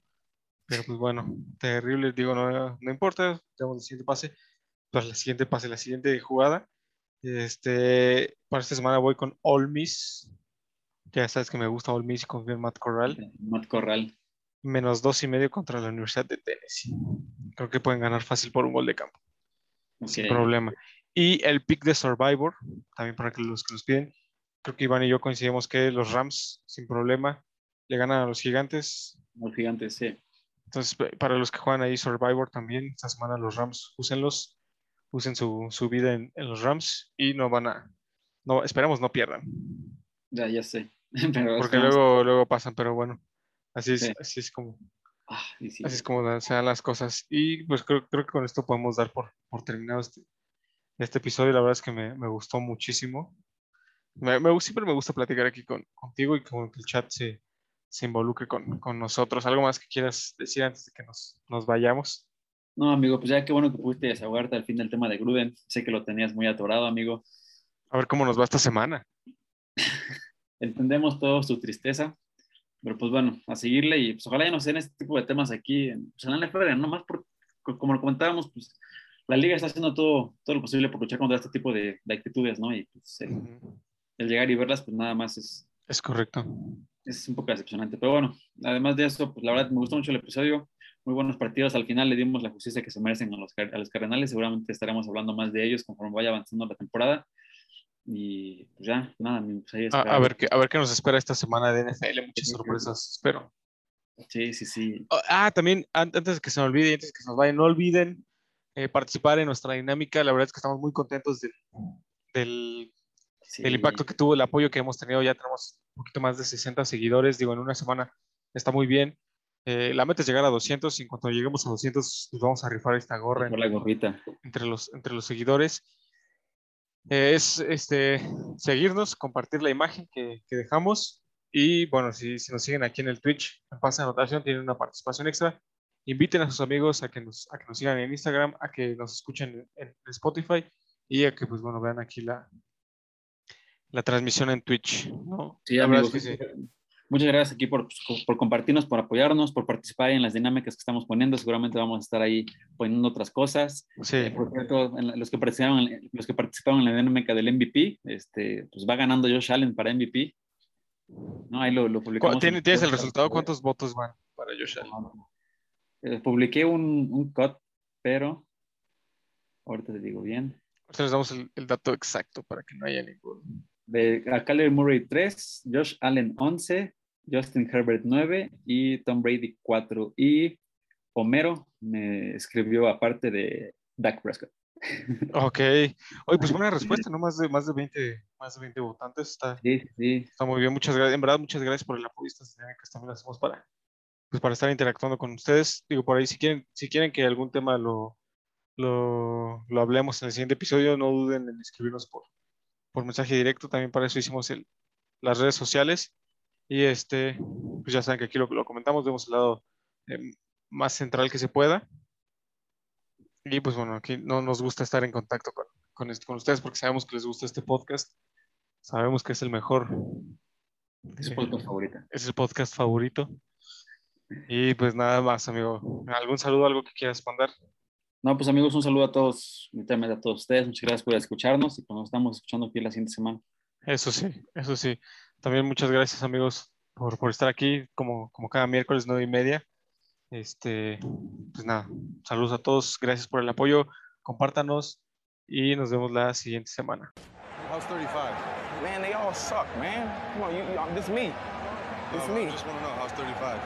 Pero 0.67 0.83
pues 0.85 0.97
bueno, 0.97 1.35
terrible. 1.59 2.13
Digo, 2.13 2.33
no, 2.33 2.77
no 2.79 2.91
importa. 2.91 3.41
Tenemos 3.57 3.77
el 3.77 3.81
siguiente 3.81 4.05
pase. 4.05 4.33
Para 4.91 5.05
la 5.05 5.15
siguiente 5.15 5.45
pase, 5.45 5.67
la 5.69 5.77
siguiente 5.77 6.19
jugada. 6.19 6.67
Este, 7.23 8.37
para 8.49 8.61
esta 8.61 8.75
semana 8.75 8.97
voy 8.97 9.15
con 9.15 9.37
All 9.41 9.69
Miss. 9.69 10.29
Ya 11.13 11.27
sabes 11.27 11.49
que 11.49 11.57
me 11.57 11.67
gusta 11.67 11.93
All 11.93 12.03
Miss 12.03 12.23
y 12.23 12.25
confío 12.25 12.53
en 12.55 12.61
Matt 12.61 12.77
Corral. 12.79 13.31
Matt 13.39 13.67
Corral. 13.67 14.17
Menos 14.63 15.01
dos 15.01 15.23
y 15.23 15.27
medio 15.27 15.49
contra 15.49 15.79
la 15.81 15.89
Universidad 15.89 16.25
de 16.25 16.37
Tennessee. 16.37 16.93
Creo 17.55 17.69
que 17.69 17.79
pueden 17.79 17.99
ganar 18.01 18.21
fácil 18.21 18.51
por 18.51 18.65
un 18.65 18.73
gol 18.73 18.85
de 18.85 18.95
campo, 18.95 19.19
sin 20.05 20.27
problema. 20.27 20.73
Y 21.13 21.43
el 21.45 21.65
pick 21.65 21.83
de 21.83 21.95
Survivor, 21.95 22.55
también 22.95 23.15
para 23.15 23.31
que 23.31 23.41
los 23.41 23.63
que 23.63 23.73
nos 23.73 23.83
piden. 23.83 24.13
Creo 24.63 24.77
que 24.77 24.83
Iván 24.83 25.03
y 25.03 25.09
yo 25.09 25.19
coincidimos 25.19 25.67
que 25.67 25.89
los 25.91 26.11
Rams, 26.13 26.63
sin 26.67 26.87
problema, 26.87 27.43
le 27.87 27.97
ganan 27.97 28.21
a 28.21 28.25
los 28.27 28.39
Gigantes. 28.41 29.19
Los 29.35 29.55
gigantes, 29.55 29.95
sí. 29.95 30.17
Entonces, 30.65 30.95
pa- 30.95 31.09
para 31.17 31.35
los 31.37 31.49
que 31.51 31.57
juegan 31.57 31.81
ahí 31.81 31.97
Survivor 31.97 32.49
también, 32.49 32.87
esta 32.89 33.09
semana 33.09 33.37
los 33.37 33.55
Rams, 33.55 33.93
úsenlos, 33.97 34.57
usen 35.11 35.35
su, 35.35 35.67
su 35.69 35.89
vida 35.89 36.13
en, 36.13 36.31
en 36.35 36.49
los 36.49 36.61
Rams 36.61 37.13
y 37.17 37.33
no 37.33 37.49
van 37.49 37.67
a, 37.67 37.91
no, 38.45 38.63
esperemos 38.63 38.99
no 38.99 39.11
pierdan, 39.11 39.43
Ya, 40.31 40.47
ya 40.47 40.63
sé. 40.63 40.91
Pero 41.33 41.57
porque 41.57 41.77
luego, 41.77 42.23
luego 42.23 42.45
pasan, 42.47 42.73
pero 42.73 42.93
bueno, 42.93 43.21
así 43.73 43.93
es, 43.93 44.01
Sí. 44.01 44.13
así 44.19 44.39
es 44.39 44.51
como, 44.51 44.79
Ah, 45.27 45.43
sí. 45.59 45.83
así 45.83 45.95
es 45.95 46.03
como 46.03 46.39
se 46.41 46.53
dan 46.53 46.65
las 46.65 46.81
cosas. 46.81 47.25
Y 47.29 47.63
pues 47.65 47.83
creo, 47.83 48.07
creo 48.07 48.25
que 48.25 48.31
con 48.31 48.43
esto 48.45 48.65
podemos 48.65 48.95
dar 48.97 49.11
por, 49.13 49.33
por 49.49 49.63
terminado 49.63 49.99
este, 50.01 50.21
este 50.97 51.19
episodio. 51.19 51.53
La 51.53 51.59
verdad 51.61 51.73
es 51.73 51.81
que 51.81 51.91
me, 51.91 52.15
me 52.15 52.27
gustó 52.27 52.59
muchísimo. 52.59 53.33
Me, 54.15 54.39
me, 54.41 54.59
siempre 54.59 54.85
me 54.85 54.91
gusta 54.93 55.13
platicar 55.13 55.45
aquí 55.45 55.63
con, 55.63 55.85
contigo 55.95 56.35
y 56.35 56.43
con 56.43 56.69
que 56.69 56.79
el 56.79 56.85
chat 56.85 57.05
se, 57.09 57.41
se 57.89 58.05
involucre 58.07 58.45
con, 58.47 58.79
con 58.79 58.99
nosotros. 58.99 59.45
¿Algo 59.45 59.61
más 59.61 59.79
que 59.79 59.87
quieras 59.87 60.35
decir 60.37 60.63
antes 60.63 60.85
de 60.85 60.91
que 60.93 61.03
nos, 61.03 61.37
nos 61.47 61.65
vayamos? 61.65 62.27
No, 62.75 62.91
amigo, 62.91 63.19
pues 63.19 63.29
ya 63.29 63.43
qué 63.43 63.51
bueno 63.53 63.71
que 63.71 63.77
pudiste 63.77 64.07
desahogarte 64.07 64.55
al 64.55 64.63
fin 64.63 64.77
del 64.77 64.89
tema 64.89 65.09
de 65.09 65.17
Gruden. 65.17 65.55
Sé 65.67 65.83
que 65.83 65.91
lo 65.91 66.03
tenías 66.03 66.33
muy 66.33 66.47
atorado, 66.47 66.85
amigo. 66.85 67.23
A 67.89 67.97
ver 67.97 68.07
cómo 68.07 68.25
nos 68.25 68.39
va 68.39 68.45
esta 68.45 68.59
semana. 68.59 69.05
Entendemos 70.59 71.19
todos 71.19 71.47
tu 71.47 71.59
tristeza, 71.59 72.15
pero 72.81 72.97
pues 72.97 73.11
bueno, 73.11 73.39
a 73.47 73.55
seguirle 73.55 73.97
y 73.97 74.13
pues 74.13 74.27
ojalá 74.27 74.45
ya 74.45 74.51
no 74.51 74.59
sean 74.59 74.77
este 74.77 74.93
tipo 74.97 75.17
de 75.17 75.25
temas 75.25 75.51
aquí 75.51 75.89
en, 75.89 76.11
pues, 76.11 76.23
en 76.23 76.39
la 76.39 76.47
NFL, 76.47 76.79
no 76.79 76.87
más 76.87 77.03
por, 77.03 77.25
como 77.63 77.93
lo 77.93 77.99
comentábamos, 77.99 78.49
pues 78.51 78.73
la 79.27 79.37
liga 79.37 79.55
está 79.55 79.67
haciendo 79.67 79.93
todo, 79.93 80.35
todo 80.43 80.55
lo 80.55 80.61
posible 80.61 80.89
por 80.89 81.01
luchar 81.01 81.19
contra 81.19 81.37
este 81.37 81.49
tipo 81.49 81.73
de, 81.73 81.99
de 82.03 82.13
actitudes, 82.13 82.59
¿no? 82.59 82.75
Y 82.75 82.85
pues 82.85 83.21
el, 83.21 83.41
el, 84.17 84.27
llegar 84.27 84.49
y 84.49 84.55
verlas, 84.55 84.81
pues 84.81 84.95
nada 84.95 85.15
más 85.15 85.37
es... 85.37 85.67
Es 85.87 86.01
correcto. 86.01 86.45
Es 87.03 87.27
un 87.27 87.35
poco 87.35 87.51
decepcionante, 87.51 87.97
pero 87.97 88.13
bueno, 88.13 88.35
además 88.63 88.95
de 88.95 89.05
eso, 89.05 89.33
pues 89.33 89.43
la 89.43 89.53
verdad 89.53 89.71
me 89.71 89.77
gustó 89.77 89.95
mucho 89.95 90.11
el 90.11 90.17
episodio, 90.17 90.69
muy 91.05 91.15
buenos 91.15 91.37
partidos, 91.37 91.75
al 91.75 91.85
final 91.85 92.09
le 92.09 92.15
dimos 92.15 92.43
la 92.43 92.49
justicia 92.49 92.81
que 92.81 92.91
se 92.91 93.01
merecen 93.01 93.33
a 93.33 93.37
los, 93.37 93.53
a 93.57 93.77
los 93.77 93.89
Cardenales, 93.89 94.29
seguramente 94.29 94.71
estaremos 94.71 95.07
hablando 95.07 95.35
más 95.35 95.51
de 95.51 95.65
ellos 95.65 95.83
conforme 95.83 96.15
vaya 96.15 96.29
avanzando 96.29 96.65
la 96.65 96.75
temporada. 96.75 97.27
Y 98.05 98.65
pues 98.75 98.87
ya, 98.87 99.13
nada, 99.19 99.45
pues 99.69 99.93
a, 99.93 100.01
a, 100.01 100.19
ver 100.19 100.35
qué, 100.35 100.47
a 100.49 100.57
ver 100.57 100.69
qué 100.69 100.79
nos 100.79 100.91
espera 100.91 101.17
esta 101.17 101.35
semana 101.35 101.71
de 101.71 101.83
NFL, 101.83 102.25
muchas 102.25 102.47
sí, 102.47 102.51
sorpresas, 102.51 103.11
espero. 103.11 103.51
Sí, 104.29 104.53
sí, 104.53 104.65
sí. 104.65 105.07
Ah, 105.27 105.51
también, 105.53 105.85
antes 105.93 106.35
de 106.35 106.39
que 106.39 106.49
se 106.49 106.59
me 106.59 106.67
olvide, 106.67 106.93
antes 106.93 107.11
que 107.11 107.21
se 107.21 107.29
nos 107.29 107.37
vaya, 107.37 107.53
no 107.53 107.63
olviden 107.63 108.25
eh, 108.75 108.89
participar 108.89 109.39
en 109.39 109.45
nuestra 109.45 109.73
dinámica. 109.73 110.23
La 110.23 110.31
verdad 110.31 110.45
es 110.45 110.53
que 110.53 110.59
estamos 110.59 110.79
muy 110.79 110.91
contentos 110.91 111.39
del, 111.39 111.51
del, 112.33 112.93
sí. 113.41 113.63
del, 113.63 113.75
impacto 113.75 114.05
que 114.05 114.13
tuvo, 114.13 114.33
el 114.33 114.41
apoyo 114.41 114.69
que 114.69 114.79
hemos 114.79 114.97
tenido. 114.97 115.21
Ya 115.21 115.35
tenemos 115.35 115.79
un 115.95 116.03
poquito 116.03 116.21
más 116.21 116.37
de 116.37 116.43
60 116.43 116.85
seguidores. 116.85 117.37
Digo, 117.37 117.53
en 117.53 117.59
una 117.59 117.75
semana 117.75 118.13
está 118.53 118.71
muy 118.71 118.87
bien. 118.87 119.17
Eh, 119.65 119.93
la 119.93 120.05
meta 120.05 120.21
es 120.21 120.27
llegar 120.27 120.43
a 120.45 120.49
200 120.49 120.99
y 120.99 121.03
en 121.03 121.07
cuanto 121.07 121.29
lleguemos 121.29 121.65
a 121.65 121.69
200, 121.69 122.29
pues 122.31 122.41
vamos 122.41 122.63
a 122.63 122.69
rifar 122.69 122.95
esta 122.95 123.17
gorra. 123.17 123.49
la 123.49 123.67
gorrita. 123.67 124.21
Entre 124.43 124.65
los, 124.65 124.93
entre 124.93 125.13
los 125.13 125.25
seguidores. 125.25 125.83
Eh, 127.09 127.33
es 127.35 127.59
este, 127.59 128.21
seguirnos, 128.57 129.15
compartir 129.15 129.61
la 129.61 129.69
imagen 129.69 130.07
que, 130.11 130.41
que 130.47 130.55
dejamos. 130.55 131.23
Y 131.51 131.85
bueno, 131.87 132.13
si, 132.13 132.39
si, 132.39 132.51
nos 132.51 132.63
siguen 132.63 132.83
aquí 132.83 133.01
en 133.01 133.09
el 133.09 133.19
Twitch, 133.19 133.63
en 133.71 133.79
pase 133.79 134.01
de 134.01 134.07
anotación, 134.07 134.43
tienen 134.43 134.63
una 134.63 134.77
participación 134.77 135.27
extra 135.27 135.61
inviten 136.05 136.41
a 136.41 136.49
sus 136.49 136.61
amigos 136.61 137.03
a 137.03 137.09
que 137.09 137.21
nos, 137.21 137.47
a 137.51 137.57
que 137.57 137.65
nos 137.67 137.77
sigan 137.77 137.99
en 137.99 138.11
Instagram, 138.11 138.55
a 138.59 138.71
que 138.71 138.95
nos 138.95 139.13
escuchen 139.13 139.67
en, 139.75 139.87
en 139.87 139.95
Spotify 140.07 140.65
y 141.07 141.25
a 141.25 141.35
que, 141.35 141.45
pues 141.47 141.61
bueno, 141.61 141.81
vean 141.81 141.99
aquí 141.99 142.21
la, 142.21 142.49
la 143.89 144.03
transmisión 144.03 144.49
en 144.49 144.61
Twitch. 144.61 145.09
¿no? 145.09 145.61
Sí, 145.65 145.79
amigos, 145.79 146.11
sí. 146.11 146.37
Muchas 147.11 147.27
gracias 147.27 147.55
aquí 147.55 147.67
por, 147.67 147.89
por, 148.25 148.37
compartirnos, 148.37 148.85
por 148.85 148.97
apoyarnos, 148.97 149.51
por 149.51 149.65
participar 149.65 150.11
en 150.11 150.21
las 150.21 150.31
dinámicas 150.31 150.77
que 150.77 150.79
estamos 150.79 151.05
poniendo. 151.05 151.37
Seguramente 151.37 151.77
vamos 151.77 151.97
a 151.97 151.99
estar 151.99 152.21
ahí 152.21 152.45
poniendo 152.77 153.05
otras 153.09 153.29
cosas. 153.29 153.85
Sí. 154.01 154.15
Eh, 154.15 154.31
por 154.31 154.49
cierto, 154.49 154.93
la, 154.97 155.17
los, 155.17 155.29
que 155.29 155.37
participaron, 155.37 155.89
los 156.13 156.25
que 156.25 156.33
participaron 156.33 156.79
en 156.79 156.85
la 156.85 156.95
dinámica 156.95 157.33
del 157.33 157.51
MVP, 157.51 157.99
este, 158.05 158.65
pues 158.71 158.85
va 158.89 158.95
ganando 158.95 159.27
Josh 159.27 159.51
Allen 159.51 159.75
para 159.75 159.93
MVP. 159.93 160.33
No, 161.49 161.61
ahí 161.61 161.73
lo, 161.73 161.89
lo 161.89 162.01
publicamos. 162.01 162.39
¿Tienes, 162.39 162.63
¿Tienes 162.63 162.81
el 162.83 162.91
resultado? 162.91 163.29
¿Cuántos 163.29 163.61
votos 163.61 163.93
van 163.93 164.11
para 164.33 164.53
Josh 164.57 164.79
Allen? 164.79 165.11
Eh, 166.03 166.21
publiqué 166.21 166.63
un, 166.63 167.09
un 167.11 167.33
cut, 167.33 167.57
pero 168.01 168.45
ahorita 169.65 169.91
te 169.91 169.99
digo 169.99 170.21
bien. 170.21 170.57
Ahorita 170.87 171.03
les 171.03 171.11
damos 171.11 171.31
el, 171.31 171.51
el, 171.55 171.67
dato 171.67 171.91
exacto 171.91 172.41
para 172.43 172.63
que 172.63 172.73
no 172.77 172.85
haya 172.85 173.03
ningún. 173.03 173.67
De 173.85 174.23
a 174.31 174.45
Kyler 174.45 174.71
Murray 174.71 175.05
3, 175.05 175.63
Josh 175.73 175.97
Allen 175.99 176.33
11, 176.37 176.95
Justin 177.29 177.69
Herbert 177.71 178.03
9 178.05 178.51
y 178.65 179.03
Tom 179.03 179.21
Brady 179.21 179.57
4. 179.61 180.13
Y 180.17 180.59
Homero 181.13 181.67
me 181.79 182.35
escribió 182.35 182.87
aparte 182.87 183.31
de 183.31 183.75
Dak 183.97 184.21
Prescott. 184.21 184.51
Ok. 185.33 185.59
Oye, 186.25 186.37
pues 186.39 186.51
buena 186.51 186.71
respuesta, 186.71 187.09
¿no? 187.09 187.19
Más 187.19 187.37
de, 187.37 187.49
más 187.49 187.67
de 187.67 187.73
20, 187.73 188.23
más 188.39 188.55
de 188.55 188.61
20 188.61 188.79
votantes. 188.79 189.29
Está, 189.29 189.57
sí, 189.57 189.83
sí. 189.97 190.25
Está 190.27 190.45
muy 190.45 190.59
bien. 190.59 190.73
Muchas 190.73 190.95
gracias. 190.95 191.13
En 191.13 191.21
verdad, 191.21 191.39
muchas 191.39 191.61
gracias 191.61 191.83
por 191.83 191.97
el 191.97 192.05
apoyo. 192.05 192.27
Estas 192.27 192.55
dinámicas 192.55 192.89
también 192.89 193.09
las 193.09 193.19
hacemos 193.19 193.39
para, 193.39 193.65
pues 194.29 194.41
para 194.41 194.53
estar 194.53 194.71
interactuando 194.71 195.17
con 195.17 195.31
ustedes. 195.33 195.85
Digo, 195.89 196.03
por 196.03 196.17
ahí, 196.17 196.27
si 196.27 196.37
quieren, 196.37 196.65
si 196.73 196.89
quieren 196.89 197.11
que 197.11 197.23
algún 197.23 197.51
tema 197.51 197.77
lo, 197.77 198.17
lo, 198.77 199.65
lo 199.67 199.81
hablemos 199.81 200.21
en 200.21 200.27
el 200.27 200.31
siguiente 200.31 200.55
episodio, 200.55 200.97
no 200.97 201.11
duden 201.11 201.47
en 201.47 201.59
escribirnos 201.61 202.07
por, 202.07 202.23
por 202.91 203.05
mensaje 203.05 203.35
directo. 203.35 203.69
También 203.69 203.91
para 203.91 204.07
eso 204.07 204.19
hicimos 204.19 204.49
el, 204.49 204.65
las 205.21 205.39
redes 205.39 205.55
sociales. 205.55 206.13
Y 206.71 206.85
este, 206.85 207.37
pues 207.83 207.91
ya 207.91 208.01
saben 208.01 208.17
que 208.17 208.25
aquí 208.25 208.37
lo, 208.37 208.47
lo 208.47 208.63
comentamos, 208.63 209.03
vemos 209.03 209.27
el 209.27 209.33
lado 209.33 209.61
eh, 210.07 210.31
más 210.69 210.93
central 210.93 211.29
que 211.29 211.37
se 211.37 211.49
pueda. 211.49 211.85
Y 213.43 213.59
pues 213.59 213.75
bueno, 213.75 213.93
aquí 213.93 214.17
no 214.17 214.41
nos 214.41 214.61
gusta 214.61 214.85
estar 214.85 215.03
en 215.03 215.11
contacto 215.11 215.51
con, 215.51 215.65
con, 215.93 216.09
este, 216.09 216.25
con 216.25 216.37
ustedes 216.37 216.61
porque 216.61 216.77
sabemos 216.77 217.05
que 217.05 217.17
les 217.17 217.25
gusta 217.25 217.45
este 217.45 217.61
podcast. 217.61 218.15
Sabemos 218.79 219.21
que 219.21 219.33
es 219.33 219.41
el 219.41 219.49
mejor. 219.49 219.89
Es 221.17 221.27
el 221.27 221.35
podcast 221.35 221.65
favorito. 221.65 221.99
Es 222.09 222.25
el 222.27 222.33
podcast 222.33 222.73
favorito. 222.73 223.29
Y 224.47 224.73
pues 224.75 224.95
nada 224.95 225.21
más, 225.21 225.49
amigo. 225.49 226.05
¿Algún 226.07 226.37
saludo, 226.37 226.67
algo 226.67 226.83
que 226.83 226.93
quieras 226.93 227.21
mandar? 227.25 227.49
No, 228.23 228.37
pues 228.37 228.47
amigos, 228.47 228.73
un 228.75 228.83
saludo 228.83 229.03
a 229.03 229.11
todos, 229.11 229.69
a 229.73 230.21
todos 230.21 230.39
ustedes. 230.39 230.67
Muchas 230.67 230.83
gracias 230.83 231.03
por 231.03 231.15
escucharnos 231.15 231.77
y 231.79 231.81
pues 231.81 231.95
nos 231.97 232.07
estamos 232.07 232.37
escuchando 232.37 232.67
aquí 232.67 232.79
la 232.79 232.91
siguiente 232.91 233.11
semana. 233.11 233.41
Eso 233.85 234.09
sí, 234.09 234.27
eso 234.55 234.77
sí. 234.77 234.97
También 235.41 235.65
muchas 235.65 235.89
gracias, 235.89 236.21
amigos, 236.21 236.71
por, 236.93 237.17
por 237.17 237.31
estar 237.31 237.49
aquí 237.49 237.87
como, 237.95 238.29
como 238.31 238.47
cada 238.47 238.67
miércoles, 238.67 239.07
nueve 239.07 239.23
y 239.23 239.27
media. 239.27 239.63
Este, 240.29 240.99
pues 241.51 241.65
nada, 241.65 241.87
saludos 242.23 242.53
a 242.53 242.59
todos, 242.59 242.97
gracias 243.01 243.27
por 243.27 243.41
el 243.41 243.49
apoyo, 243.49 243.87
compártanos 244.21 245.01
y 245.47 245.75
nos 245.75 245.89
vemos 245.89 246.11
la 246.11 246.33
siguiente 246.35 246.71
semana. 246.71 247.11
How's 247.71 247.85
35? 247.87 248.13
Man, 248.83 249.01
they 249.01 249.13
all 249.13 249.33
suck, 249.33 249.65
man. 249.79 250.07
Come 250.33 250.43
on, 250.43 250.53
you, 250.53 250.61
you, 250.61 250.95
this 250.95 251.09
me. 251.09 251.33
This 252.11 252.23
Oh, 252.27 252.35
me. 252.35 252.45
I 252.45 252.51
just 252.51 252.65
want 252.67 252.77
to 252.77 252.83
know 252.83 252.93
how's 252.99 253.11
35. 253.13 253.59